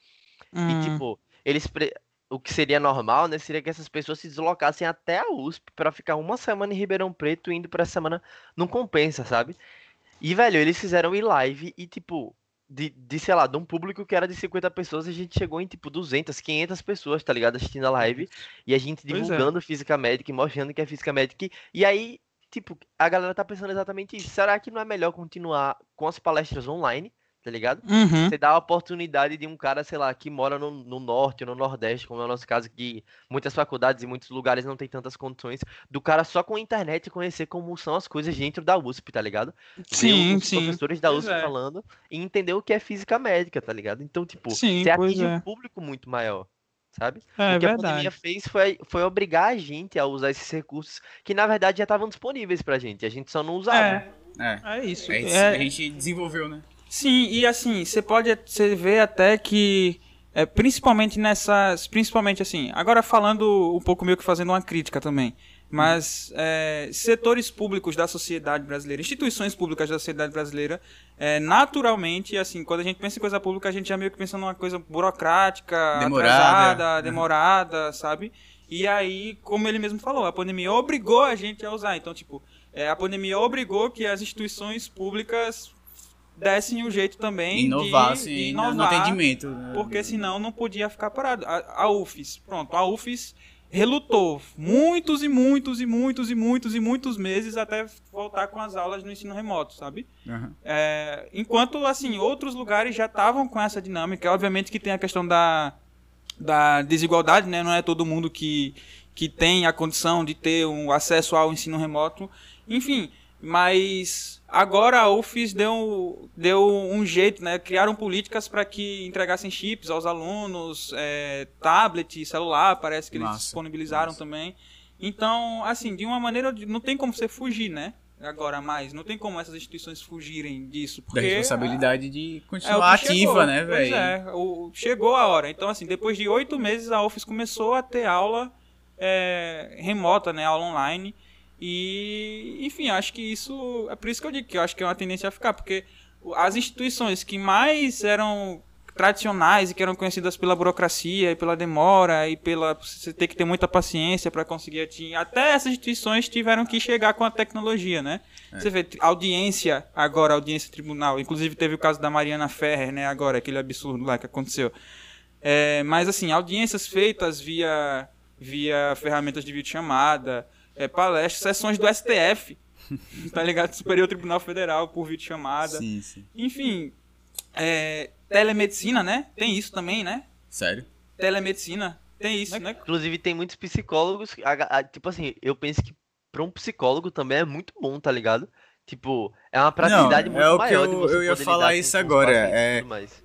E 0.53 0.57
Hum, 0.57 0.79
tipo, 0.79 1.19
eles 1.43 1.67
pre- 1.67 1.93
o 2.33 2.39
que 2.39 2.53
seria 2.53 2.79
normal, 2.79 3.27
né, 3.27 3.37
seria 3.37 3.61
que 3.61 3.69
essas 3.69 3.87
pessoas 3.87 4.19
se 4.19 4.27
deslocassem 4.27 4.87
até 4.87 5.19
a 5.19 5.31
USP 5.31 5.71
pra 5.75 5.91
ficar 5.91 6.15
uma 6.15 6.35
semana 6.35 6.73
em 6.73 6.77
Ribeirão 6.77 7.13
Preto 7.13 7.51
indo 7.51 7.69
pra 7.69 7.85
semana 7.85 8.21
não 8.57 8.67
compensa, 8.67 9.23
sabe? 9.23 9.55
E 10.19 10.33
velho, 10.33 10.57
eles 10.57 10.79
fizeram 10.79 11.13
em 11.13 11.21
live 11.21 11.73
e 11.77 11.85
tipo 11.85 12.35
de, 12.67 12.89
de 12.89 13.19
sei 13.19 13.35
lá, 13.35 13.45
de 13.45 13.55
um 13.55 13.63
público 13.63 14.03
que 14.03 14.15
era 14.15 14.27
de 14.27 14.35
50 14.35 14.71
pessoas, 14.71 15.07
a 15.07 15.11
gente 15.11 15.37
chegou 15.37 15.61
em 15.61 15.67
tipo 15.67 15.91
200, 15.91 16.39
500 16.39 16.81
pessoas, 16.81 17.23
tá 17.23 17.31
ligado, 17.31 17.55
assistindo 17.55 17.85
a 17.85 17.91
live, 17.91 18.27
e 18.65 18.73
a 18.73 18.77
gente 18.79 19.05
é. 19.05 19.13
divulgando 19.13 19.61
física 19.61 19.95
médica 19.95 20.31
e 20.31 20.33
mostrando 20.33 20.73
que 20.73 20.81
é 20.81 20.85
física 20.85 21.13
médica. 21.13 21.47
E 21.71 21.85
aí, 21.85 22.19
tipo, 22.49 22.75
a 22.97 23.07
galera 23.09 23.35
tá 23.35 23.45
pensando 23.45 23.71
exatamente 23.71 24.17
isso. 24.17 24.29
Será 24.29 24.59
que 24.59 24.71
não 24.71 24.81
é 24.81 24.85
melhor 24.85 25.11
continuar 25.11 25.77
com 25.95 26.07
as 26.07 26.17
palestras 26.17 26.67
online, 26.67 27.13
tá 27.43 27.51
ligado? 27.51 27.81
uhum. 27.87 28.29
Você 28.29 28.37
dá 28.37 28.49
a 28.51 28.57
oportunidade 28.57 29.35
de 29.35 29.45
um 29.45 29.57
cara, 29.57 29.83
sei 29.83 29.97
lá, 29.97 30.13
que 30.13 30.29
mora 30.29 30.57
no, 30.57 30.71
no 30.71 30.99
norte 30.99 31.43
ou 31.43 31.49
no 31.49 31.55
nordeste, 31.55 32.07
como 32.07 32.21
é 32.21 32.25
o 32.25 32.27
nosso 32.27 32.47
caso, 32.47 32.69
que 32.69 33.03
muitas 33.29 33.53
faculdades 33.53 34.01
e 34.03 34.07
muitos 34.07 34.29
lugares 34.29 34.63
não 34.65 34.77
tem 34.77 34.87
tantas 34.87 35.17
condições, 35.17 35.59
do 35.91 35.99
cara 35.99 36.23
só 36.23 36.41
com 36.41 36.55
a 36.55 36.59
internet 36.59 37.09
conhecer 37.09 37.45
como 37.45 37.75
são 37.77 37.95
as 37.95 38.07
coisas 38.07 38.35
dentro 38.35 38.63
da 38.63 38.77
USP, 38.77 39.11
tá 39.11 39.21
ligado? 39.21 39.53
Sim, 39.87 40.35
os 40.37 40.47
sim. 40.47 40.61
professores 40.61 41.01
da 41.01 41.11
USP 41.11 41.31
é. 41.31 41.41
falando 41.41 41.83
e 42.09 42.17
entender 42.17 42.53
o 42.53 42.61
que 42.61 42.71
é 42.73 42.79
física 42.79 43.19
médica, 43.19 43.61
tá 43.61 43.73
ligado? 43.73 44.01
Então, 44.01 44.25
tipo, 44.25 44.49
Sim, 44.51 44.83
você 44.83 44.89
atinge 44.89 45.23
é. 45.25 45.27
um 45.35 45.39
público 45.41 45.81
muito 45.81 46.09
maior, 46.09 46.47
sabe? 46.91 47.19
É 47.37 47.57
o 47.57 47.59
que 47.59 47.65
a 47.65 47.69
verdade. 47.69 47.81
pandemia 47.81 48.11
fez 48.11 48.47
foi, 48.47 48.77
foi 48.85 49.03
obrigar 49.03 49.49
a 49.53 49.57
gente 49.57 49.99
a 49.99 50.05
usar 50.05 50.31
esses 50.31 50.49
recursos 50.49 51.01
que, 51.23 51.33
na 51.33 51.45
verdade, 51.45 51.79
já 51.79 51.83
estavam 51.83 52.07
disponíveis 52.07 52.61
pra 52.61 52.79
gente. 52.79 53.05
A 53.05 53.09
gente 53.09 53.29
só 53.29 53.43
não 53.43 53.55
usava. 53.55 53.77
É, 53.77 54.13
É. 54.39 54.61
é 54.79 54.85
isso. 54.85 55.11
É 55.11 55.19
isso, 55.21 55.35
É- 55.35 55.49
a 55.55 55.57
gente 55.57 55.89
desenvolveu, 55.89 56.47
né? 56.47 56.61
Sim, 56.95 57.27
e 57.31 57.43
assim, 57.43 57.83
você 57.83 58.03
pode 58.03 58.29
você 58.45 58.75
vê 58.75 58.99
até 58.99 59.35
que 59.35 59.99
é, 60.31 60.45
principalmente 60.45 61.19
nessas, 61.19 61.87
principalmente 61.87 62.39
assim, 62.43 62.69
agora 62.75 63.01
falando 63.01 63.75
um 63.75 63.79
pouco 63.81 64.05
meio 64.05 64.15
que 64.15 64.23
fazendo 64.23 64.49
uma 64.49 64.61
crítica 64.61 65.01
também. 65.01 65.35
mas 65.71 66.31
é, 66.35 66.89
setores 66.93 67.49
públicos 67.49 67.95
da 67.95 68.05
sociedade 68.07 68.63
brasileira, 68.63 69.01
instituições 69.01 69.55
públicas 69.55 69.89
da 69.89 69.97
sociedade 69.97 70.31
brasileira, 70.31 70.79
é, 71.17 71.39
naturalmente, 71.39 72.37
assim, 72.37 72.63
quando 72.63 72.81
a 72.81 72.83
gente 72.83 72.97
pensa 72.97 73.17
em 73.17 73.21
coisa 73.21 73.39
pública, 73.39 73.69
a 73.69 73.71
gente 73.71 73.89
já 73.89 73.97
meio 73.97 74.11
que 74.11 74.17
pensa 74.17 74.37
numa 74.37 74.53
coisa 74.53 74.77
burocrática, 74.77 75.97
Demorada. 75.99 76.35
atrasada, 76.35 76.97
Uhum. 76.97 77.01
demorada, 77.01 77.91
sabe? 77.91 78.31
E 78.69 78.85
aí, 78.87 79.35
como 79.41 79.67
ele 79.67 79.79
mesmo 79.79 79.97
falou, 79.97 80.25
a 80.27 80.31
pandemia 80.31 80.71
obrigou 80.71 81.23
a 81.23 81.35
gente 81.35 81.65
a 81.65 81.71
usar. 81.73 81.97
Então, 81.97 82.13
tipo, 82.13 82.39
é, 82.71 82.87
a 82.87 82.95
pandemia 82.95 83.39
obrigou 83.39 83.89
que 83.89 84.05
as 84.05 84.21
instituições 84.21 84.87
públicas 84.87 85.73
dessem 86.35 86.83
o 86.85 86.91
jeito 86.91 87.17
também 87.17 87.65
Inovasse 87.65 88.33
de, 88.33 88.53
no- 88.53 88.63
no 88.63 88.69
inovar, 88.73 88.93
atendimento. 88.93 89.47
né? 89.49 89.71
porque 89.73 90.03
senão 90.03 90.39
não 90.39 90.51
podia 90.51 90.89
ficar 90.89 91.09
parado. 91.11 91.45
A, 91.45 91.83
a 91.83 91.89
UFES, 91.89 92.37
pronto, 92.45 92.75
a 92.75 92.85
UFES 92.85 93.35
relutou 93.69 94.39
muitos 94.55 95.23
e 95.23 95.27
muitos 95.27 95.81
e 95.81 95.85
muitos 95.87 96.29
e 96.29 96.35
muitos 96.35 96.75
e 96.75 96.79
muitos 96.79 97.17
meses 97.17 97.57
até 97.57 97.85
voltar 98.11 98.47
com 98.49 98.59
as 98.61 98.75
aulas 98.75 99.03
no 99.03 99.11
ensino 99.11 99.33
remoto, 99.33 99.73
sabe? 99.73 100.05
Aham. 100.27 100.53
É, 100.63 101.27
enquanto, 101.33 101.83
assim, 101.85 102.17
outros 102.19 102.53
lugares 102.53 102.95
já 102.95 103.05
estavam 103.07 103.47
com 103.47 103.59
essa 103.59 103.81
dinâmica. 103.81 104.31
Obviamente 104.31 104.71
que 104.71 104.79
tem 104.79 104.93
a 104.93 104.97
questão 104.99 105.25
da, 105.27 105.73
da 106.39 106.83
desigualdade, 106.83 107.49
né? 107.49 107.63
Não 107.63 107.73
é 107.73 107.81
todo 107.81 108.05
mundo 108.05 108.29
que, 108.29 108.75
que 109.15 109.27
tem 109.27 109.65
a 109.65 109.73
condição 109.73 110.23
de 110.23 110.35
ter 110.35 110.67
um 110.67 110.91
acesso 110.91 111.35
ao 111.35 111.51
ensino 111.51 111.77
remoto. 111.79 112.29
Enfim, 112.67 113.09
mas 113.41 114.39
agora 114.53 114.99
a 115.01 115.09
UFES 115.09 115.53
deu, 115.53 116.29
deu 116.37 116.65
um 116.69 117.05
jeito, 117.05 117.43
né? 117.43 117.57
Criaram 117.59 117.95
políticas 117.95 118.47
para 118.47 118.63
que 118.63 119.05
entregassem 119.05 119.49
chips 119.51 119.89
aos 119.89 120.05
alunos, 120.05 120.91
é, 120.95 121.47
tablet, 121.59 122.25
celular, 122.25 122.75
parece 122.77 123.09
que 123.11 123.17
eles 123.17 123.27
Massa, 123.27 123.39
disponibilizaram 123.39 124.07
massa. 124.11 124.19
também. 124.19 124.55
Então, 124.99 125.63
assim, 125.65 125.95
de 125.95 126.05
uma 126.05 126.19
maneira, 126.19 126.51
não 126.67 126.79
tem 126.79 126.95
como 126.95 127.11
você 127.13 127.27
fugir, 127.27 127.69
né? 127.69 127.93
Agora 128.21 128.61
mais, 128.61 128.93
não 128.93 129.03
tem 129.03 129.17
como 129.17 129.37
essas 129.37 129.53
instituições 129.53 130.01
fugirem 130.01 130.69
disso, 130.69 131.01
Da 131.01 131.07
porque 131.07 131.19
responsabilidade 131.19 132.09
de 132.09 132.37
é 132.37 132.47
o 132.47 132.49
continuar 132.49 132.97
que 132.99 133.05
ativa, 133.05 133.31
chegou. 133.31 133.45
né, 133.45 133.65
Pois 133.65 133.89
velho? 133.89 133.95
é, 133.95 134.33
o- 134.33 134.71
chegou 134.73 135.15
a 135.15 135.27
hora. 135.27 135.49
Então, 135.49 135.67
assim, 135.67 135.85
depois 135.85 136.15
de 136.17 136.29
oito 136.29 136.57
meses, 136.57 136.89
a 136.89 137.01
Office 137.03 137.25
começou 137.25 137.73
a 137.73 137.83
ter 137.83 138.05
aula 138.05 138.49
é, 138.97 139.75
remota, 139.79 140.31
né, 140.31 140.45
aula 140.45 140.63
online. 140.63 141.13
E, 141.65 142.57
enfim, 142.59 142.89
acho 142.89 143.13
que 143.13 143.21
isso. 143.21 143.87
É 143.89 143.95
por 143.95 144.09
isso 144.09 144.19
que 144.19 144.27
eu 144.27 144.33
digo 144.33 144.45
que 144.45 144.57
eu 144.57 144.61
acho 144.61 144.75
que 144.75 144.83
é 144.83 144.85
uma 144.85 144.93
tendência 144.93 145.29
a 145.29 145.31
ficar, 145.31 145.53
porque 145.53 145.85
as 146.35 146.57
instituições 146.57 147.23
que 147.23 147.37
mais 147.37 148.03
eram 148.03 148.61
tradicionais 148.93 149.71
e 149.71 149.73
que 149.73 149.81
eram 149.81 149.95
conhecidas 149.95 150.35
pela 150.35 150.57
burocracia 150.57 151.31
e 151.31 151.35
pela 151.37 151.55
demora 151.55 152.27
e 152.27 152.35
pela 152.35 152.73
você 152.73 153.13
ter 153.13 153.27
que 153.27 153.35
ter 153.37 153.45
muita 153.45 153.65
paciência 153.65 154.29
para 154.29 154.43
conseguir 154.43 154.81
atingir. 154.81 155.15
Até 155.15 155.53
essas 155.53 155.71
instituições 155.71 156.27
tiveram 156.27 156.65
que 156.65 156.81
chegar 156.81 157.13
com 157.13 157.23
a 157.23 157.31
tecnologia, 157.31 158.03
né? 158.03 158.19
Você 158.51 158.69
vê 158.69 158.85
audiência 158.99 159.87
agora, 159.95 160.33
audiência 160.33 160.69
tribunal. 160.69 161.17
Inclusive 161.17 161.55
teve 161.55 161.75
o 161.75 161.77
caso 161.77 161.97
da 161.97 162.09
Mariana 162.09 162.49
Ferrer, 162.49 162.91
né? 162.91 163.07
Agora 163.07 163.37
aquele 163.37 163.57
absurdo 163.57 164.03
lá 164.03 164.17
que 164.17 164.25
aconteceu. 164.25 164.69
É, 165.41 165.81
mas 165.83 166.09
assim, 166.09 166.29
audiências 166.33 166.85
feitas 166.85 167.39
via 167.39 168.09
via 168.37 168.93
ferramentas 168.97 169.45
de 169.45 169.53
videochamada, 169.53 170.45
é, 170.75 170.87
palestras, 170.87 171.55
sessões 171.55 171.77
do 171.77 171.87
STF, 171.87 172.57
tá 173.33 173.41
ligado? 173.43 173.73
Superior 173.73 174.07
Tribunal 174.07 174.39
Federal 174.39 174.87
por 174.87 175.05
videochamada. 175.05 175.77
Sim, 175.77 176.01
sim. 176.01 176.25
Enfim, 176.35 176.91
é, 177.53 178.09
telemedicina, 178.29 179.03
né? 179.03 179.27
Tem 179.35 179.55
isso 179.57 179.71
também, 179.71 180.03
né? 180.03 180.23
Sério? 180.49 180.85
Telemedicina, 181.17 181.99
tem 182.19 182.41
isso, 182.41 182.57
né? 182.59 182.71
Inclusive, 182.81 183.17
tem 183.17 183.33
muitos 183.33 183.55
psicólogos. 183.55 184.35
a- 184.43 184.77
a- 184.79 184.83
tipo 184.83 185.07
assim, 185.09 185.33
eu 185.41 185.55
penso 185.55 185.81
que 185.83 185.93
pra 186.31 186.43
um 186.43 186.49
psicólogo 186.51 187.11
também 187.11 187.39
é 187.39 187.45
muito 187.45 187.73
bom, 187.79 187.99
tá 187.99 188.11
ligado? 188.11 188.49
Tipo, 188.85 189.33
é 189.51 189.59
uma 189.61 189.71
praticidade 189.71 190.27
Não, 190.29 190.33
muito 190.35 190.45
é 190.45 190.49
o 190.49 190.53
que 190.53 190.57
maior 190.57 190.87
de 190.87 190.93
eu- 190.93 190.99
você 190.99 191.15
eu 191.15 191.23
ia 191.23 191.31
poder 191.31 191.45
falar 191.45 191.67
lidar 191.67 191.75
isso 191.79 191.97
agora, 191.97 192.31
é- 192.31 192.81
mais, 192.81 193.23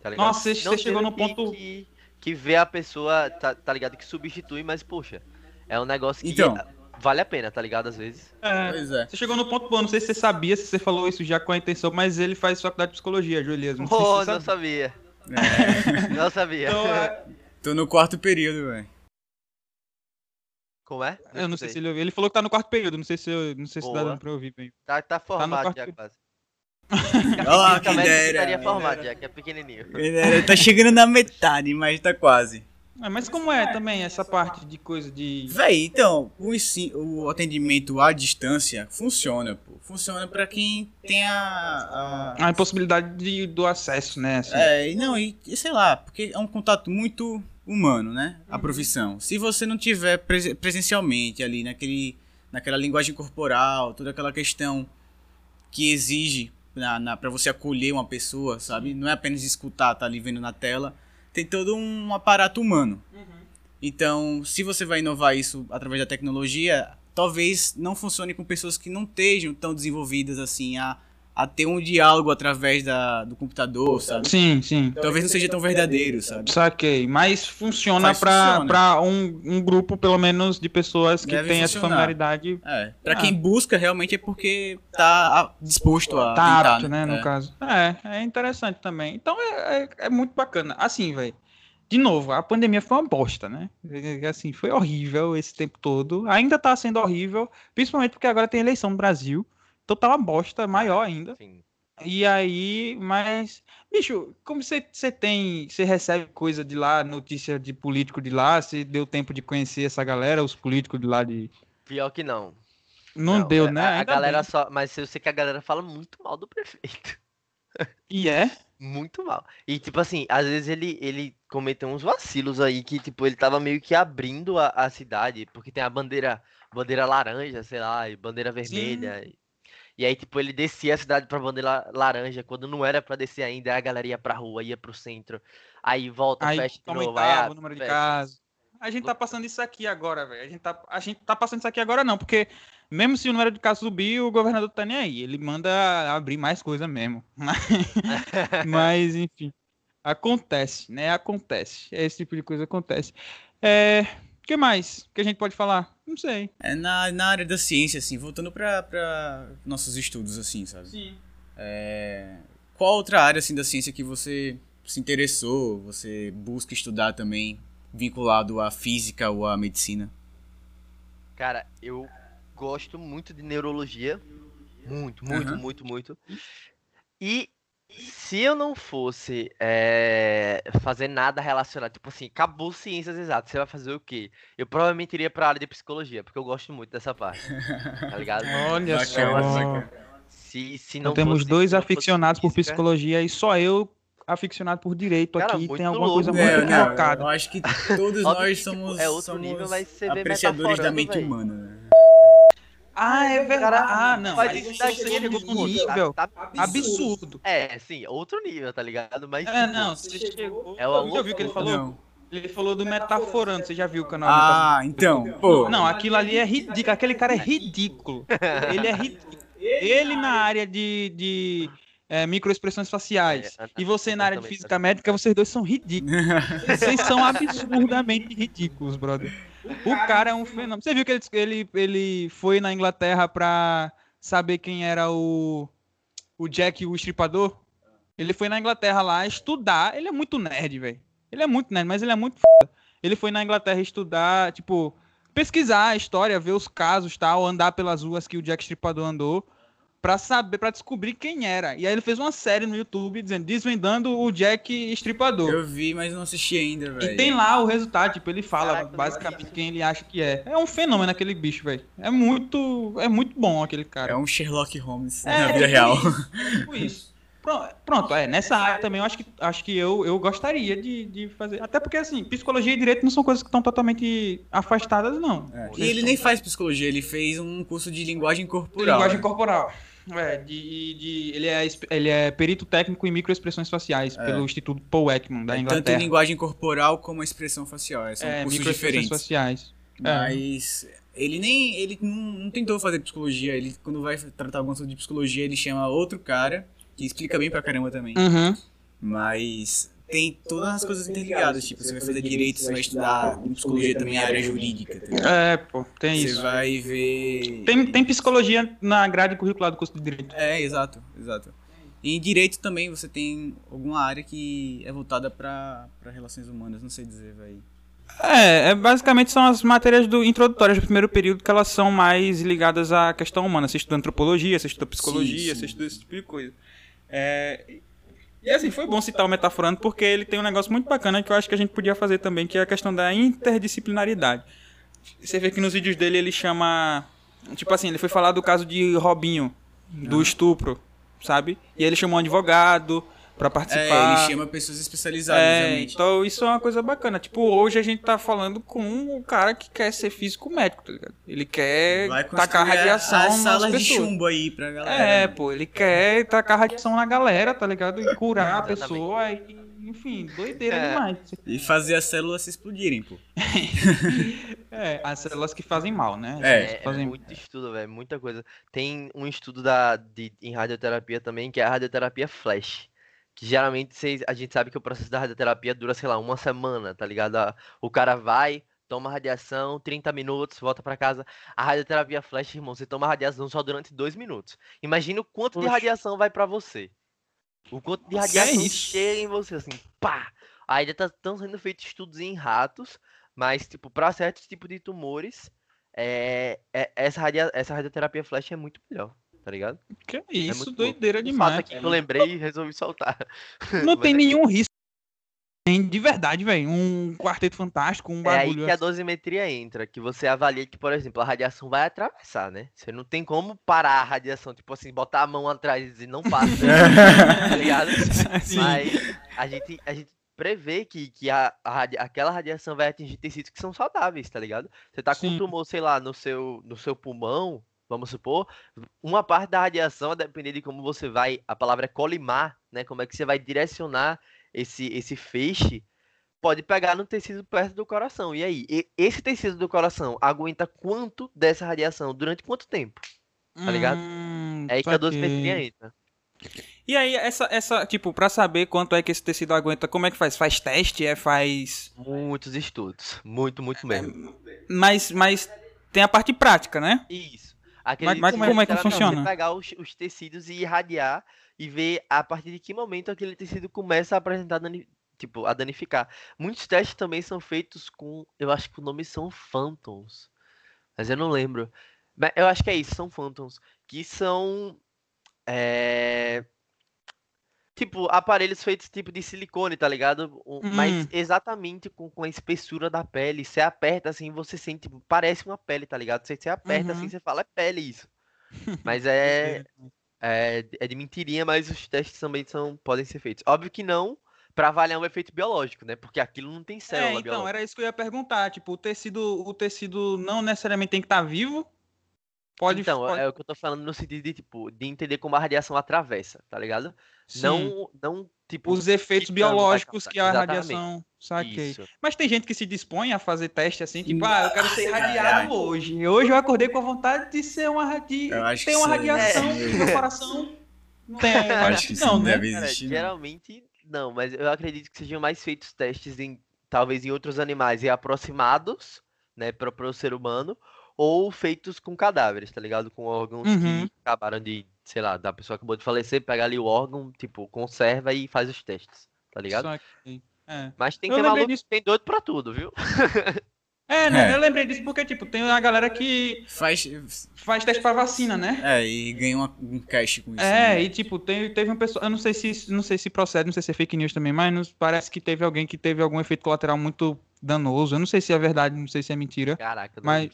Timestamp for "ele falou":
22.02-22.28, 211.42-211.76, 212.32-212.74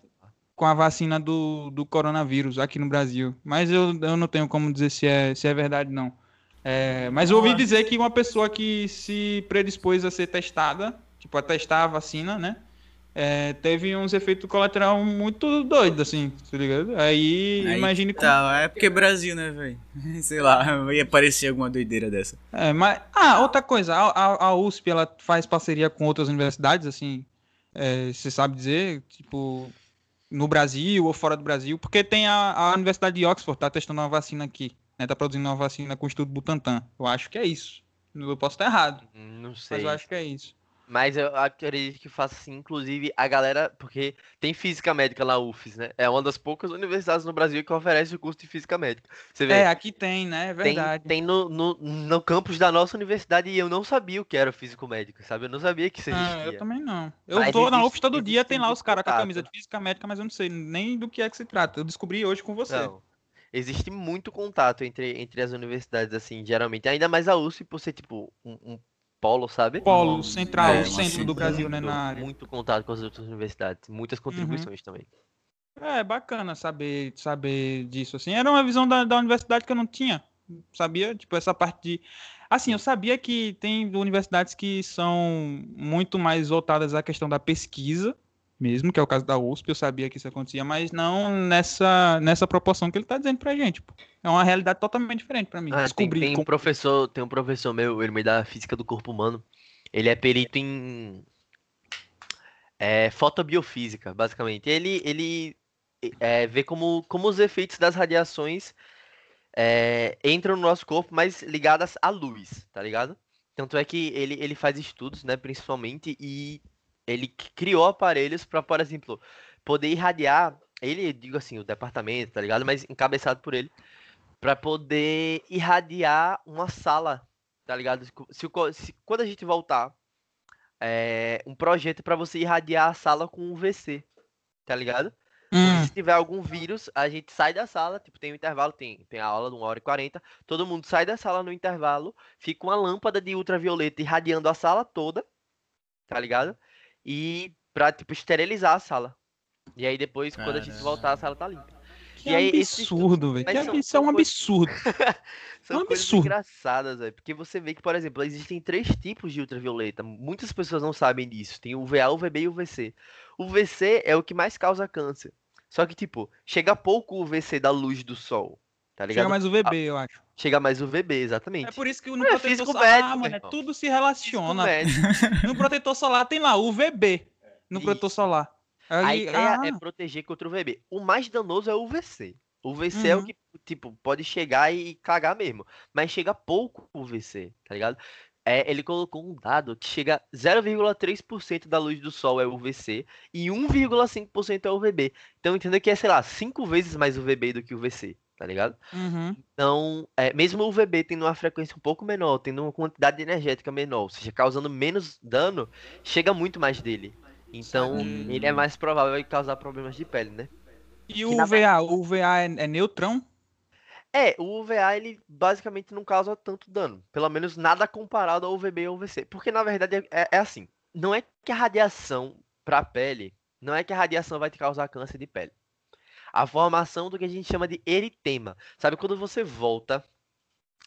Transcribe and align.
Com 0.60 0.66
a 0.66 0.74
vacina 0.74 1.18
do, 1.18 1.70
do 1.70 1.86
coronavírus 1.86 2.58
aqui 2.58 2.78
no 2.78 2.86
Brasil. 2.86 3.34
Mas 3.42 3.70
eu, 3.70 3.98
eu 3.98 4.14
não 4.14 4.28
tenho 4.28 4.46
como 4.46 4.70
dizer 4.70 4.90
se 4.90 5.06
é, 5.06 5.34
se 5.34 5.48
é 5.48 5.54
verdade, 5.54 5.90
não. 5.90 6.12
É, 6.62 7.08
mas 7.08 7.30
eu 7.30 7.38
ouvi 7.38 7.54
dizer 7.54 7.82
que 7.84 7.96
uma 7.96 8.10
pessoa 8.10 8.46
que 8.46 8.86
se 8.86 9.42
predispôs 9.48 10.04
a 10.04 10.10
ser 10.10 10.26
testada, 10.26 10.94
tipo, 11.18 11.38
a 11.38 11.40
testar 11.40 11.84
a 11.84 11.86
vacina, 11.86 12.38
né? 12.38 12.56
é, 13.14 13.54
teve 13.54 13.96
uns 13.96 14.12
efeitos 14.12 14.50
colaterais 14.50 15.02
muito 15.02 15.64
doidos, 15.64 16.02
assim, 16.02 16.30
tá 16.50 16.58
ligado? 16.58 16.94
Aí, 16.96 17.64
Aí 17.66 17.78
imagine 17.78 18.12
como. 18.12 18.26
Tá, 18.26 18.60
é 18.60 18.68
porque 18.68 18.84
é 18.84 18.90
Brasil, 18.90 19.34
né, 19.34 19.50
velho? 19.52 19.78
Sei 20.22 20.42
lá, 20.42 20.92
ia 20.92 21.04
aparecer 21.04 21.48
alguma 21.48 21.70
doideira 21.70 22.10
dessa. 22.10 22.36
É, 22.52 22.74
mas. 22.74 23.00
Ah, 23.14 23.40
outra 23.40 23.62
coisa, 23.62 23.94
a, 23.96 24.46
a- 24.48 24.54
USP 24.54 24.90
ela 24.90 25.10
faz 25.20 25.46
parceria 25.46 25.88
com 25.88 26.04
outras 26.04 26.28
universidades, 26.28 26.86
assim. 26.86 27.24
é, 27.74 28.12
você 28.12 28.30
sabe 28.30 28.56
dizer, 28.56 29.02
tipo, 29.08 29.72
no 30.30 30.46
Brasil 30.46 31.04
ou 31.04 31.12
fora 31.12 31.36
do 31.36 31.42
Brasil, 31.42 31.78
porque 31.78 32.04
tem 32.04 32.26
a, 32.26 32.52
a 32.52 32.74
Universidade 32.74 33.16
de 33.16 33.26
Oxford, 33.26 33.58
tá 33.58 33.68
testando 33.68 34.00
uma 34.00 34.08
vacina 34.08 34.44
aqui, 34.44 34.72
né? 34.98 35.06
Tá 35.06 35.16
produzindo 35.16 35.48
uma 35.48 35.56
vacina 35.56 35.96
com 35.96 36.06
o 36.06 36.08
Instituto 36.08 36.28
Butantan. 36.30 36.82
Eu 36.98 37.06
acho 37.06 37.28
que 37.30 37.38
é 37.38 37.44
isso. 37.44 37.82
Eu 38.14 38.36
posso 38.36 38.54
estar 38.54 38.66
errado, 38.66 39.06
Não 39.14 39.50
mas 39.50 39.62
sei. 39.62 39.84
eu 39.84 39.88
acho 39.88 40.06
que 40.08 40.14
é 40.14 40.22
isso. 40.22 40.54
Mas 40.90 41.16
eu 41.16 41.34
acredito 41.36 42.00
que 42.00 42.08
faça 42.08 42.34
assim, 42.34 42.52
inclusive 42.54 43.12
a 43.16 43.28
galera, 43.28 43.70
porque 43.78 44.14
tem 44.40 44.52
física 44.52 44.92
médica 44.92 45.24
na 45.24 45.38
UFES, 45.38 45.76
né? 45.76 45.90
É 45.96 46.10
uma 46.10 46.20
das 46.20 46.36
poucas 46.36 46.72
universidades 46.72 47.24
no 47.24 47.32
Brasil 47.32 47.62
que 47.64 47.72
oferece 47.72 48.14
o 48.14 48.18
curso 48.18 48.40
de 48.40 48.48
física 48.48 48.76
médica. 48.76 49.08
Você 49.32 49.46
vê, 49.46 49.52
É, 49.54 49.66
aqui 49.68 49.92
tem, 49.92 50.26
né? 50.26 50.48
É 50.50 50.54
tem, 50.54 50.74
verdade. 50.74 51.04
tem 51.06 51.22
no, 51.22 51.48
no, 51.48 51.74
no 51.74 52.20
campus 52.20 52.58
da 52.58 52.72
nossa 52.72 52.96
universidade 52.96 53.48
e 53.48 53.56
eu 53.56 53.68
não 53.68 53.84
sabia 53.84 54.20
o 54.20 54.24
que 54.24 54.36
era 54.36 54.50
físico 54.50 54.88
médico, 54.88 55.22
sabe? 55.22 55.44
Eu 55.44 55.48
não 55.48 55.60
sabia 55.60 55.88
que 55.88 56.00
isso 56.00 56.10
Ah, 56.10 56.14
existia. 56.16 56.46
eu 56.46 56.58
também 56.58 56.80
não. 56.82 57.12
Eu 57.28 57.38
Mas 57.38 57.52
vou 57.52 57.70
na 57.70 57.76
existe- 57.78 57.86
UFS 57.86 58.00
todo 58.00 58.14
existe 58.16 58.32
dia, 58.32 58.44
tem 58.44 58.58
lá 58.58 58.72
os 58.72 58.82
caras 58.82 59.04
com 59.04 59.10
a 59.10 59.12
camisa 59.14 59.42
de 59.42 59.50
física 59.50 59.78
médica, 59.78 60.06
mas 60.08 60.18
eu 60.18 60.24
não 60.24 60.30
sei 60.30 60.48
nem 60.48 60.98
do 60.98 61.08
que 61.08 61.22
é 61.22 61.30
que 61.30 61.36
se 61.36 61.44
trata. 61.44 61.78
Eu 61.78 61.84
descobri 61.84 62.26
hoje 62.26 62.42
com 62.42 62.54
você. 62.54 62.74
Não. 62.74 63.02
Existe 63.52 63.90
muito 63.90 64.30
contato 64.30 64.82
entre, 64.84 65.20
entre 65.20 65.42
as 65.42 65.52
universidades, 65.52 66.14
assim, 66.14 66.44
geralmente. 66.44 66.88
Ainda 66.88 67.08
mais 67.08 67.28
a 67.28 67.36
USP 67.36 67.64
por 67.64 67.80
ser, 67.80 67.92
tipo, 67.92 68.32
um, 68.44 68.52
um 68.74 68.78
polo, 69.20 69.48
sabe? 69.48 69.80
Polo 69.80 70.22
central, 70.22 70.74
É, 70.74 70.80
o 70.82 70.86
centro 70.86 71.24
do 71.24 71.34
Brasil, 71.34 71.68
né, 71.68 71.80
Muito, 71.80 71.90
na 71.92 72.00
área. 72.00 72.22
muito 72.24 72.46
contato 72.46 72.84
com 72.84 72.92
as 72.92 73.02
outras 73.02 73.26
universidades. 73.26 73.88
Muitas 73.88 74.18
contribuições 74.18 74.80
também. 74.82 75.06
É 75.80 76.02
bacana 76.02 76.54
saber, 76.54 77.12
saber 77.16 77.84
disso, 77.84 78.16
assim. 78.16 78.32
Era 78.32 78.50
uma 78.50 78.62
visão 78.62 78.86
da, 78.86 79.04
da 79.04 79.16
universidade 79.16 79.64
que 79.64 79.72
eu 79.72 79.76
não 79.76 79.86
tinha, 79.86 80.22
sabia? 80.72 81.14
Tipo, 81.14 81.36
essa 81.36 81.54
parte 81.54 81.82
de... 81.82 82.00
Assim, 82.48 82.72
eu 82.72 82.78
sabia 82.78 83.16
que 83.16 83.56
tem 83.60 83.94
universidades 83.94 84.54
que 84.54 84.82
são 84.82 85.62
muito 85.76 86.18
mais 86.18 86.48
voltadas 86.48 86.94
à 86.94 87.02
questão 87.02 87.28
da 87.28 87.38
pesquisa, 87.38 88.16
mesmo, 88.60 88.92
que 88.92 89.00
é 89.00 89.02
o 89.02 89.06
caso 89.06 89.24
da 89.24 89.38
USP, 89.38 89.70
eu 89.70 89.74
sabia 89.74 90.10
que 90.10 90.18
isso 90.18 90.28
acontecia, 90.28 90.62
mas 90.62 90.92
não 90.92 91.30
nessa, 91.30 92.20
nessa 92.20 92.46
proporção 92.46 92.90
que 92.90 92.98
ele 92.98 93.06
tá 93.06 93.16
dizendo 93.16 93.38
pra 93.38 93.56
gente, 93.56 93.80
pô. 93.80 93.94
É 94.22 94.28
uma 94.28 94.44
realidade 94.44 94.78
totalmente 94.78 95.20
diferente 95.20 95.48
pra 95.48 95.62
mim. 95.62 95.70
Ah, 95.72 95.76
tem, 95.76 95.84
Descobrir 95.84 96.20
tem 96.20 96.38
um 96.38 96.44
professor, 96.44 97.08
tem 97.08 97.24
um 97.24 97.28
professor 97.28 97.72
meu, 97.72 98.02
ele 98.02 98.12
me 98.12 98.22
dá 98.22 98.44
física 98.44 98.76
do 98.76 98.84
corpo 98.84 99.10
humano. 99.10 99.42
Ele 99.90 100.10
é 100.10 100.14
perito 100.14 100.58
em 100.58 101.24
é, 102.78 103.10
fotobiofísica, 103.10 104.12
basicamente. 104.12 104.68
Ele, 104.68 105.00
ele 105.04 105.56
é, 106.20 106.46
vê 106.46 106.62
como, 106.62 107.02
como 107.08 107.28
os 107.28 107.38
efeitos 107.38 107.78
das 107.78 107.94
radiações 107.94 108.74
é, 109.56 110.18
entram 110.22 110.54
no 110.54 110.62
nosso 110.62 110.86
corpo, 110.86 111.14
mas 111.14 111.42
ligadas 111.42 111.96
à 112.02 112.10
luz, 112.10 112.66
tá 112.72 112.82
ligado? 112.82 113.16
Tanto 113.54 113.76
é 113.76 113.84
que 113.84 114.08
ele, 114.14 114.34
ele 114.40 114.54
faz 114.54 114.78
estudos, 114.78 115.24
né, 115.24 115.36
principalmente, 115.36 116.16
e 116.20 116.60
ele 117.12 117.28
criou 117.28 117.86
aparelhos 117.86 118.44
para, 118.44 118.62
por 118.62 118.80
exemplo, 118.80 119.20
poder 119.64 119.88
irradiar. 119.88 120.58
Ele, 120.82 121.12
digo 121.12 121.36
assim, 121.36 121.58
o 121.58 121.64
departamento, 121.64 122.32
tá 122.32 122.40
ligado? 122.40 122.64
Mas 122.64 122.84
encabeçado 122.88 123.40
por 123.40 123.54
ele 123.54 123.70
para 124.40 124.56
poder 124.56 125.44
irradiar 125.50 126.40
uma 126.46 126.68
sala, 126.68 127.28
tá 127.66 127.76
ligado? 127.76 128.04
Se, 128.04 128.12
se- 128.74 128.94
quando 129.04 129.22
a 129.22 129.26
gente 129.26 129.44
voltar, 129.44 129.94
é, 130.80 131.42
um 131.46 131.54
projeto 131.54 132.02
para 132.02 132.16
você 132.16 132.38
irradiar 132.38 132.88
a 132.90 132.94
sala 132.94 133.28
com 133.28 133.52
UVC, 133.52 134.04
tá 134.64 134.74
ligado? 134.74 135.12
Porque 135.60 135.78
Hum, 135.78 135.80
se 135.80 135.92
tiver 135.92 136.12
algum 136.12 136.40
vírus, 136.42 136.88
a 136.94 137.08
gente 137.08 137.32
sai 137.32 137.52
da 137.52 137.66
sala, 137.66 138.00
tipo, 138.00 138.18
tem 138.18 138.32
um 138.32 138.34
intervalo, 138.36 138.72
tem, 138.72 139.04
tem 139.06 139.20
a 139.20 139.26
aula 139.26 139.50
de 139.50 139.56
1 139.56 139.60
hora 139.60 139.78
e 139.78 139.82
40, 139.82 140.22
todo 140.46 140.66
mundo 140.66 140.86
sai 140.86 141.04
da 141.04 141.16
sala 141.16 141.42
no 141.42 141.52
intervalo, 141.52 142.14
fica 142.38 142.66
uma 142.66 142.76
lâmpada 142.76 143.20
de 143.20 143.34
ultravioleta 143.34 144.00
irradiando 144.02 144.48
a 144.48 144.54
sala 144.54 144.84
toda, 144.84 145.24
tá 146.08 146.18
ligado? 146.20 146.56
E 147.04 147.54
pra, 147.72 147.92
tipo, 147.92 148.12
esterilizar 148.12 148.74
a 148.74 148.78
sala. 148.78 149.16
E 149.76 149.86
aí 149.86 149.96
depois, 149.96 150.34
quando 150.34 150.56
a 150.56 150.60
gente 150.60 150.76
voltar, 150.82 151.12
a 151.12 151.16
sala 151.16 151.36
tá 151.36 151.48
limpa. 151.48 151.66
que 152.16 152.30
e 152.30 152.34
aí, 152.34 152.50
esses 152.54 152.80
absurdo, 152.80 153.32
velho. 153.32 153.46
Isso 153.78 153.96
é 153.96 154.00
um 154.00 154.10
absurdo. 154.10 154.72
São 155.62 155.82
um 155.82 155.86
coisas 155.86 156.04
absurdo. 156.04 156.26
engraçadas, 156.26 156.98
velho. 156.98 157.12
Porque 157.12 157.32
você 157.32 157.60
vê 157.60 157.74
que, 157.74 157.82
por 157.82 157.94
exemplo, 157.94 158.22
existem 158.22 158.60
três 158.60 158.88
tipos 158.96 159.32
de 159.32 159.40
ultravioleta. 159.40 160.02
Muitas 160.02 160.52
pessoas 160.52 160.82
não 160.82 160.92
sabem 160.92 161.28
disso. 161.28 161.60
Tem 161.60 161.74
o 161.74 161.82
UVA, 161.82 162.08
o 162.08 162.14
UVB 162.14 162.40
e 162.40 162.48
o 162.48 162.50
UVC. 162.50 162.94
O 163.38 163.44
UVC 163.44 164.02
é 164.04 164.16
o 164.16 164.22
que 164.22 164.34
mais 164.34 164.58
causa 164.58 164.88
câncer. 164.88 165.32
Só 165.68 165.86
que, 165.86 165.94
tipo, 165.94 166.28
chega 166.44 166.74
pouco 166.74 167.16
o 167.16 167.22
UVC 167.22 167.60
da 167.60 167.70
luz 167.70 168.02
do 168.02 168.16
sol. 168.16 168.60
Tá 169.00 169.06
ligado? 169.06 169.22
Chega 169.24 169.28
mais 169.30 169.46
o 169.46 169.50
VB, 169.50 169.76
eu 169.84 169.96
acho. 169.96 170.20
Chega 170.36 170.60
mais 170.60 170.82
o 170.82 170.84
UVB, 170.84 171.14
É 171.14 171.18
exatamente. 171.22 171.72
por 171.72 171.86
isso 171.86 172.02
que 172.02 172.10
no 172.10 172.22
É 172.22 172.38
protetor 172.38 172.66
solar, 172.66 172.82
médico, 172.82 173.08
ah, 173.08 173.16
mano, 173.16 173.36
é 173.36 173.40
tudo 173.40 173.72
se 173.72 173.88
relaciona. 173.88 174.64
No 175.42 175.56
protetor 175.56 175.94
solar 175.94 176.26
tem 176.26 176.38
lá 176.38 176.54
o 176.56 176.70
VB 176.70 177.26
no 177.70 177.80
protetor 177.80 178.10
solar. 178.10 178.50
A 178.90 179.06
Aí, 179.06 179.22
ideia 179.22 179.58
ah, 179.58 179.66
é 179.66 179.72
proteger 179.72 180.22
contra 180.22 180.46
o 180.46 180.50
UVB. 180.50 180.82
O 180.90 181.00
mais 181.00 181.30
danoso 181.30 181.70
é 181.70 181.74
o 181.74 181.82
UVC. 181.84 182.36
O 182.62 182.72
UVC 182.72 183.08
é 183.08 183.16
o 183.16 183.20
Uhum. 183.20 183.24
que, 183.24 183.34
tipo, 183.64 183.98
pode 184.02 184.22
chegar 184.22 184.70
e 184.70 184.96
cagar 184.96 185.34
mesmo. 185.34 185.66
Mas 185.94 186.10
chega 186.10 186.34
pouco 186.34 186.86
o 186.92 187.00
UVC, 187.00 187.54
tá 187.66 187.72
ligado? 187.74 187.96
É, 188.44 188.70
ele 188.70 188.82
colocou 188.82 189.24
um 189.24 189.34
dado 189.34 189.74
que 189.76 189.86
chega 189.88 190.20
0,3% 190.34 191.68
da 191.68 191.78
luz 191.78 192.00
do 192.00 192.10
sol 192.10 192.38
é 192.38 192.46
UVC 192.46 193.06
e 193.32 193.50
1,5% 193.50 194.66
é 194.66 194.70
UVB. 194.70 195.12
Então 195.38 195.56
entenda 195.56 195.80
que 195.80 195.90
é, 195.90 195.94
sei 195.94 196.10
lá, 196.10 196.22
5 196.22 196.66
vezes 196.66 196.96
mais 196.96 197.16
UVB 197.16 197.54
do 197.54 197.62
que 197.62 197.74
UVC, 197.74 198.16
tá 198.40 198.46
ligado? 198.46 198.74
uhum. 198.90 199.36
Então, 199.52 200.08
é, 200.16 200.32
mesmo 200.32 200.62
o 200.62 200.68
UVB 200.68 201.04
tendo 201.04 201.26
uma 201.26 201.34
frequência 201.34 201.76
um 201.76 201.80
pouco 201.80 202.06
menor, 202.06 202.38
tendo 202.38 202.62
uma 202.62 202.72
quantidade 202.72 203.20
energética 203.20 203.70
menor, 203.70 204.00
ou 204.00 204.08
seja, 204.08 204.32
causando 204.32 204.70
menos 204.70 205.18
dano, 205.22 205.68
chega 206.02 206.32
muito 206.32 206.58
mais 206.58 206.80
dele. 206.80 207.14
Então, 207.52 207.98
Saquei. 207.98 208.26
ele 208.30 208.46
é 208.46 208.52
mais 208.52 208.76
provável 208.76 209.14
de 209.18 209.24
causar 209.24 209.56
problemas 209.56 209.94
de 209.94 210.06
pele, 210.06 210.30
né? 210.30 210.48
E 211.06 211.22
o 211.22 211.42
UVA? 211.42 211.82
O 211.82 212.00
UVA 212.00 212.38
é, 212.38 212.44
é 212.44 212.66
neutrão? 212.66 213.22
É, 214.10 214.34
o 214.38 214.60
UVA 214.60 214.96
ele 214.96 215.20
basicamente 215.28 215.92
não 215.92 216.02
causa 216.02 216.34
tanto 216.34 216.70
dano. 216.70 217.04
Pelo 217.12 217.28
menos 217.28 217.58
nada 217.58 217.86
comparado 217.86 218.46
ao 218.46 218.54
UVB 218.54 218.88
ou 218.88 218.96
UVC. 218.96 219.26
Porque 219.26 219.52
na 219.52 219.62
verdade 219.62 219.96
é, 220.10 220.28
é 220.32 220.38
assim. 220.38 220.66
Não 220.94 221.14
é 221.14 221.22
que 221.44 221.52
a 221.52 221.54
radiação 221.54 222.36
pra 222.64 222.82
pele. 222.82 223.34
Não 223.60 223.74
é 223.74 223.84
que 223.84 223.92
a 223.92 223.96
radiação 223.96 224.38
vai 224.38 224.48
te 224.48 224.58
causar 224.58 224.88
câncer 224.88 225.18
de 225.18 225.26
pele. 225.26 225.52
A 226.32 226.46
formação 226.46 227.10
do 227.10 227.18
que 227.18 227.24
a 227.24 227.28
gente 227.28 227.46
chama 227.46 227.68
de 227.68 227.82
eritema. 227.86 228.56
Sabe 228.78 228.96
quando 228.96 229.16
você 229.16 229.42
volta 229.42 230.04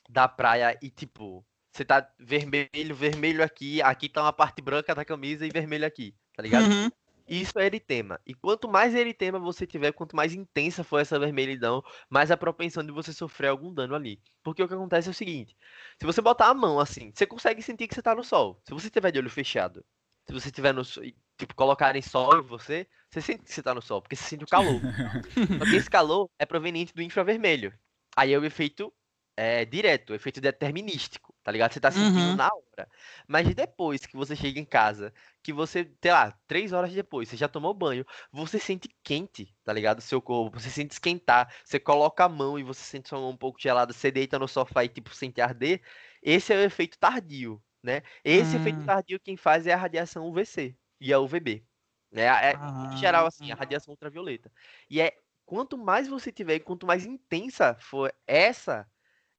da 0.09 0.27
praia 0.27 0.77
e 0.81 0.89
tipo. 0.89 1.45
Você 1.71 1.83
tá 1.83 2.07
vermelho, 2.19 2.93
vermelho 2.93 3.43
aqui, 3.43 3.81
aqui 3.81 4.07
tá 4.07 4.21
uma 4.21 4.31
parte 4.31 4.61
branca 4.61 4.93
da 4.93 5.03
camisa 5.03 5.43
e 5.43 5.49
vermelho 5.49 5.87
aqui, 5.87 6.13
tá 6.35 6.43
ligado? 6.43 6.67
Uhum. 6.67 6.91
Isso 7.27 7.57
é 7.57 7.65
eritema. 7.65 8.19
E 8.25 8.33
quanto 8.33 8.67
mais 8.67 8.93
eritema 8.93 9.39
você 9.39 9.65
tiver, 9.65 9.91
quanto 9.93 10.15
mais 10.15 10.33
intensa 10.33 10.83
for 10.83 10.99
essa 10.99 11.17
vermelhidão, 11.17 11.83
mais 12.09 12.29
a 12.31 12.37
propensão 12.37 12.85
de 12.85 12.91
você 12.91 13.13
sofrer 13.13 13.47
algum 13.47 13.73
dano 13.73 13.95
ali. 13.95 14.21
Porque 14.43 14.61
o 14.61 14.67
que 14.67 14.73
acontece 14.73 15.07
é 15.07 15.11
o 15.11 15.13
seguinte: 15.13 15.55
se 15.97 16.05
você 16.05 16.21
botar 16.21 16.47
a 16.47 16.53
mão 16.53 16.79
assim, 16.79 17.11
você 17.13 17.25
consegue 17.25 17.61
sentir 17.61 17.87
que 17.87 17.95
você 17.95 18.01
tá 18.01 18.13
no 18.13 18.23
sol. 18.23 18.61
Se 18.67 18.73
você 18.73 18.89
tiver 18.89 19.11
de 19.11 19.19
olho 19.19 19.29
fechado, 19.29 19.83
se 20.27 20.33
você 20.33 20.51
tiver 20.51 20.73
no 20.73 20.83
sol, 20.85 21.03
tipo, 21.37 21.55
colocarem 21.55 22.01
sol 22.01 22.39
em 22.39 22.43
você, 22.43 22.87
você 23.09 23.21
sente 23.21 23.43
que 23.43 23.53
você 23.53 23.63
tá 23.63 23.73
no 23.73 23.81
sol, 23.81 24.01
porque 24.01 24.15
você 24.15 24.23
sente 24.23 24.43
o 24.43 24.47
calor. 24.47 24.85
Só 25.59 25.65
que 25.67 25.75
esse 25.75 25.89
calor 25.89 26.29
é 26.39 26.45
proveniente 26.45 26.93
do 26.93 27.01
infravermelho. 27.01 27.77
Aí 28.15 28.33
é 28.33 28.39
o 28.39 28.45
efeito 28.45 28.93
é, 29.35 29.65
direto, 29.65 30.11
o 30.11 30.15
efeito 30.15 30.39
determinístico, 30.41 31.35
tá 31.43 31.51
ligado? 31.51 31.73
Você 31.73 31.79
tá 31.79 31.89
sentindo 31.91 32.31
Uhum. 32.31 32.35
na 32.35 32.47
hora. 32.53 32.87
Mas 33.27 33.53
depois 33.55 34.05
que 34.05 34.15
você 34.15 34.35
chega 34.35 34.59
em 34.59 34.65
casa, 34.65 35.13
que 35.41 35.51
você, 35.51 35.91
sei 36.01 36.11
lá, 36.11 36.31
três 36.47 36.71
horas 36.73 36.93
depois, 36.93 37.29
você 37.29 37.37
já 37.37 37.47
tomou 37.47 37.73
banho, 37.73 38.05
você 38.31 38.59
sente 38.59 38.87
quente, 39.03 39.55
tá 39.63 39.73
ligado? 39.73 40.01
Seu 40.01 40.21
corpo, 40.21 40.59
você 40.59 40.69
sente 40.69 40.91
esquentar, 40.93 41.51
você 41.65 41.79
coloca 41.79 42.23
a 42.25 42.29
mão 42.29 42.59
e 42.59 42.63
você 42.63 42.81
sente 42.83 43.09
sua 43.09 43.19
mão 43.19 43.31
um 43.31 43.37
pouco 43.37 43.59
gelada, 43.59 43.91
você 43.93 44.11
deita 44.11 44.37
no 44.39 44.47
sofá 44.47 44.83
e, 44.85 44.89
tipo, 44.89 45.13
sente 45.15 45.41
arder. 45.41 45.81
Esse 46.21 46.53
é 46.53 46.57
o 46.57 46.61
efeito 46.61 46.97
tardio, 46.99 47.61
né? 47.83 48.01
Esse 48.23 48.55
efeito 48.55 48.79
Hum. 48.79 48.85
tardio 48.85 49.19
quem 49.19 49.37
faz 49.37 49.67
é 49.67 49.73
a 49.73 49.77
radiação 49.77 50.25
UVC 50.27 50.77
e 50.99 51.13
a 51.13 51.19
UVB. 51.19 51.65
Né? 52.11 52.23
É, 52.51 52.53
em 52.91 52.97
geral, 52.97 53.25
assim, 53.27 53.51
a 53.51 53.55
Ah. 53.55 53.55
radiação 53.55 53.91
ultravioleta. 53.93 54.51
E 54.89 55.01
é 55.01 55.13
quanto 55.45 55.77
mais 55.77 56.07
você 56.07 56.31
tiver, 56.31 56.59
quanto 56.59 56.85
mais 56.87 57.05
intensa 57.05 57.75
for 57.79 58.13
essa 58.27 58.87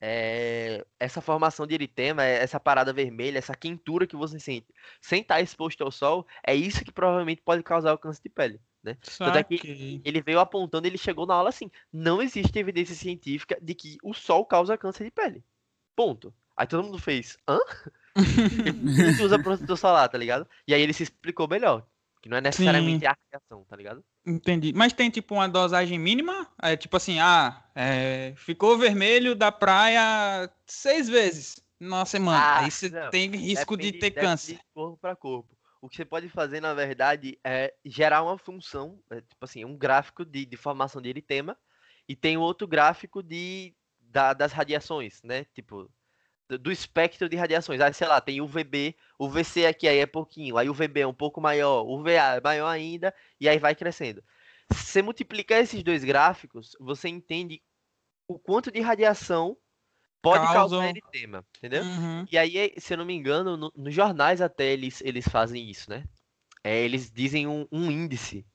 é, 0.01 0.84
essa 1.01 1.20
formação 1.20 1.66
de 1.66 1.74
eritema, 1.74 2.24
é, 2.24 2.42
essa 2.42 2.61
parada 2.61 2.92
vermelha, 2.92 3.38
essa 3.38 3.55
quentura 3.57 4.07
que 4.07 4.16
você 4.16 4.38
sente, 4.38 4.66
sem 5.01 5.22
estar 5.22 5.40
exposto 5.40 5.82
ao 5.82 5.90
sol, 5.90 6.26
é 6.47 6.55
isso 6.55 6.84
que 6.84 6.92
provavelmente 6.92 7.42
pode 7.42 7.62
causar 7.62 7.92
o 7.95 7.99
câncer 7.99 8.22
de 8.22 8.28
pele. 8.30 8.61
Né? 8.82 8.99
Tanto 9.22 9.38
é 9.38 9.45
que 9.45 9.64
ele 10.05 10.20
veio 10.22 10.40
apontando, 10.40 10.86
ele 10.86 10.99
chegou 10.99 11.26
na 11.26 11.34
aula 11.34 11.49
assim: 11.49 11.70
não 11.92 12.20
existe 12.22 12.59
evidência 12.59 12.95
científica 12.95 13.59
de 13.62 13.74
que 13.74 13.97
o 14.03 14.12
sol 14.12 14.45
causa 14.47 14.76
câncer 14.76 15.05
de 15.05 15.11
pele. 15.11 15.45
Ponto. 15.97 16.34
Aí 16.57 16.66
todo 16.66 16.84
mundo 16.84 16.99
fez, 16.99 17.36
hã? 17.49 17.59
Ele 18.17 19.23
usa 19.23 19.39
protetor 19.39 19.77
solar, 19.77 20.09
tá 20.09 20.19
ligado? 20.19 20.47
E 20.67 20.75
aí 20.75 20.81
ele 20.83 20.93
se 20.93 21.03
explicou 21.03 21.49
melhor. 21.49 21.87
Que 22.23 22.29
não 22.31 22.39
é 22.39 22.41
necessariamente 22.41 23.05
a 23.05 23.11
radiação, 23.33 23.65
tá 23.69 23.77
ligado? 23.77 24.03
Entendi. 24.27 24.73
Mas 24.75 24.95
tem 24.95 25.11
tipo 25.11 25.35
uma 25.35 25.47
dosagem 25.49 25.99
mínima? 25.99 26.49
É 26.62 26.75
tipo 26.75 26.97
assim, 26.97 27.19
ah, 27.21 27.62
é, 27.75 28.33
ficou 28.37 28.79
vermelho 28.79 29.35
da 29.35 29.53
praia 29.53 30.51
seis 30.67 31.07
vezes 31.07 31.61
na 31.79 32.07
semana. 32.07 32.39
Ah, 32.39 32.59
Aí 32.65 32.71
você 32.71 32.89
não. 32.89 33.11
tem 33.11 33.31
risco 33.31 33.77
de 33.77 33.93
Depende- 33.93 33.99
ter 34.01 34.11
depende 34.11 34.27
câncer. 34.27 34.55
de 34.55 34.61
corpo 34.73 34.97
para 34.97 35.15
corpo. 35.15 35.55
O 35.83 35.89
que 35.89 35.97
você 35.97 36.05
pode 36.07 36.31
fazer, 36.31 36.61
na 36.62 36.73
verdade, 36.73 37.39
é 37.45 37.75
gerar 37.85 38.23
uma 38.23 38.39
função, 38.39 38.99
é, 39.11 39.17
tipo 39.21 39.45
assim, 39.45 39.67
um 39.67 39.77
gráfico 39.77 40.25
de, 40.25 40.47
de 40.47 40.57
formação 40.57 41.03
de 41.03 41.11
eritema 41.11 41.55
e 42.09 42.17
tem 42.17 42.39
outro 42.39 42.67
gráfico 42.67 43.23
de 43.23 43.75
da- 44.01 44.33
das 44.33 44.51
radiações, 44.51 45.21
né? 45.23 45.45
Tipo, 45.55 45.91
do, 46.59 46.70
espectro 46.72 47.28
de 47.28 47.36
radiações. 47.36 47.80
Aí, 47.80 47.92
sei 47.94 48.07
lá, 48.09 48.20
tem 48.20 48.40
UVB, 48.40 48.94
UVC 49.18 49.66
aqui 49.66 49.86
aí 49.88 49.98
é 49.98 50.07
pouquinho, 50.07 50.57
aí 50.57 50.68
UVB 50.68 51.00
é 51.00 51.07
um 51.07 51.14
pouco 51.14 51.40
maior, 51.40 51.84
UVA 51.86 52.36
é 52.36 52.40
maior 52.40 52.68
ainda, 52.68 53.14
e 53.40 53.48
aí 53.48 53.59
vai 53.59 53.74
crescendo. 53.74 54.22
Se 54.72 54.86
você 54.86 55.02
multiplicar 55.02 55.61
esses 55.61 55.82
dois 55.82 56.02
gráficos, 56.05 56.76
você 56.80 57.09
entende 57.09 57.62
o 58.28 58.38
quanto 58.38 58.70
de 58.70 58.80
radiação 58.80 59.57
pode 60.22 60.44
Causam- 60.46 60.80
causar 60.80 60.88
eritema, 60.88 61.44
entendeu? 61.59 61.82
Uhum. 61.84 62.26
E 62.32 62.38
aí, 62.38 62.72
se 62.78 62.94
eu 62.94 62.98
não 62.98 63.05
me 63.05 63.14
engano, 63.14 63.57
no- 63.57 63.72
nos 63.76 63.94
jornais 63.94 64.40
até 64.40 64.64
eles, 64.72 65.02
eles 65.02 65.28
fazem 65.28 65.68
isso, 65.70 65.90
né? 65.90 66.05
É, 66.62 66.78
eles 66.80 67.11
dizem 67.11 67.46
um, 67.46 67.68
um 67.70 67.90
índice. 67.90 68.46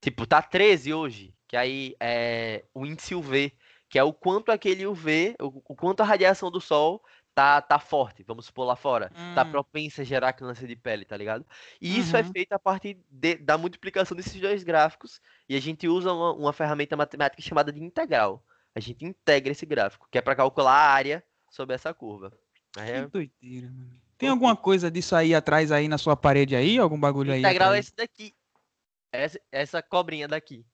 Tipo, 0.00 0.24
tá 0.24 0.40
13 0.40 0.94
hoje, 0.94 1.34
que 1.48 1.56
aí 1.56 1.96
é 1.98 2.64
o 2.72 2.86
índice 2.86 3.12
UV, 3.14 3.52
que 3.88 3.98
é 3.98 4.04
o 4.04 4.12
quanto 4.12 4.52
aquele 4.52 4.86
UV, 4.86 5.34
o, 5.40 5.46
o 5.72 5.74
quanto 5.74 6.00
a 6.00 6.04
radiação 6.04 6.48
do 6.48 6.60
sol 6.60 7.02
tá, 7.36 7.60
tá 7.60 7.78
forte, 7.78 8.22
vamos 8.22 8.46
supor 8.46 8.66
lá 8.66 8.74
fora. 8.74 9.12
Tá 9.34 9.44
Hum. 9.44 9.50
propensa 9.50 10.00
a 10.00 10.04
gerar 10.04 10.32
câncer 10.32 10.66
de 10.66 10.74
pele, 10.74 11.04
tá 11.04 11.14
ligado? 11.18 11.44
E 11.78 11.98
isso 11.98 12.16
é 12.16 12.22
Uhum. 12.22 12.32
feito 12.32 12.52
a 12.54 12.58
partir 12.58 12.98
de- 13.10 13.36
da 13.36 13.58
multiplicação 13.58 14.16
desses 14.16 14.40
dois 14.40 14.64
gráficos. 14.64 15.20
E 15.46 15.54
a 15.54 15.60
gente 15.60 15.86
usa 15.86 16.10
uma, 16.14 16.32
uma 16.32 16.52
ferramenta 16.54 16.96
matemática 16.96 17.42
chamada 17.42 17.70
de 17.70 17.78
integral. 17.84 18.42
A 18.74 18.80
gente 18.80 19.04
integra 19.04 19.52
esse 19.52 19.66
gráfico, 19.66 20.08
que 20.10 20.16
é 20.16 20.22
para 20.22 20.34
calcular 20.34 20.72
a 20.72 20.90
área 20.90 21.22
sobre 21.50 21.74
essa 21.74 21.92
curva. 21.92 22.32
É- 22.78 23.02
Que 23.02 23.08
doideira, 23.10 23.66
mano. 23.70 23.90
Tem 24.16 24.30
alguma 24.30 24.56
coisa 24.56 24.90
disso 24.90 25.14
aí 25.14 25.34
atrás 25.34 25.70
aí 25.70 25.88
na 25.88 25.98
sua 25.98 26.16
parede 26.16 26.56
aí? 26.56 26.78
Algum 26.78 26.98
bagulho 26.98 27.34
aí? 27.34 27.40
Integral 27.40 27.74
é 27.74 27.78
esse 27.78 27.94
daqui. 27.94 28.34
Essa, 29.12 29.38
essa 29.52 29.82
cobrinha 29.82 30.26
daqui. 30.26 30.64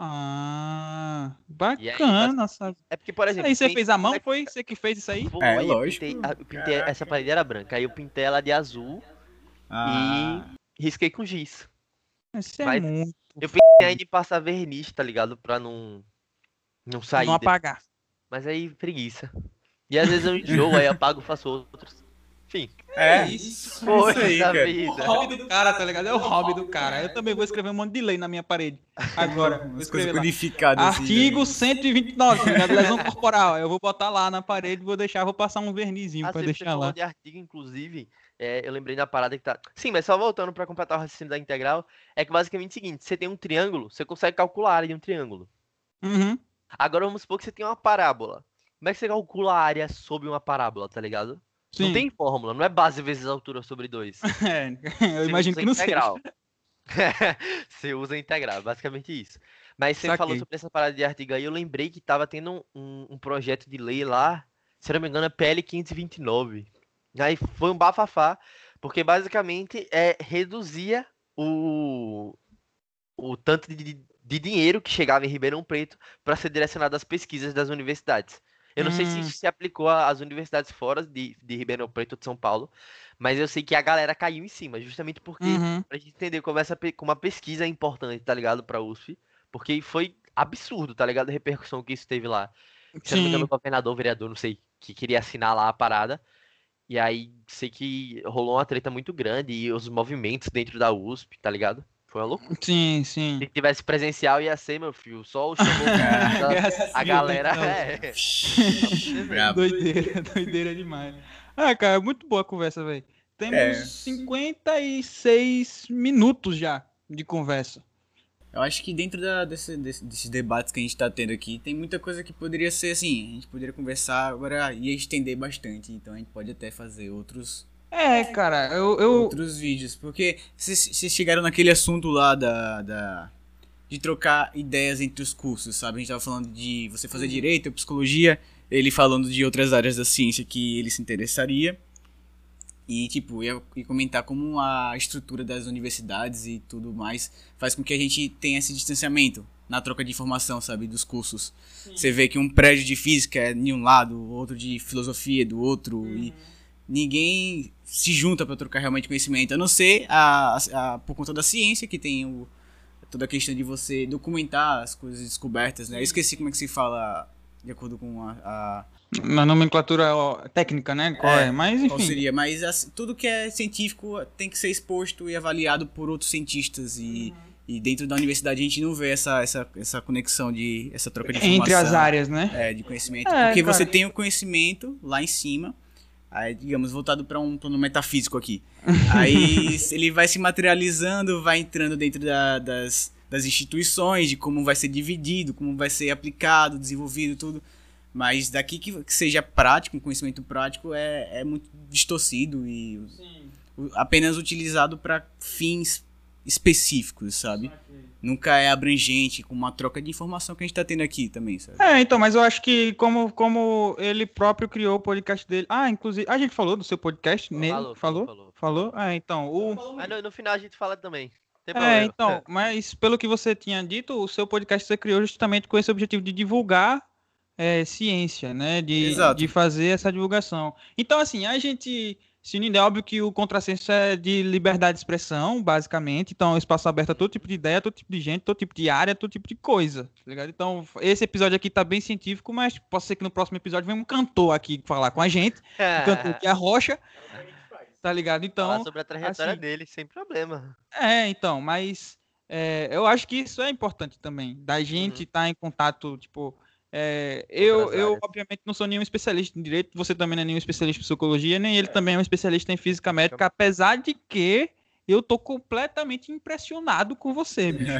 Ah, 0.00 1.32
E 1.78 1.90
aí, 1.90 1.98
bacana. 1.98 2.46
sabe? 2.46 2.76
É 2.88 2.96
porque, 2.96 3.12
por 3.12 3.26
exemplo. 3.26 3.48
aí 3.48 3.56
você 3.56 3.66
tem- 3.66 3.74
fez 3.74 3.88
a 3.88 3.98
mão? 3.98 4.14
Foi 4.20 4.44
você 4.46 4.62
que 4.62 4.76
fez 4.76 4.98
isso 4.98 5.10
aí? 5.10 5.28
Foi, 5.28 5.44
É, 5.44 5.56
eu 5.58 5.62
lógico. 5.66 6.06
pintei- 6.06 6.20
a- 6.22 6.36
eu 6.38 6.44
pintei- 6.46 6.74
essa 6.76 7.04
parede 7.04 7.30
era 7.30 7.42
branca. 7.42 7.74
Aí 7.74 7.82
eu 7.82 7.90
pintei 7.90 8.22
ela 8.24 8.40
de 8.40 8.52
azul 8.52 9.02
Ah, 9.68 10.46
e 10.78 10.84
risquei 10.84 11.10
com 11.10 11.24
giz. 11.24 11.68
Isso 12.36 12.62
é 12.62 12.64
Mas 12.64 12.82
muito. 12.82 13.14
Eu 13.40 13.48
pensei 13.48 13.60
ainda 13.88 14.02
em 14.02 14.06
passar 14.06 14.38
verniz, 14.40 14.92
tá 14.92 15.02
ligado? 15.02 15.36
Pra 15.36 15.58
não. 15.58 16.02
Não 16.86 17.02
sair. 17.02 17.26
não 17.26 17.34
depois. 17.34 17.48
apagar. 17.56 17.82
Mas 18.30 18.46
aí, 18.46 18.70
preguiça. 18.70 19.30
E 19.90 19.98
às 19.98 20.08
vezes 20.08 20.26
eu 20.26 20.36
enjoo, 20.36 20.76
aí 20.76 20.86
eu 20.86 20.92
apago 20.92 21.20
e 21.20 21.24
faço 21.24 21.48
outros. 21.48 22.04
Enfim. 22.48 22.70
é, 22.96 23.26
Isso. 23.26 23.84
Foi 23.84 24.10
isso 24.10 24.20
aí, 24.20 24.38
da 24.38 24.44
cara. 24.52 24.62
O 24.62 24.72
vida. 24.72 25.06
hobby 25.06 25.36
do 25.36 25.46
cara, 25.48 25.72
tá 25.74 25.84
ligado? 25.84 26.08
É 26.08 26.14
o 26.14 26.16
hobby 26.16 26.54
do 26.54 26.66
cara. 26.66 27.02
Eu 27.02 27.12
também 27.12 27.34
vou 27.34 27.44
escrever 27.44 27.68
um 27.68 27.74
monte 27.74 27.92
de 27.92 28.00
lei 28.00 28.16
na 28.16 28.26
minha 28.26 28.42
parede. 28.42 28.80
Agora, 29.16 29.68
vou 29.68 29.80
escrever 29.82 30.14
codificadas 30.14 30.82
assim. 30.84 31.02
Artigo 31.02 31.44
129, 31.44 32.44
tá 32.44 32.50
ligado? 32.50 32.74
Lesão 32.74 32.98
corporal. 33.04 33.58
Eu 33.58 33.68
vou 33.68 33.78
botar 33.80 34.08
lá 34.08 34.30
na 34.30 34.40
parede, 34.40 34.82
vou 34.82 34.96
deixar, 34.96 35.24
vou 35.24 35.34
passar 35.34 35.60
um 35.60 35.72
vernizinho 35.74 36.26
Ah, 36.26 36.32
pra 36.32 36.40
deixar 36.40 36.74
lá. 36.74 36.90
de 36.90 37.02
artigo, 37.02 37.36
inclusive, 37.36 38.08
é, 38.38 38.66
eu 38.66 38.72
lembrei 38.72 38.96
da 38.96 39.06
parada 39.06 39.36
que 39.36 39.44
tá. 39.44 39.58
Sim, 39.74 39.90
mas 39.92 40.06
só 40.06 40.16
voltando 40.16 40.50
pra 40.52 40.66
completar 40.66 40.96
o 40.96 41.00
raciocínio 41.02 41.28
da 41.30 41.36
integral, 41.38 41.86
é 42.16 42.24
que 42.24 42.32
basicamente 42.32 42.70
é 42.70 42.70
o 42.70 42.74
seguinte: 42.74 43.04
você 43.04 43.16
tem 43.16 43.28
um 43.28 43.36
triângulo, 43.36 43.90
você 43.90 44.06
consegue 44.06 44.36
calcular 44.38 44.72
a 44.72 44.76
área 44.76 44.88
de 44.88 44.94
um 44.94 44.98
triângulo. 44.98 45.46
Uhum. 46.02 46.38
Agora 46.78 47.04
vamos 47.04 47.22
supor 47.22 47.36
que 47.38 47.44
você 47.44 47.52
tem 47.52 47.66
uma 47.66 47.76
parábola. 47.76 48.42
Como 48.78 48.88
é 48.88 48.92
que 48.94 48.98
você 49.00 49.08
calcula 49.08 49.52
a 49.52 49.58
área 49.60 49.88
sobre 49.88 50.28
uma 50.28 50.40
parábola, 50.40 50.88
tá 50.88 51.00
ligado? 51.00 51.40
Sim. 51.74 51.84
Não 51.84 51.92
tem 51.92 52.10
fórmula, 52.10 52.54
não 52.54 52.64
é 52.64 52.68
base 52.68 53.02
vezes 53.02 53.26
altura 53.26 53.62
sobre 53.62 53.88
2. 53.88 54.20
É, 55.00 55.20
eu 55.20 55.28
imagino 55.28 55.56
que 55.56 55.64
não 55.64 55.74
seja. 55.74 55.84
integral. 55.84 56.18
você 57.68 57.94
usa 57.94 58.16
integral, 58.16 58.62
basicamente 58.62 59.12
isso. 59.12 59.38
Mas 59.76 59.98
você 59.98 60.08
falou 60.08 60.34
Saquei. 60.34 60.38
sobre 60.38 60.56
essa 60.56 60.70
parada 60.70 60.94
de 60.94 61.04
artigo 61.04 61.34
aí, 61.34 61.44
eu 61.44 61.52
lembrei 61.52 61.90
que 61.90 62.00
tava 62.00 62.26
tendo 62.26 62.64
um, 62.74 63.06
um 63.10 63.18
projeto 63.18 63.68
de 63.68 63.76
lei 63.76 64.04
lá, 64.04 64.44
se 64.80 64.92
não 64.92 65.00
me 65.00 65.08
engano, 65.08 65.26
é 65.26 65.28
PL 65.28 65.62
529. 65.62 66.66
Aí 67.18 67.36
foi 67.36 67.70
um 67.70 67.78
bafafá, 67.78 68.38
porque 68.80 69.04
basicamente 69.04 69.86
é 69.92 70.16
reduzia 70.20 71.06
o, 71.36 72.36
o 73.16 73.36
tanto 73.36 73.74
de, 73.74 74.04
de 74.24 74.38
dinheiro 74.38 74.80
que 74.80 74.90
chegava 74.90 75.24
em 75.24 75.28
Ribeirão 75.28 75.62
Preto 75.62 75.98
para 76.24 76.36
ser 76.36 76.50
direcionado 76.50 76.96
às 76.96 77.04
pesquisas 77.04 77.54
das 77.54 77.68
universidades. 77.68 78.40
Eu 78.78 78.84
não 78.84 78.90
sei 78.90 79.06
se 79.06 79.20
Hum. 79.20 79.20
isso 79.20 79.36
se 79.36 79.46
aplicou 79.46 79.88
às 79.88 80.20
universidades 80.20 80.70
fora 80.72 81.04
de, 81.04 81.36
de 81.42 81.56
Ribeirão 81.56 81.88
Preto 81.90 82.12
ou 82.12 82.18
de 82.18 82.24
São 82.24 82.36
Paulo, 82.36 82.70
mas 83.18 83.38
eu 83.38 83.48
sei 83.48 83.62
que 83.62 83.74
a 83.74 83.82
galera 83.82 84.14
caiu 84.14 84.44
em 84.44 84.48
cima, 84.48 84.80
justamente 84.80 85.20
porque 85.20 85.62
Uhum. 85.62 85.84
pra 85.88 85.98
gente 85.98 86.10
entender 86.10 86.42
como 86.42 86.58
essa 86.58 86.76
como 86.96 87.10
a 87.12 87.16
pesquisa 87.16 87.64
é 87.64 87.68
importante, 87.68 88.22
tá 88.24 88.34
ligado, 88.34 88.62
pra 88.64 88.80
USP, 88.80 89.18
porque 89.50 89.80
foi 89.82 90.16
absurdo, 90.36 90.94
tá 90.94 91.04
ligado, 91.06 91.28
a 91.30 91.32
repercussão 91.32 91.82
que 91.82 91.92
isso 91.92 92.06
teve 92.06 92.28
lá. 92.28 92.52
Se 93.02 93.16
não 93.16 93.22
me 93.22 93.28
engano, 93.28 93.44
o 93.46 93.48
governador, 93.48 93.92
o 93.92 93.96
vereador, 93.96 94.28
não 94.28 94.36
sei, 94.36 94.62
que 94.80 94.94
queria 94.94 95.18
assinar 95.18 95.54
lá 95.56 95.68
a 95.68 95.72
parada, 95.72 96.20
e 96.88 96.98
aí 96.98 97.34
sei 97.46 97.70
que 97.70 98.22
rolou 98.26 98.56
uma 98.56 98.66
treta 98.66 98.90
muito 98.90 99.12
grande, 99.12 99.52
e 99.52 99.72
os 99.72 99.88
movimentos 99.88 100.48
dentro 100.50 100.78
da 100.78 100.92
USP, 100.92 101.38
tá 101.40 101.50
ligado? 101.50 101.84
Foi 102.08 102.22
uma 102.22 102.26
loucura. 102.26 102.58
Sim, 102.60 103.02
sim. 103.04 103.38
Se 103.38 103.46
tivesse 103.46 103.84
presencial, 103.84 104.40
ia 104.40 104.56
ser, 104.56 104.80
meu 104.80 104.94
filho, 104.94 105.22
só 105.24 105.52
o 105.52 105.54
Guerra 105.54 106.68
a 106.68 106.70
civil, 106.70 107.06
galera, 107.06 107.50
então. 107.52 107.64
é, 107.64 108.12
Brabo. 109.24 109.60
Doideira, 109.68 110.22
doideira 110.22 110.74
demais. 110.74 111.14
Ah, 111.54 111.76
cara, 111.76 112.00
muito 112.00 112.26
boa 112.26 112.40
a 112.40 112.44
conversa, 112.44 112.82
velho. 112.82 113.04
Temos 113.36 113.54
é. 113.54 113.74
56 113.74 115.86
minutos 115.90 116.56
já 116.56 116.82
de 117.08 117.24
conversa. 117.24 117.84
Eu 118.52 118.62
acho 118.62 118.82
que 118.82 118.94
dentro 118.94 119.20
da, 119.20 119.44
desse, 119.44 119.76
desse, 119.76 120.04
desses 120.04 120.30
debates 120.30 120.72
que 120.72 120.80
a 120.80 120.82
gente 120.82 120.92
está 120.92 121.10
tendo 121.10 121.32
aqui, 121.32 121.60
tem 121.62 121.74
muita 121.74 121.98
coisa 121.98 122.24
que 122.24 122.32
poderia 122.32 122.70
ser 122.70 122.92
assim. 122.92 123.28
A 123.28 123.34
gente 123.34 123.46
poderia 123.48 123.72
conversar, 123.72 124.32
agora 124.32 124.72
ia 124.72 124.94
estender 124.94 125.36
bastante. 125.36 125.92
Então 125.92 126.14
a 126.14 126.16
gente 126.16 126.30
pode 126.30 126.50
até 126.50 126.70
fazer 126.70 127.10
outros. 127.10 127.66
É, 127.90 128.24
cara, 128.24 128.68
eu. 128.72 128.98
eu... 128.98 129.12
Outros 129.22 129.58
vídeos. 129.58 129.94
Porque 129.94 130.38
vocês 130.56 131.12
chegaram 131.12 131.42
naquele 131.42 131.70
assunto 131.70 132.08
lá 132.08 132.34
da, 132.34 132.82
da. 132.82 133.32
de 133.88 133.98
trocar 133.98 134.50
ideias 134.54 135.00
entre 135.00 135.22
os 135.22 135.32
cursos, 135.32 135.76
sabe? 135.76 135.96
A 135.96 135.98
gente 136.00 136.08
tava 136.08 136.20
falando 136.20 136.48
de 136.48 136.88
você 136.90 137.08
fazer 137.08 137.28
direito, 137.28 137.72
psicologia, 137.72 138.38
ele 138.70 138.90
falando 138.90 139.30
de 139.30 139.44
outras 139.44 139.72
áreas 139.72 139.96
da 139.96 140.04
ciência 140.04 140.44
que 140.44 140.78
ele 140.78 140.90
se 140.90 141.00
interessaria. 141.00 141.78
E, 142.86 143.06
tipo, 143.08 143.42
ia, 143.42 143.60
ia 143.76 143.84
comentar 143.84 144.22
como 144.22 144.58
a 144.58 144.94
estrutura 144.96 145.44
das 145.44 145.66
universidades 145.66 146.46
e 146.46 146.62
tudo 146.66 146.90
mais 146.90 147.30
faz 147.58 147.74
com 147.74 147.84
que 147.84 147.92
a 147.92 147.98
gente 147.98 148.30
tenha 148.40 148.58
esse 148.58 148.72
distanciamento 148.72 149.46
na 149.68 149.80
troca 149.82 150.02
de 150.02 150.10
informação, 150.10 150.58
sabe, 150.60 150.86
dos 150.86 151.04
cursos. 151.04 151.52
Sim. 151.84 151.94
Você 151.94 152.10
vê 152.10 152.28
que 152.28 152.38
um 152.38 152.48
prédio 152.48 152.84
de 152.84 152.96
física 152.96 153.38
é 153.38 153.52
de 153.52 153.72
um 153.72 153.82
lado, 153.82 154.18
outro 154.30 154.56
de 154.56 154.78
filosofia 154.78 155.44
do 155.44 155.60
outro, 155.60 155.98
uhum. 155.98 156.16
e 156.16 156.34
ninguém 156.88 157.72
se 157.84 158.12
junta 158.12 158.46
para 158.46 158.56
trocar 158.56 158.80
realmente 158.80 159.08
conhecimento, 159.08 159.54
a 159.54 159.56
não 159.56 159.68
ser 159.68 160.06
a, 160.08 160.56
a, 160.56 160.94
a, 160.94 160.98
por 160.98 161.14
conta 161.14 161.32
da 161.34 161.42
ciência, 161.42 161.86
que 161.86 161.98
tem 161.98 162.24
o, 162.24 162.48
toda 163.10 163.24
a 163.24 163.28
questão 163.28 163.54
de 163.54 163.62
você 163.62 164.06
documentar 164.06 164.82
as 164.82 164.94
coisas 164.94 165.20
descobertas, 165.20 165.88
né? 165.88 165.98
Eu 165.98 166.02
esqueci 166.02 166.36
como 166.36 166.48
é 166.48 166.52
que 166.52 166.58
se 166.58 166.68
fala 166.68 167.28
de 167.62 167.70
acordo 167.72 167.98
com 167.98 168.22
a, 168.22 168.32
a 168.44 168.84
na 169.24 169.46
nomenclatura 169.46 170.06
técnica, 170.52 170.94
né? 170.94 171.16
Qual 171.18 171.32
é, 171.32 171.46
é? 171.46 171.50
Mas 171.50 171.80
enfim. 171.80 171.88
Qual 171.88 172.00
seria? 172.00 172.30
Mas 172.30 172.62
assim, 172.62 172.90
tudo 172.94 173.14
que 173.14 173.26
é 173.26 173.50
científico 173.50 174.22
tem 174.36 174.50
que 174.50 174.58
ser 174.58 174.68
exposto 174.68 175.30
e 175.30 175.36
avaliado 175.36 175.86
por 175.86 176.10
outros 176.10 176.30
cientistas 176.30 176.98
e, 176.98 177.32
uhum. 177.34 177.36
e 177.66 177.80
dentro 177.80 178.06
da 178.06 178.14
universidade 178.14 178.60
a 178.60 178.62
gente 178.62 178.82
não 178.82 178.94
vê 178.94 179.10
essa, 179.10 179.42
essa, 179.42 179.66
essa 179.76 180.00
conexão 180.02 180.52
de 180.52 180.90
essa 180.92 181.10
troca 181.10 181.32
de 181.32 181.38
informação 181.38 181.62
entre 181.62 181.74
as 181.74 181.94
áreas, 181.94 182.28
né? 182.28 182.50
É, 182.52 182.74
de 182.74 182.82
conhecimento, 182.82 183.28
é, 183.28 183.46
porque 183.46 183.62
cara. 183.62 183.72
você 183.72 183.86
tem 183.86 184.04
o 184.04 184.10
conhecimento 184.10 184.98
lá 185.02 185.22
em 185.22 185.26
cima, 185.26 185.74
aí 186.30 186.54
digamos 186.54 186.92
voltado 186.92 187.24
para 187.24 187.38
um 187.38 187.56
plano 187.56 187.78
metafísico 187.78 188.36
aqui. 188.36 188.62
aí 189.12 189.78
ele 189.90 190.10
vai 190.10 190.28
se 190.28 190.38
materializando, 190.38 191.42
vai 191.42 191.58
entrando 191.58 191.96
dentro 191.96 192.20
da, 192.20 192.58
das 192.58 193.12
das 193.30 193.44
instituições, 193.44 194.28
de 194.28 194.36
como 194.36 194.64
vai 194.64 194.74
ser 194.74 194.88
dividido, 194.88 195.52
como 195.52 195.76
vai 195.76 195.90
ser 195.90 196.10
aplicado, 196.10 196.78
desenvolvido, 196.78 197.36
tudo. 197.36 197.62
Mas 198.12 198.48
daqui 198.48 198.78
que, 198.78 199.04
que 199.04 199.14
seja 199.14 199.42
prático, 199.42 199.96
um 199.96 200.00
conhecimento 200.00 200.42
prático, 200.42 200.94
é, 200.94 201.40
é 201.40 201.44
muito 201.44 201.68
distorcido 201.90 202.66
e 202.66 203.00
Sim. 203.16 203.50
apenas 203.94 204.36
utilizado 204.36 204.96
para 204.96 205.26
fins 205.38 206.04
específicos, 206.44 207.34
sabe? 207.34 207.70
Nunca 208.20 208.58
é 208.58 208.68
abrangente, 208.68 209.42
com 209.42 209.54
uma 209.54 209.70
troca 209.70 210.02
de 210.02 210.10
informação 210.10 210.56
que 210.56 210.64
a 210.64 210.66
gente 210.66 210.72
está 210.72 210.84
tendo 210.84 211.02
aqui 211.02 211.28
também, 211.28 211.58
sabe? 211.58 211.80
É, 211.80 212.00
então, 212.00 212.18
mas 212.18 212.34
eu 212.34 212.40
acho 212.40 212.60
que 212.60 212.92
como, 212.94 213.30
como 213.32 213.94
ele 213.98 214.26
próprio 214.26 214.68
criou 214.68 214.96
o 214.96 215.00
podcast 215.00 215.46
dele. 215.46 215.66
Ah, 215.68 215.88
inclusive, 215.88 216.28
a 216.28 216.36
gente 216.36 216.52
falou 216.52 216.76
do 216.76 216.82
seu 216.82 216.98
podcast 216.98 217.54
nele? 217.54 217.72
Falou? 217.72 217.94
Falou? 217.94 218.26
Falou? 218.26 218.52
falou? 218.54 218.92
É, 218.96 219.14
então. 219.14 219.48
O... 219.48 219.94
Mas 219.94 220.08
no, 220.08 220.20
no 220.20 220.32
final 220.32 220.54
a 220.54 220.58
gente 220.58 220.76
fala 220.76 220.96
também. 220.96 221.30
É, 221.74 222.04
então, 222.04 222.42
mas 222.48 222.94
pelo 222.94 223.18
que 223.18 223.28
você 223.28 223.54
tinha 223.54 223.82
dito, 223.84 224.14
o 224.14 224.26
seu 224.26 224.46
podcast 224.46 224.86
você 224.86 224.96
criou 224.96 225.20
justamente 225.20 225.68
com 225.68 225.76
esse 225.76 225.90
objetivo 225.90 226.22
de 226.22 226.32
divulgar 226.32 227.02
é, 227.58 227.84
ciência, 227.84 228.54
né? 228.54 228.80
De, 228.80 229.14
de 229.36 229.48
fazer 229.48 229.88
essa 229.88 230.10
divulgação. 230.10 230.74
Então, 230.96 231.20
assim, 231.20 231.44
a 231.44 231.58
gente 231.58 232.16
se 232.48 232.56
unir, 232.56 232.74
é 232.74 232.80
óbvio 232.80 233.02
que 233.02 233.20
o 233.20 233.30
contrassenso 233.30 233.92
é 233.92 234.16
de 234.16 234.42
liberdade 234.42 234.94
de 234.94 235.00
expressão, 235.00 235.62
basicamente. 235.62 236.32
Então, 236.32 236.54
é 236.54 236.58
espaço 236.58 236.88
aberto 236.88 237.10
a 237.10 237.14
todo 237.14 237.30
tipo 237.30 237.46
de 237.46 237.52
ideia, 237.52 237.78
todo 237.78 237.92
tipo 237.92 238.10
de 238.10 238.20
gente, 238.22 238.40
todo 238.40 238.56
tipo 238.56 238.74
de 238.74 238.88
área, 238.88 239.14
todo 239.14 239.30
tipo 239.30 239.46
de 239.46 239.54
coisa, 239.54 240.04
tá 240.04 240.22
ligado? 240.26 240.48
Então, 240.48 240.88
esse 241.02 241.22
episódio 241.24 241.56
aqui 241.56 241.68
tá 241.68 241.84
bem 241.84 242.00
científico, 242.00 242.50
mas 242.50 242.78
pode 242.78 243.04
ser 243.04 243.16
que 243.16 243.22
no 243.22 243.30
próximo 243.30 243.58
episódio 243.58 243.86
venha 243.86 244.00
um 244.00 244.04
cantor 244.04 244.54
aqui 244.54 244.82
falar 244.86 245.10
com 245.10 245.20
a 245.20 245.28
gente. 245.28 245.60
Um 245.78 246.04
cantor 246.06 246.34
que 246.38 246.46
é 246.46 246.50
a 246.50 246.54
Rocha. 246.54 246.98
Tá 248.00 248.10
ligado? 248.12 248.46
Então. 248.46 248.66
Falar 248.66 248.84
sobre 248.84 249.00
a 249.02 249.04
trajetória 249.04 249.52
assim, 249.52 249.60
dele, 249.60 249.84
sem 249.84 250.06
problema. 250.06 250.74
É, 250.98 251.28
então, 251.28 251.60
mas 251.60 252.16
é, 252.48 252.88
eu 252.90 253.06
acho 253.06 253.28
que 253.28 253.36
isso 253.36 253.60
é 253.60 253.68
importante 253.68 254.18
também. 254.18 254.56
Da 254.60 254.82
gente 254.82 255.24
estar 255.24 255.40
uhum. 255.40 255.44
tá 255.44 255.50
em 255.50 255.54
contato, 255.54 256.16
tipo 256.16 256.54
é, 256.92 257.44
eu, 257.50 257.92
eu, 257.92 258.18
obviamente, 258.22 258.60
não 258.64 258.72
sou 258.72 258.86
nenhum 258.86 259.02
especialista 259.02 259.58
em 259.58 259.62
direito, 259.62 259.90
você 259.94 260.14
também 260.14 260.36
não 260.36 260.42
é 260.42 260.44
nenhum 260.44 260.58
especialista 260.58 261.00
em 261.00 261.04
psicologia, 261.04 261.58
nem 261.58 261.76
ele 261.76 261.88
é. 261.88 261.90
também 261.90 262.14
é 262.14 262.18
um 262.18 262.22
especialista 262.22 262.72
em 262.72 262.76
física 262.76 263.12
médica, 263.12 263.46
apesar 263.46 263.96
de 263.96 264.14
que 264.14 264.70
eu 265.08 265.22
tô 265.22 265.38
completamente 265.38 266.30
impressionado 266.30 267.16
com 267.16 267.32
você, 267.32 267.72
bicho. 267.72 267.92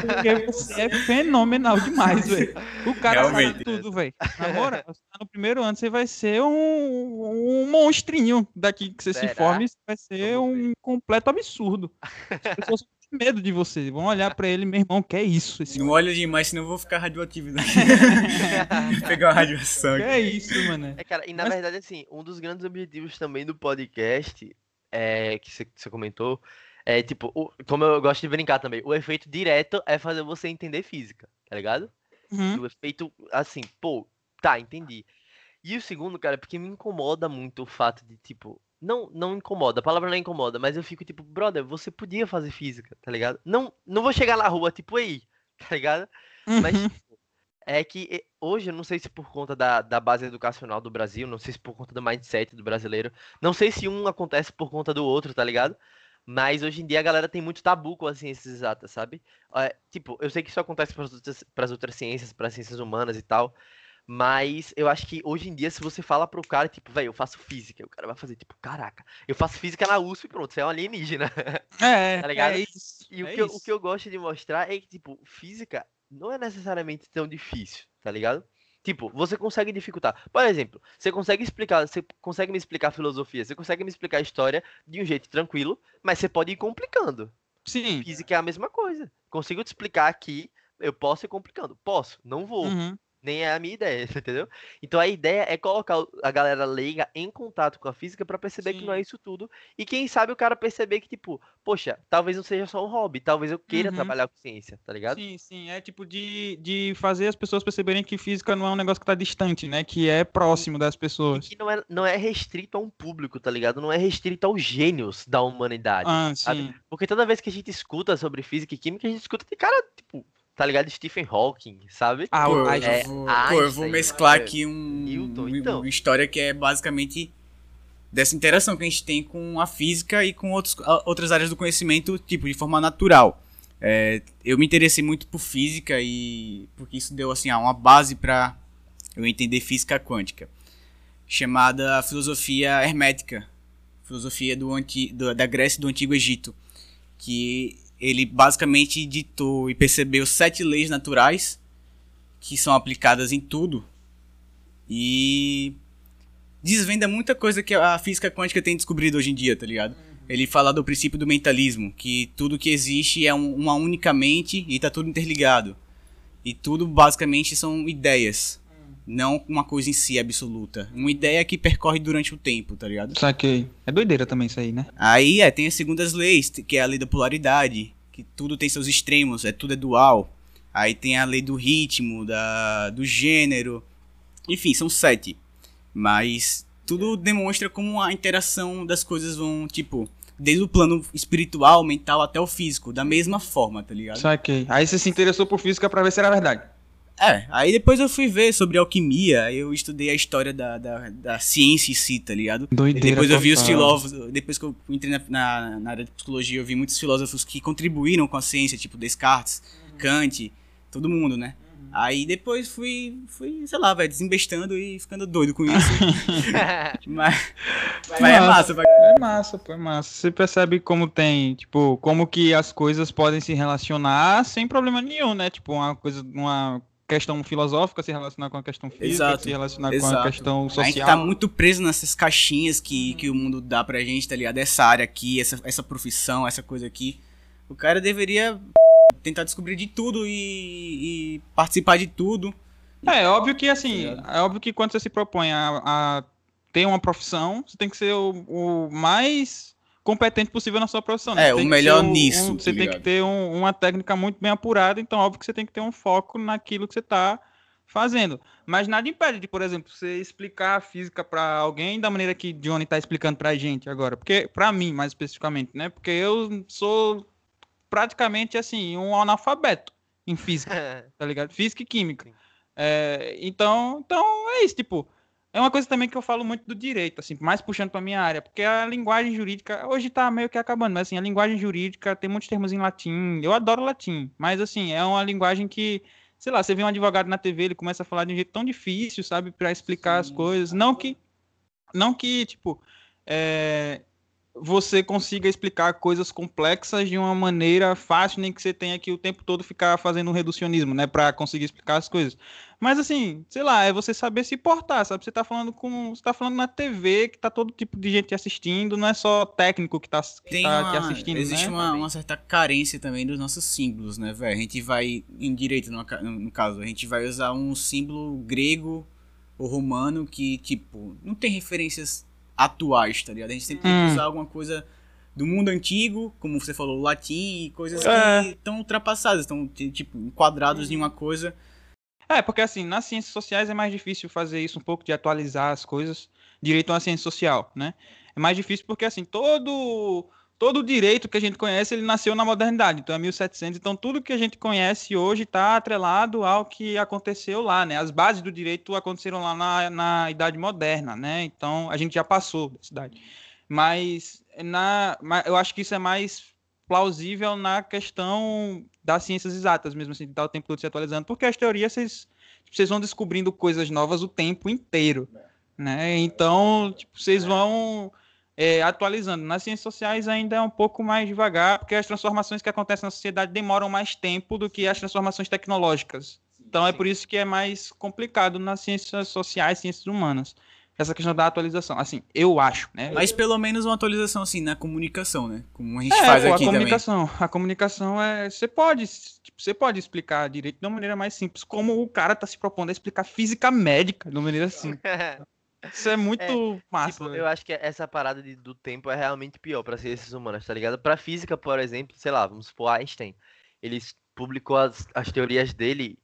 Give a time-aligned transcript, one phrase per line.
[0.00, 2.54] Porque você é fenomenal demais, velho.
[2.86, 3.52] O cara Realmente.
[3.52, 4.12] sabe tudo, velho.
[4.36, 9.12] Agora, você tá no primeiro ano, você vai ser um, um monstrinho daqui que você
[9.12, 9.28] Será?
[9.28, 11.92] se forme, você vai ser um completo absurdo.
[12.02, 13.90] As pessoas medo de você.
[13.90, 15.62] Vão olhar pra ele, meu irmão, que é isso?
[15.62, 17.50] Esse não olha demais, senão eu vou ficar radioativo.
[17.50, 17.62] Né?
[19.06, 19.96] Pegar uma radiação.
[19.96, 20.94] Que é isso, mano.
[20.96, 21.54] É, cara, e na Mas...
[21.54, 24.54] verdade, assim, um dos grandes objetivos também do podcast,
[24.92, 26.40] é, que você comentou,
[26.84, 30.48] é tipo, o, como eu gosto de brincar também, o efeito direto é fazer você
[30.48, 31.90] entender física, tá ligado?
[32.32, 32.60] Uhum.
[32.60, 34.06] o efeito, assim, pô,
[34.40, 35.04] tá, entendi.
[35.62, 39.80] E o segundo, cara, porque me incomoda muito o fato de, tipo, não, não incomoda,
[39.80, 43.38] a palavra não incomoda, mas eu fico tipo, brother, você podia fazer física, tá ligado?
[43.44, 45.22] Não, não vou chegar na rua, tipo, aí,
[45.58, 46.08] tá ligado?
[46.46, 46.60] Uhum.
[46.60, 47.18] Mas tipo,
[47.66, 51.26] é que hoje, eu não sei se por conta da, da base educacional do Brasil,
[51.26, 54.70] não sei se por conta do mindset do brasileiro, não sei se um acontece por
[54.70, 55.76] conta do outro, tá ligado?
[56.24, 59.22] Mas hoje em dia a galera tem muito tabu com as ciências exatas, sabe?
[59.56, 63.16] É, tipo, eu sei que isso acontece para as outras, outras ciências, para ciências humanas
[63.16, 63.54] e tal,
[64.12, 67.12] mas eu acho que hoje em dia, se você fala pro cara, tipo, velho, eu
[67.12, 70.52] faço física, o cara vai fazer, tipo, caraca, eu faço física na USP e pronto,
[70.52, 71.30] você é um alienígena.
[71.80, 72.54] É, tá ligado?
[72.54, 74.88] É isso, e é o, que eu, o que eu gosto de mostrar é que,
[74.88, 78.42] tipo, física não é necessariamente tão difícil, tá ligado?
[78.82, 80.28] Tipo, você consegue dificultar.
[80.32, 84.60] Por exemplo, você consegue explicar, você consegue me explicar filosofia, você consegue me explicar história
[84.88, 87.32] de um jeito tranquilo, mas você pode ir complicando.
[87.64, 88.02] Sim.
[88.02, 89.08] Física é a mesma coisa.
[89.28, 90.50] Consigo te explicar aqui,
[90.80, 91.78] eu posso ir complicando.
[91.84, 92.66] Posso, não vou.
[92.66, 94.48] Uhum nem é a minha ideia, entendeu?
[94.82, 98.72] Então a ideia é colocar a galera leiga em contato com a física para perceber
[98.72, 98.78] Sim.
[98.78, 99.50] que não é isso tudo.
[99.76, 103.20] E quem sabe o cara perceber que, tipo, poxa, talvez não seja só um hobby,
[103.20, 103.94] talvez eu queira uhum.
[103.94, 105.18] trabalhar com ciência, tá ligado?
[105.18, 105.70] Sim, sim.
[105.70, 109.06] É tipo de, de fazer as pessoas perceberem que física não é um negócio que
[109.06, 109.84] tá distante, né?
[109.84, 111.46] Que é próximo das pessoas.
[111.46, 113.80] E que não é, não é restrito a um público, tá ligado?
[113.80, 116.08] Não é restrito aos gênios da humanidade.
[116.10, 116.62] Ah, sabe?
[116.62, 116.74] sim.
[116.88, 119.56] Porque toda vez que a gente escuta sobre física e química, a gente escuta de
[119.56, 120.24] cara, tipo,
[120.60, 120.90] tá ligado?
[120.90, 122.28] Stephen Hawking, sabe?
[122.30, 125.80] Ah, pô, eu, é, vou, pô, eu vou mesclar aqui um, Newton, então.
[125.80, 127.32] uma história que é basicamente
[128.12, 131.56] dessa interação que a gente tem com a física e com outros, outras áreas do
[131.56, 133.42] conhecimento, tipo, de forma natural.
[133.80, 138.54] É, eu me interessei muito por física e porque isso deu assim uma base para
[139.16, 140.46] eu entender física quântica,
[141.26, 143.48] chamada filosofia hermética,
[144.04, 146.54] filosofia do, anti, do, da Grécia do Antigo Egito,
[147.16, 151.60] que ele basicamente ditou e percebeu sete leis naturais
[152.40, 153.84] que são aplicadas em tudo
[154.88, 155.74] e
[156.62, 159.94] desvenda muita coisa que a física quântica tem descobrido hoje em dia, tá ligado?
[160.28, 164.64] Ele fala do princípio do mentalismo, que tudo que existe é um, uma única mente
[164.68, 165.76] e tá tudo interligado.
[166.44, 168.59] E tudo basicamente são ideias,
[169.10, 170.88] não uma coisa em si absoluta.
[170.94, 173.18] Uma ideia que percorre durante o tempo, tá ligado?
[173.18, 173.68] Saquei.
[173.84, 174.86] É doideira também isso aí, né?
[174.96, 178.68] Aí é, tem as segundas leis, que é a lei da polaridade, que tudo tem
[178.68, 180.32] seus extremos, é tudo é dual.
[180.72, 183.82] Aí tem a lei do ritmo, da, do gênero.
[184.48, 185.36] Enfim, são sete.
[185.92, 190.08] Mas tudo demonstra como a interação das coisas vão, tipo,
[190.38, 194.18] desde o plano espiritual, mental até o físico, da mesma forma, tá ligado?
[194.18, 194.64] Saquei.
[194.68, 196.62] Aí você se interessou por física pra ver se era verdade.
[197.20, 201.38] É, aí depois eu fui ver sobre alquimia, eu estudei a história da, da, da
[201.38, 202.66] ciência em si, tá ligado?
[202.72, 206.04] Doideira E depois eu vi os filósofos, depois que eu entrei na, na, na área
[206.04, 209.62] de psicologia, eu vi muitos filósofos que contribuíram com a ciência, tipo Descartes,
[209.98, 210.50] Kant,
[210.90, 211.54] todo mundo, né?
[211.92, 215.88] Aí depois fui, fui, sei lá, velho, desembestando e ficando doido com isso.
[217.06, 217.52] mas,
[218.08, 218.84] mas é massa, vai.
[218.86, 220.08] É massa, pô, é massa.
[220.08, 225.34] Você percebe como tem, tipo, como que as coisas podem se relacionar sem problema nenhum,
[225.34, 225.50] né?
[225.50, 226.80] Tipo, uma coisa, uma
[227.10, 230.22] questão filosófica se relacionar com a questão física, Exato, se relacionar com a exato.
[230.30, 231.06] questão A gente social.
[231.06, 234.58] tá muito preso nessas caixinhas que, que o mundo dá pra gente, tá ligado?
[234.58, 237.20] Essa área aqui, essa, essa profissão, essa coisa aqui.
[237.68, 238.60] O cara deveria
[239.22, 242.54] tentar descobrir de tudo e, e participar de tudo.
[243.06, 246.24] É, é óbvio que assim, Tá é óbvio que quando você se propõe a, a
[246.72, 251.34] ter uma profissão, você tem que ser o, o mais competente possível na sua profissão.
[251.34, 251.48] né?
[251.50, 254.38] É, o melhor um- nisso, um- tá você tem que ter um- uma técnica muito
[254.40, 257.38] bem apurada, então óbvio que você tem que ter um foco naquilo que você está
[257.86, 258.40] fazendo.
[258.64, 262.52] Mas nada impede de, por exemplo, você explicar a física para alguém da maneira que
[262.52, 264.16] Johnny está explicando pra gente agora.
[264.16, 265.88] Porque, para mim, mais especificamente, né?
[265.88, 267.26] Porque eu sou
[267.88, 269.92] praticamente assim, um analfabeto
[270.26, 270.70] em física
[271.18, 271.52] tá ligado?
[271.52, 272.30] Física e química.
[272.76, 275.08] É, então, então é isso, tipo,
[275.52, 278.20] é uma coisa também que eu falo muito do direito, assim, mais puxando pra minha
[278.20, 282.14] área, porque a linguagem jurídica, hoje tá meio que acabando, mas assim, a linguagem jurídica
[282.14, 286.02] tem muitos termos em latim, eu adoro latim, mas assim, é uma linguagem que,
[286.38, 288.52] sei lá, você vê um advogado na TV, ele começa a falar de um jeito
[288.52, 290.34] tão difícil, sabe, Pra explicar as Sim.
[290.34, 291.16] coisas, não que,
[291.94, 292.80] não que, tipo,
[293.26, 294.02] é,
[294.54, 299.18] você consiga explicar coisas complexas de uma maneira fácil, nem que você tenha que o
[299.18, 302.36] tempo todo ficar fazendo um reducionismo, né, Pra conseguir explicar as coisas.
[302.80, 305.22] Mas assim, sei lá, é você saber se portar, sabe?
[305.22, 308.34] Você tá falando com, você tá falando na TV, que tá todo tipo de gente
[308.34, 311.72] assistindo, não é só técnico que tá, que Tem tá uma, te assistindo, existe né?
[311.72, 314.56] uma, uma certa carência também dos nossos símbolos, né, velho?
[314.56, 319.06] A gente vai, em direito no caso, a gente vai usar um símbolo grego
[319.58, 322.26] ou romano que, tipo, não tem referências
[322.64, 323.50] atuais, tá ligado?
[323.50, 324.06] A gente sempre tem Hum.
[324.06, 324.86] que usar alguma coisa
[325.34, 328.42] do mundo antigo, como você falou, latim e coisas É.
[328.42, 331.54] que estão ultrapassadas, estão, tipo, enquadrados em uma coisa.
[332.28, 335.72] É, porque assim, nas ciências sociais é mais difícil fazer isso um pouco de atualizar
[335.72, 336.28] as coisas.
[336.62, 337.94] Direito é uma ciência social, né?
[338.36, 340.26] É mais difícil porque assim, todo
[340.60, 343.96] todo o direito que a gente conhece, ele nasceu na modernidade, então é 1700, então
[343.96, 347.96] tudo que a gente conhece hoje está atrelado ao que aconteceu lá, né?
[347.96, 351.44] As bases do direito aconteceram lá na, na Idade Moderna, né?
[351.44, 353.22] Então a gente já passou dessa idade.
[353.66, 356.44] Mas na, eu acho que isso é mais
[356.86, 361.24] plausível na questão das ciências exatas, mesmo assim, de estar o tempo todo se atualizando,
[361.24, 362.28] porque as teorias vocês,
[362.70, 365.26] vocês vão descobrindo coisas novas o tempo inteiro,
[365.78, 366.18] né?
[366.18, 368.12] Então, tipo, vocês vão
[368.60, 369.42] é, atualizando.
[369.42, 373.10] Nas ciências sociais ainda é um pouco mais devagar, porque as transformações que acontecem na
[373.10, 376.38] sociedade demoram mais tempo do que as transformações tecnológicas.
[376.60, 380.54] Então é por isso que é mais complicado nas ciências sociais, ciências humanas.
[380.98, 381.98] Essa questão da atualização.
[381.98, 383.10] Assim, eu acho, né?
[383.14, 385.64] Mas pelo menos uma atualização, assim, na comunicação, né?
[385.72, 386.80] Como a gente É, faz pô, aqui a também.
[386.80, 387.30] comunicação.
[387.40, 388.50] A comunicação é.
[388.50, 389.06] Você pode,
[389.42, 392.58] tipo, você pode explicar direito de uma maneira mais simples, como o cara tá se
[392.58, 394.92] propondo a explicar física médica de uma maneira assim.
[395.92, 397.12] Isso é muito massa.
[397.12, 397.40] Tipo, velho.
[397.42, 400.74] eu acho que essa parada de- do tempo é realmente pior para ciências humanas, tá
[400.74, 400.98] ligado?
[400.98, 403.34] Pra física, por exemplo, sei lá, vamos supor Einstein.
[403.82, 403.98] Ele
[404.34, 406.18] publicou as, as teorias dele.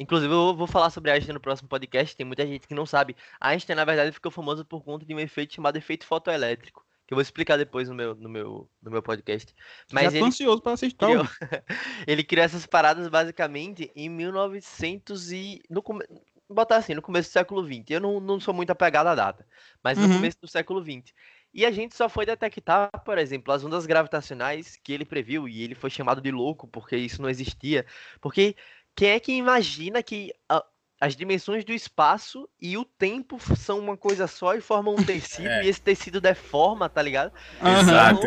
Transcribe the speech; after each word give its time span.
Inclusive, 0.00 0.32
eu 0.32 0.54
vou 0.54 0.66
falar 0.66 0.90
sobre 0.90 1.10
Einstein 1.10 1.34
no 1.34 1.40
próximo 1.40 1.68
podcast. 1.68 2.16
Tem 2.16 2.26
muita 2.26 2.46
gente 2.46 2.66
que 2.66 2.74
não 2.74 2.86
sabe. 2.86 3.16
Einstein, 3.40 3.76
na 3.76 3.84
verdade, 3.84 4.12
ficou 4.12 4.30
famoso 4.30 4.64
por 4.64 4.82
conta 4.84 5.04
de 5.06 5.14
um 5.14 5.18
efeito 5.20 5.54
chamado 5.54 5.76
efeito 5.76 6.06
fotoelétrico. 6.06 6.84
Que 7.06 7.14
eu 7.14 7.16
vou 7.16 7.22
explicar 7.22 7.56
depois 7.56 7.88
no 7.88 7.94
meu, 7.94 8.14
no 8.14 8.28
meu, 8.28 8.70
no 8.82 8.90
meu 8.90 9.02
podcast. 9.02 9.54
Mas 9.90 10.12
Já 10.12 10.18
tô 10.20 10.26
ansioso 10.26 10.60
pra 10.60 10.72
assistir. 10.72 10.96
criou, 10.98 11.24
ele 12.06 12.22
criou 12.22 12.44
essas 12.44 12.66
paradas 12.66 13.08
basicamente 13.08 13.90
em 13.96 14.10
1900 14.10 15.32
e 15.32 15.62
no. 15.70 15.82
Botar 16.54 16.76
assim, 16.76 16.94
no 16.94 17.02
começo 17.02 17.30
do 17.30 17.32
século 17.32 17.64
20. 17.64 17.92
Eu 17.92 18.00
não, 18.00 18.20
não 18.20 18.40
sou 18.40 18.54
muito 18.54 18.70
apegado 18.70 19.06
à 19.08 19.14
data, 19.14 19.46
mas 19.82 19.98
no 19.98 20.08
Uhum. 20.08 20.08
começo 20.08 20.38
do 20.40 20.48
século 20.48 20.82
20. 20.82 21.14
E 21.52 21.64
a 21.64 21.70
gente 21.70 21.96
só 21.96 22.08
foi 22.08 22.26
detectar, 22.26 22.90
por 23.04 23.18
exemplo, 23.18 23.52
as 23.52 23.64
ondas 23.64 23.86
gravitacionais 23.86 24.76
que 24.76 24.92
ele 24.92 25.04
previu 25.04 25.48
e 25.48 25.62
ele 25.62 25.74
foi 25.74 25.90
chamado 25.90 26.20
de 26.20 26.30
louco 26.30 26.68
porque 26.68 26.96
isso 26.96 27.22
não 27.22 27.28
existia. 27.30 27.86
Porque 28.20 28.54
quem 28.94 29.10
é 29.10 29.20
que 29.20 29.32
imagina 29.32 30.02
que 30.02 30.32
as 31.00 31.14
dimensões 31.14 31.64
do 31.64 31.72
espaço 31.72 32.48
e 32.60 32.76
o 32.76 32.84
tempo 32.84 33.38
são 33.56 33.78
uma 33.78 33.96
coisa 33.96 34.26
só 34.26 34.54
e 34.54 34.60
formam 34.60 34.94
um 34.94 34.96
tecido, 35.04 35.48
É. 35.48 35.64
e 35.64 35.68
esse 35.68 35.80
tecido 35.80 36.20
deforma, 36.20 36.88
tá 36.88 37.00
ligado? 37.00 37.32
Exato. 37.80 38.26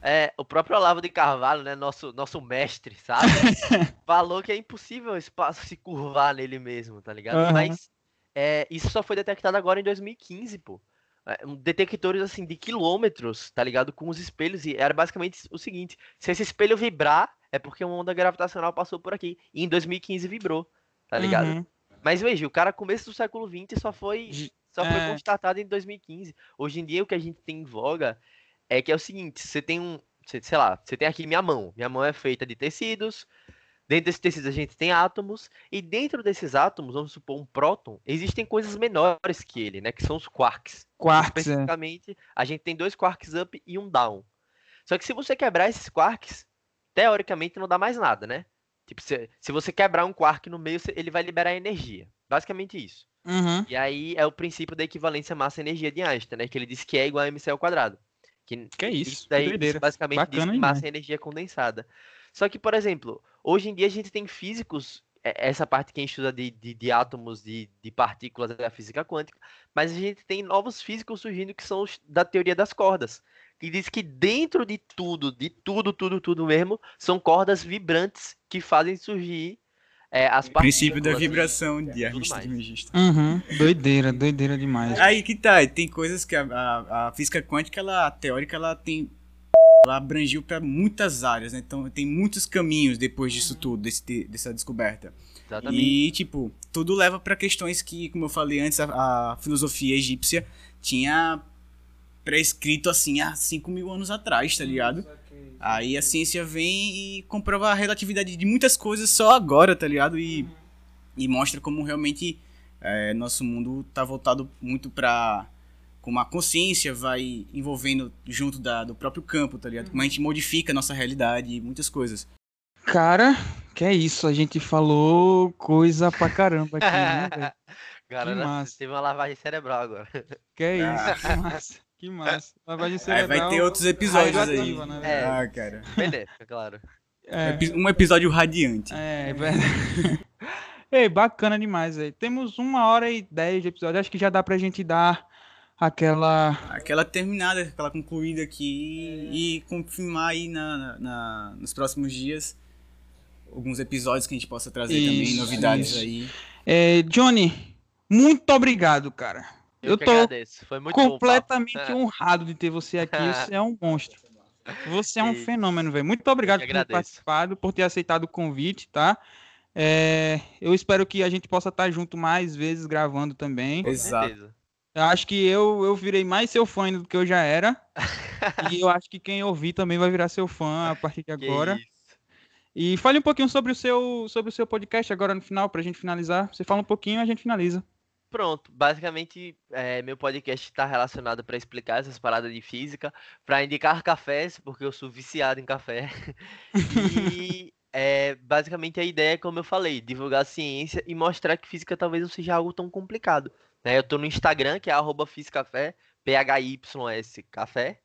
É, 0.00 0.32
o 0.38 0.44
próprio 0.44 0.76
Olavo 0.76 1.00
de 1.00 1.08
Carvalho, 1.08 1.62
né, 1.62 1.74
nosso, 1.74 2.12
nosso 2.12 2.40
mestre, 2.40 2.94
sabe? 2.94 3.26
Falou 4.06 4.42
que 4.42 4.52
é 4.52 4.56
impossível 4.56 5.12
o 5.12 5.16
espaço 5.16 5.66
se 5.66 5.76
curvar 5.76 6.34
nele 6.34 6.58
mesmo, 6.58 7.02
tá 7.02 7.12
ligado? 7.12 7.36
Aham. 7.38 7.52
Mas 7.52 7.90
é, 8.34 8.66
isso 8.70 8.88
só 8.90 9.02
foi 9.02 9.16
detectado 9.16 9.56
agora 9.56 9.80
em 9.80 9.84
2015, 9.84 10.58
pô. 10.58 10.80
É, 11.26 11.38
detectores, 11.58 12.22
assim, 12.22 12.46
de 12.46 12.54
quilômetros, 12.54 13.50
tá 13.50 13.64
ligado? 13.64 13.92
Com 13.92 14.08
os 14.08 14.20
espelhos, 14.20 14.64
e 14.64 14.76
era 14.76 14.94
basicamente 14.94 15.40
o 15.50 15.58
seguinte, 15.58 15.96
se 16.20 16.30
esse 16.30 16.42
espelho 16.44 16.76
vibrar, 16.76 17.28
é 17.50 17.58
porque 17.58 17.84
uma 17.84 17.96
onda 17.96 18.14
gravitacional 18.14 18.72
passou 18.72 19.00
por 19.00 19.12
aqui, 19.12 19.36
e 19.52 19.64
em 19.64 19.68
2015 19.68 20.28
vibrou, 20.28 20.70
tá 21.08 21.18
ligado? 21.18 21.48
Uhum. 21.48 21.66
Mas 22.06 22.20
veja, 22.20 22.46
o 22.46 22.50
cara 22.50 22.72
começo 22.72 23.06
do 23.06 23.12
século 23.12 23.48
XX 23.48 23.82
só 23.82 23.92
foi 23.92 24.30
só 24.70 24.84
foi 24.84 24.94
é. 24.94 25.10
constatado 25.10 25.58
em 25.58 25.66
2015. 25.66 26.36
Hoje 26.56 26.78
em 26.78 26.84
dia 26.84 27.02
o 27.02 27.06
que 27.06 27.16
a 27.16 27.18
gente 27.18 27.42
tem 27.42 27.62
em 27.62 27.64
voga 27.64 28.16
é 28.70 28.80
que 28.80 28.92
é 28.92 28.94
o 28.94 28.98
seguinte, 28.98 29.44
você 29.44 29.60
tem 29.60 29.80
um, 29.80 29.98
sei 30.24 30.56
lá, 30.56 30.80
você 30.84 30.96
tem 30.96 31.08
aqui 31.08 31.26
minha 31.26 31.42
mão. 31.42 31.72
Minha 31.74 31.88
mão 31.88 32.04
é 32.04 32.12
feita 32.12 32.46
de 32.46 32.54
tecidos. 32.54 33.26
Dentro 33.88 34.04
desses 34.04 34.20
tecidos 34.20 34.48
a 34.48 34.52
gente 34.52 34.76
tem 34.76 34.92
átomos 34.92 35.50
e 35.72 35.82
dentro 35.82 36.22
desses 36.22 36.54
átomos, 36.54 36.94
vamos 36.94 37.10
supor 37.10 37.40
um 37.40 37.44
próton, 37.44 38.00
existem 38.06 38.46
coisas 38.46 38.76
menores 38.76 39.42
que 39.42 39.60
ele, 39.60 39.80
né, 39.80 39.90
que 39.90 40.06
são 40.06 40.14
os 40.14 40.28
quarks. 40.28 40.86
Quarks, 40.96 41.48
é. 41.48 41.50
Especificamente, 41.50 42.16
a 42.36 42.44
gente 42.44 42.60
tem 42.60 42.76
dois 42.76 42.94
quarks 42.94 43.34
up 43.34 43.60
e 43.66 43.76
um 43.76 43.90
down. 43.90 44.24
Só 44.84 44.96
que 44.96 45.04
se 45.04 45.12
você 45.12 45.34
quebrar 45.34 45.68
esses 45.68 45.88
quarks, 45.88 46.46
teoricamente 46.94 47.58
não 47.58 47.66
dá 47.66 47.76
mais 47.78 47.96
nada, 47.96 48.28
né? 48.28 48.46
Tipo, 48.86 49.02
se, 49.02 49.28
se 49.40 49.52
você 49.52 49.72
quebrar 49.72 50.04
um 50.04 50.12
quark 50.12 50.48
no 50.48 50.58
meio, 50.58 50.80
ele 50.94 51.10
vai 51.10 51.22
liberar 51.22 51.54
energia. 51.54 52.08
Basicamente 52.28 52.82
isso. 52.82 53.06
Uhum. 53.24 53.64
E 53.68 53.76
aí 53.76 54.14
é 54.16 54.24
o 54.24 54.30
princípio 54.32 54.76
da 54.76 54.84
equivalência 54.84 55.34
massa-energia 55.34 55.90
de 55.90 56.02
Einstein, 56.02 56.38
né? 56.38 56.48
Que 56.48 56.56
ele 56.56 56.66
diz 56.66 56.84
que 56.84 56.96
é 56.96 57.06
igual 57.06 57.24
a 57.24 57.28
mc 57.28 57.50
ao 57.50 57.58
quadrado. 57.58 57.98
Que, 58.46 58.68
Que 58.78 58.86
é 58.86 58.90
isso, 58.90 59.24
que 59.24 59.28
daí 59.28 59.56
isso 59.60 59.80
basicamente 59.80 60.28
diz 60.30 60.38
Bacana 60.38 60.52
que 60.52 60.58
massa 60.58 60.74
demais. 60.80 60.84
é 60.84 60.88
energia 60.88 61.18
condensada. 61.18 61.86
Só 62.32 62.48
que, 62.48 62.58
por 62.58 62.74
exemplo, 62.74 63.20
hoje 63.42 63.68
em 63.68 63.74
dia 63.74 63.86
a 63.86 63.90
gente 63.90 64.10
tem 64.10 64.26
físicos, 64.28 65.02
é- 65.24 65.48
essa 65.48 65.66
parte 65.66 65.92
quem 65.92 66.04
estuda 66.04 66.32
de, 66.32 66.50
de, 66.52 66.72
de 66.74 66.92
átomos, 66.92 67.42
de, 67.42 67.68
de 67.82 67.90
partículas 67.90 68.52
é 68.56 68.64
a 68.66 68.70
física 68.70 69.04
quântica, 69.04 69.38
mas 69.74 69.90
a 69.90 69.94
gente 69.94 70.24
tem 70.24 70.42
novos 70.44 70.80
físicos 70.80 71.20
surgindo 71.20 71.52
que 71.54 71.64
são 71.64 71.82
os 71.82 72.00
da 72.06 72.24
teoria 72.24 72.54
das 72.54 72.72
cordas. 72.72 73.20
Que 73.58 73.70
diz 73.70 73.88
que 73.88 74.02
dentro 74.02 74.66
de 74.66 74.78
tudo, 74.94 75.32
de 75.32 75.48
tudo, 75.48 75.92
tudo, 75.92 76.20
tudo 76.20 76.46
mesmo, 76.46 76.78
são 76.98 77.18
cordas 77.18 77.62
vibrantes 77.62 78.36
que 78.48 78.60
fazem 78.60 78.96
surgir 78.96 79.58
é, 80.10 80.26
as 80.26 80.48
partículas. 80.48 80.62
Princípio 80.62 81.02
da 81.02 81.12
e 81.12 81.16
vibração 81.16 81.84
de 81.84 82.04
Armstrong 82.04 82.46
mais. 82.48 82.58
Registro. 82.58 82.98
Uhum. 82.98 83.40
Doideira, 83.58 84.12
doideira 84.12 84.56
demais. 84.56 84.98
Aí 85.00 85.22
que 85.22 85.34
tá, 85.34 85.66
tem 85.66 85.88
coisas 85.88 86.24
que 86.24 86.36
a, 86.36 86.42
a, 86.42 87.08
a 87.08 87.12
física 87.12 87.42
quântica, 87.42 87.80
ela, 87.80 88.06
a 88.06 88.10
teórica, 88.10 88.56
ela 88.56 88.74
tem. 88.74 89.10
Ela 89.84 89.96
abrangiu 89.96 90.42
para 90.42 90.60
muitas 90.60 91.22
áreas, 91.22 91.52
né? 91.52 91.60
Então 91.64 91.88
tem 91.88 92.04
muitos 92.04 92.44
caminhos 92.44 92.98
depois 92.98 93.32
disso 93.32 93.54
tudo, 93.54 93.82
desse, 93.82 94.24
dessa 94.24 94.52
descoberta. 94.52 95.14
Exatamente. 95.46 95.82
E, 95.82 96.10
tipo, 96.10 96.52
tudo 96.72 96.94
leva 96.94 97.20
para 97.20 97.36
questões 97.36 97.82
que, 97.82 98.08
como 98.08 98.24
eu 98.24 98.28
falei 98.28 98.58
antes, 98.58 98.80
a, 98.80 99.32
a 99.32 99.36
filosofia 99.36 99.94
egípcia 99.94 100.44
tinha 100.80 101.40
prescrito 102.26 102.90
assim 102.90 103.20
há 103.20 103.36
5 103.36 103.70
mil 103.70 103.88
anos 103.88 104.10
atrás, 104.10 104.58
tá 104.58 104.64
ligado? 104.64 105.06
Aí 105.60 105.96
a 105.96 106.02
ciência 106.02 106.44
vem 106.44 107.18
e 107.18 107.22
comprova 107.22 107.70
a 107.70 107.74
relatividade 107.74 108.36
de 108.36 108.44
muitas 108.44 108.76
coisas 108.76 109.08
só 109.08 109.30
agora, 109.30 109.76
tá 109.76 109.86
ligado? 109.86 110.18
E, 110.18 110.44
e 111.16 111.28
mostra 111.28 111.60
como 111.60 111.84
realmente 111.84 112.38
é, 112.80 113.14
nosso 113.14 113.44
mundo 113.44 113.86
tá 113.94 114.04
voltado 114.04 114.50
muito 114.60 114.90
pra. 114.90 115.46
Como 116.02 116.18
a 116.20 116.24
consciência 116.24 116.92
vai 116.94 117.46
envolvendo 117.52 118.12
junto 118.24 118.58
da, 118.60 118.84
do 118.84 118.94
próprio 118.94 119.22
campo, 119.22 119.58
tá 119.58 119.68
ligado? 119.68 119.90
Como 119.90 120.00
a 120.00 120.04
gente 120.04 120.20
modifica 120.20 120.72
a 120.72 120.74
nossa 120.74 120.94
realidade 120.94 121.52
e 121.54 121.60
muitas 121.60 121.88
coisas. 121.88 122.28
Cara, 122.84 123.34
que 123.74 123.84
é 123.84 123.92
isso, 123.92 124.26
a 124.28 124.32
gente 124.32 124.60
falou 124.60 125.52
coisa 125.52 126.12
pra 126.12 126.30
caramba 126.30 126.78
aqui, 126.78 126.86
né, 126.86 127.52
Que 128.08 128.14
né, 128.14 128.64
teve 128.78 128.92
uma 128.92 129.00
lavagem 129.00 129.34
cerebral 129.34 129.80
agora. 129.82 130.08
Que 130.54 130.62
é 130.62 130.84
Ah. 130.84 130.94
isso, 131.16 131.26
que 131.26 131.36
massa, 131.36 131.74
que 131.98 132.10
massa. 132.10 132.52
Lavagem 132.66 132.98
Aí 133.08 133.26
vai 133.26 133.48
ter 133.48 133.62
outros 133.62 133.84
episódios 133.84 134.36
aí. 134.36 134.46
radioativa, 134.56 134.86
né, 134.86 135.00
velho? 135.00 135.28
Ah, 135.28 135.48
cara. 135.48 135.82
Benéfica, 135.96 136.46
claro. 136.46 136.80
É, 137.26 137.58
Um 137.74 137.88
episódio 137.88 138.30
radiante. 138.30 138.92
é, 138.94 139.32
velho. 139.32 139.58
Ei, 140.92 141.08
bacana 141.08 141.58
demais, 141.58 141.96
velho. 141.96 142.12
Temos 142.12 142.58
uma 142.58 142.86
hora 142.86 143.10
e 143.10 143.26
dez 143.30 143.62
de 143.62 143.68
episódio, 143.68 143.98
acho 143.98 144.10
que 144.10 144.18
já 144.18 144.30
dá 144.30 144.42
pra 144.42 144.56
gente 144.56 144.84
dar 144.84 145.26
aquela... 145.78 146.50
Aquela 146.70 147.04
terminada, 147.04 147.62
aquela 147.62 147.90
concluída 147.90 148.42
aqui 148.42 149.28
e 149.32 149.64
confirmar 149.68 150.30
aí 150.30 150.48
na, 150.48 150.76
na- 150.78 150.98
na- 150.98 151.56
nos 151.58 151.74
próximos 151.74 152.12
dias 152.12 152.56
alguns 153.52 153.78
episódios 153.80 154.26
que 154.26 154.34
a 154.34 154.38
gente 154.38 154.46
possa 154.46 154.70
trazer 154.70 154.94
também, 154.94 155.22
Isso, 155.22 155.36
novidades 155.40 155.90
isso. 155.90 155.98
aí. 155.98 156.28
É, 156.64 157.02
Johnny, 157.02 157.74
muito 158.10 158.48
obrigado, 158.52 159.10
cara. 159.10 159.44
Eu, 159.82 159.92
Eu 159.92 159.98
que 159.98 160.04
tô 160.04 160.10
agradeço. 160.10 160.64
Foi 160.66 160.80
muito 160.80 160.96
bom 160.96 161.10
completamente 161.10 161.78
É. 161.78 161.92
honrado 161.94 162.44
de 162.44 162.54
ter 162.54 162.70
você 162.70 162.98
aqui. 162.98 163.16
Você 163.16 163.54
é 163.54 163.60
um 163.60 163.76
monstro. 163.80 164.20
Você 164.88 165.20
é 165.20 165.24
um 165.24 165.32
isso. 165.32 165.44
fenômeno, 165.46 165.92
velho. 165.92 166.04
Muito 166.04 166.28
obrigado 166.30 166.60
por 166.60 166.68
ter 166.68 166.86
participado, 166.86 167.56
por 167.56 167.72
ter 167.72 167.82
aceitado 167.82 168.24
o 168.24 168.28
convite, 168.28 168.88
tá? 168.88 169.16
É, 169.74 170.40
eu 170.60 170.74
espero 170.74 171.04
que 171.04 171.22
a 171.22 171.28
gente 171.28 171.46
possa 171.46 171.68
estar 171.68 171.90
junto 171.90 172.16
mais 172.16 172.56
vezes 172.56 172.86
gravando 172.86 173.34
também. 173.34 173.86
Exato. 173.86 174.54
Eu 174.94 175.02
acho 175.02 175.26
que 175.26 175.46
eu, 175.46 175.84
eu 175.84 175.94
virei 175.94 176.24
mais 176.24 176.48
seu 176.48 176.64
fã 176.64 176.84
ainda 176.84 177.00
do 177.00 177.06
que 177.06 177.16
eu 177.16 177.26
já 177.26 177.42
era. 177.42 177.76
e 178.72 178.80
eu 178.80 178.88
acho 178.88 179.10
que 179.10 179.18
quem 179.20 179.42
ouvir 179.44 179.74
também 179.74 179.98
vai 179.98 180.10
virar 180.10 180.30
seu 180.30 180.48
fã 180.48 180.90
a 180.90 180.96
partir 180.96 181.18
de 181.18 181.24
Que 181.24 181.32
agora. 181.32 181.76
isso. 181.76 181.96
E 182.74 182.96
fale 182.96 183.18
um 183.18 183.22
pouquinho 183.22 183.48
sobre 183.48 183.72
o 183.72 183.74
seu, 183.74 184.26
sobre 184.28 184.48
o 184.48 184.52
seu 184.52 184.66
podcast 184.66 185.12
agora 185.12 185.34
no 185.34 185.42
final, 185.42 185.68
pra 185.68 185.82
gente 185.82 185.98
finalizar. 185.98 186.48
Você 186.52 186.64
fala 186.64 186.80
um 186.80 186.84
pouquinho 186.84 187.20
e 187.20 187.22
a 187.22 187.26
gente 187.26 187.42
finaliza. 187.42 187.84
Pronto, 188.36 188.70
basicamente 188.70 189.58
é, 189.70 190.02
meu 190.02 190.14
podcast 190.14 190.68
está 190.68 190.84
relacionado 190.84 191.42
para 191.42 191.56
explicar 191.56 192.00
essas 192.00 192.18
paradas 192.18 192.52
de 192.52 192.60
física, 192.60 193.10
para 193.46 193.64
indicar 193.64 194.02
cafés, 194.02 194.60
porque 194.60 194.84
eu 194.84 194.92
sou 194.92 195.10
viciado 195.10 195.58
em 195.58 195.64
café. 195.64 196.10
E 197.40 197.72
é, 197.94 198.34
basicamente 198.34 199.00
a 199.00 199.04
ideia 199.04 199.32
é, 199.32 199.38
como 199.38 199.58
eu 199.58 199.64
falei, 199.64 200.02
divulgar 200.02 200.42
a 200.42 200.44
ciência 200.44 201.02
e 201.06 201.14
mostrar 201.14 201.56
que 201.56 201.66
física 201.66 201.96
talvez 201.96 202.22
não 202.22 202.28
seja 202.28 202.54
algo 202.54 202.74
tão 202.74 202.90
complicado. 202.90 203.50
né? 203.82 203.96
Eu 203.96 204.02
tô 204.02 204.18
no 204.18 204.26
Instagram, 204.26 204.80
que 204.80 204.90
é 204.90 204.92
arroba 204.92 205.26
Fiscafé, 205.26 205.94
P-H-Y-S 206.22 207.42
Café. 207.44 208.02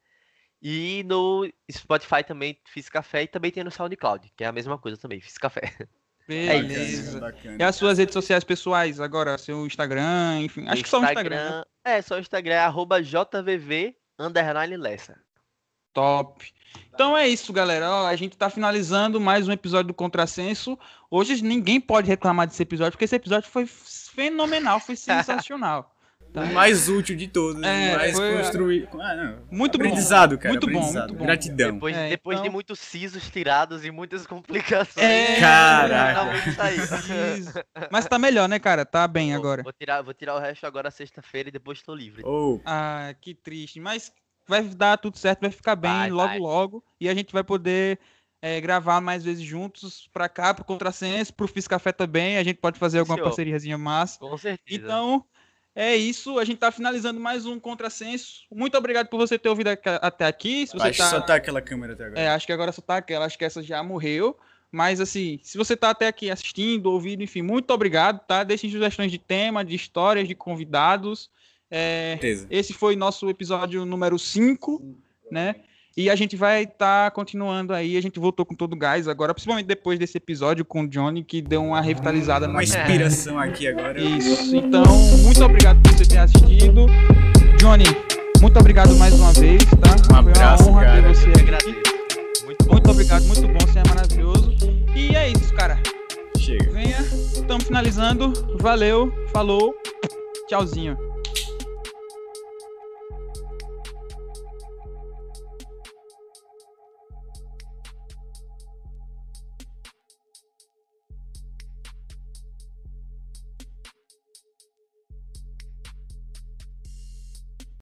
E 0.62 1.04
no 1.04 1.46
Spotify 1.70 2.24
também 2.26 2.58
fiz 2.68 2.88
café 2.88 3.24
e 3.24 3.28
também 3.28 3.52
tem 3.52 3.66
no 3.66 3.72
SoundCloud, 3.72 4.32
que 4.38 4.46
é 4.46 4.48
a 4.48 4.54
mesma 4.54 4.78
coisa 4.78 4.98
também, 4.98 5.20
fiz 5.20 5.38
café. 5.38 5.62
Beleza. 6.28 7.19
bacana. 7.19 7.57
E 7.60 7.64
as 7.64 7.76
suas 7.76 7.98
redes 7.98 8.14
sociais 8.14 8.43
pessoais 8.43 8.99
agora? 8.99 9.38
Seu 9.38 9.65
Instagram, 9.65 10.41
enfim. 10.41 10.65
Acho 10.68 10.84
que 10.84 10.89
só 10.89 10.99
o 10.99 11.03
Instagram. 11.03 11.60
né? 11.60 11.64
É, 11.84 12.02
só 12.02 12.15
o 12.15 12.19
Instagram 12.19 12.53
é 12.53 12.60
arroba 12.60 13.02
JVV 13.02 13.95
underline 14.19 14.77
Lessa. 14.77 15.19
Top. 15.93 16.45
Então 16.93 17.18
é 17.18 17.27
isso, 17.27 17.52
galera. 17.52 17.89
Ó, 17.89 18.07
a 18.07 18.15
gente 18.15 18.38
tá 18.38 18.49
finalizando 18.49 19.19
mais 19.19 19.48
um 19.48 19.52
episódio 19.52 19.88
do 19.88 19.93
Contrassenso. 19.93 20.77
Hoje 21.10 21.43
ninguém 21.43 21.81
pode 21.81 22.07
reclamar 22.07 22.48
desse 22.48 22.64
episódio, 22.64 22.93
porque 22.93 23.06
esse 23.06 23.15
episódio 23.15 23.49
foi 23.49 23.65
fenomenal, 23.65 24.80
foi 24.80 24.95
sensacional. 24.98 25.93
O 26.34 26.53
mais 26.53 26.88
útil 26.88 27.16
de 27.18 27.28
todos, 27.28 27.62
É, 27.62 27.94
o 27.94 27.98
mais 27.98 28.16
foi- 28.16 28.38
construído. 28.38 29.02
Ah, 29.02 29.16
não. 29.16 29.38
Muito 29.52 29.78
bom. 29.78 29.84
aprendizado, 29.84 30.38
cara. 30.38 30.53
Muito 30.53 30.68
bom, 30.68 30.78
aprendizado. 30.78 31.08
muito 31.10 31.20
bom. 31.20 31.26
Gratidão. 31.26 31.74
Depois, 31.74 31.98
É, 31.98 32.10
depois 32.10 32.38
de 32.38 32.44
então- 32.44 32.53
muitos 32.53 32.80
sisos 32.80 33.30
tirados 33.30 33.84
e 33.84 33.91
muitas 33.91 34.26
complicações. 34.26 35.06
É, 35.06 35.40
Caraca. 35.40 36.34
Isso. 37.36 37.53
Mas 37.91 38.06
tá 38.06 38.18
melhor, 38.18 38.48
né, 38.48 38.60
cara? 38.60 38.86
Tá 38.86 39.08
bem 39.08 39.30
Vou- 39.32 39.40
agora. 39.40 39.64
Vou 39.64 39.74
tirar, 39.74 40.02
vou 40.02 40.14
tirar 40.14 40.36
o 40.36 40.40
resto 40.40 40.66
agora 40.66 40.90
sexta-feira 40.90 41.49
e 41.49 41.52
depois 41.52 41.82
tô 41.82 41.94
livre. 41.94 42.22
Oh, 42.26 42.60
Ah, 42.66 43.14
que 43.20 43.34
triste. 43.34 43.80
Mas 43.80 44.12
vai 44.48 44.64
dar 44.64 44.98
tudo 44.98 45.18
certo, 45.18 45.41
vai 45.41 45.52
ficar 45.52 45.76
bem 45.76 45.91
Vai, 45.91 46.10
logo, 46.12 46.28
vai. 46.30 46.40
logo. 46.40 46.84
E 46.99 47.10
a 47.10 47.14
gente 47.14 47.34
vai 47.34 47.44
poder 47.44 47.99
é, 48.44 48.60
gravar 48.60 48.99
mais 49.02 49.24
vezes 49.24 49.44
juntos 49.44 50.10
pra 50.12 50.28
cá, 50.28 50.52
pro 50.52 50.66
Contrassenso, 50.66 51.32
pro 51.32 51.48
Fiz 51.48 51.68
Café 51.68 51.91
também. 51.91 52.38
A 52.38 52.44
gente 52.44 52.58
pode 52.58 52.80
fazer 52.80 52.98
alguma 52.98 53.16
Senhor. 53.16 53.28
parceriazinha 53.28 53.78
massa. 53.78 54.18
Com 54.18 54.36
certeza. 54.36 54.82
Então, 54.82 55.24
é 55.76 55.95
isso. 55.95 56.38
A 56.38 56.45
gente 56.45 56.57
tá 56.57 56.72
finalizando 56.72 57.19
mais 57.19 57.45
um 57.45 57.60
Contrassenso. 57.60 58.41
Muito 58.52 58.77
obrigado 58.77 59.07
por 59.07 59.18
você 59.18 59.39
ter 59.39 59.49
ouvido 59.49 59.69
até 59.69 60.26
aqui. 60.26 60.68
Se 60.68 60.73
você 60.73 60.89
acho 60.89 60.98
tá... 60.98 61.03
que 61.03 61.10
só 61.10 61.22
tá 61.22 61.35
aquela 61.35 61.61
câmera 61.61 61.93
até 61.93 62.06
agora. 62.06 62.19
É, 62.19 62.30
acho 62.30 62.45
que 62.45 62.53
agora 62.53 62.72
só 62.72 62.81
tá 62.81 62.98
aquela. 62.98 63.26
Acho 63.26 63.38
que 63.38 63.45
essa 63.45 63.64
já 63.64 63.81
morreu. 63.81 64.38
Mas, 64.72 65.02
assim, 65.02 65.39
se 65.43 65.57
você 65.57 65.76
tá 65.76 65.89
até 65.89 66.07
aqui 66.07 66.31
assistindo, 66.31 66.85
ouvindo, 66.88 67.22
enfim, 67.22 67.41
muito 67.41 67.72
obrigado, 67.72 68.26
tá? 68.26 68.43
Deixem 68.43 68.72
sugestões 68.72 69.11
de 69.11 69.18
tema, 69.18 69.65
de 69.65 69.76
histórias, 69.76 70.27
de 70.27 70.34
convidados. 70.34 71.30
É, 71.69 72.18
esse 72.49 72.73
foi 72.73 72.95
nosso 72.95 73.30
episódio 73.30 73.85
número 73.85 74.18
5, 74.18 74.81
né? 75.30 75.56
E 75.95 76.09
a 76.09 76.15
gente 76.15 76.38
vai 76.38 76.63
estar 76.63 77.05
tá 77.05 77.11
continuando 77.11 77.73
aí, 77.73 77.97
a 77.97 78.01
gente 78.01 78.18
voltou 78.18 78.45
com 78.45 78.55
todo 78.55 78.73
o 78.73 78.77
gás 78.77 79.09
agora, 79.09 79.34
principalmente 79.34 79.65
depois 79.65 79.99
desse 79.99 80.18
episódio 80.18 80.63
com 80.63 80.84
o 80.84 80.88
Johnny, 80.88 81.22
que 81.23 81.41
deu 81.41 81.63
uma 81.63 81.81
revitalizada. 81.81 82.47
Uma 82.47 82.63
inspiração 82.63 83.38
aqui 83.38 83.68
agora. 83.68 83.99
Isso, 83.99 84.55
então, 84.55 84.85
muito 85.23 85.43
obrigado 85.43 85.81
por 85.81 85.91
você 85.91 86.05
ter 86.05 86.19
assistido. 86.19 86.85
Johnny, 87.57 87.84
muito 88.39 88.57
obrigado 88.57 88.95
mais 88.95 89.13
uma 89.13 89.34
vez, 89.34 89.63
tá? 89.65 90.13
Um 90.13 90.18
abraço, 90.18 90.63
Foi 90.63 90.72
uma 90.72 90.80
honra 90.80 90.85
cara. 90.85 91.01
ter 91.01 91.15
você 91.15 91.27
Eu 91.27 91.31
aqui. 91.31 91.41
agradeço. 91.41 92.45
Muito 92.45 92.63
bom. 92.65 92.72
Muito 92.72 92.91
obrigado, 92.91 93.23
muito 93.26 93.47
bom, 93.47 93.59
você 93.68 93.80
é 93.80 93.84
maravilhoso. 93.88 94.55
E 94.95 95.15
é 95.15 95.30
isso, 95.30 95.53
cara. 95.53 95.77
Chega. 96.38 96.72
Venha, 96.72 96.99
estamos 97.01 97.65
finalizando. 97.65 98.31
Valeu, 98.59 99.11
falou, 99.34 99.76
tchauzinho. 100.47 101.11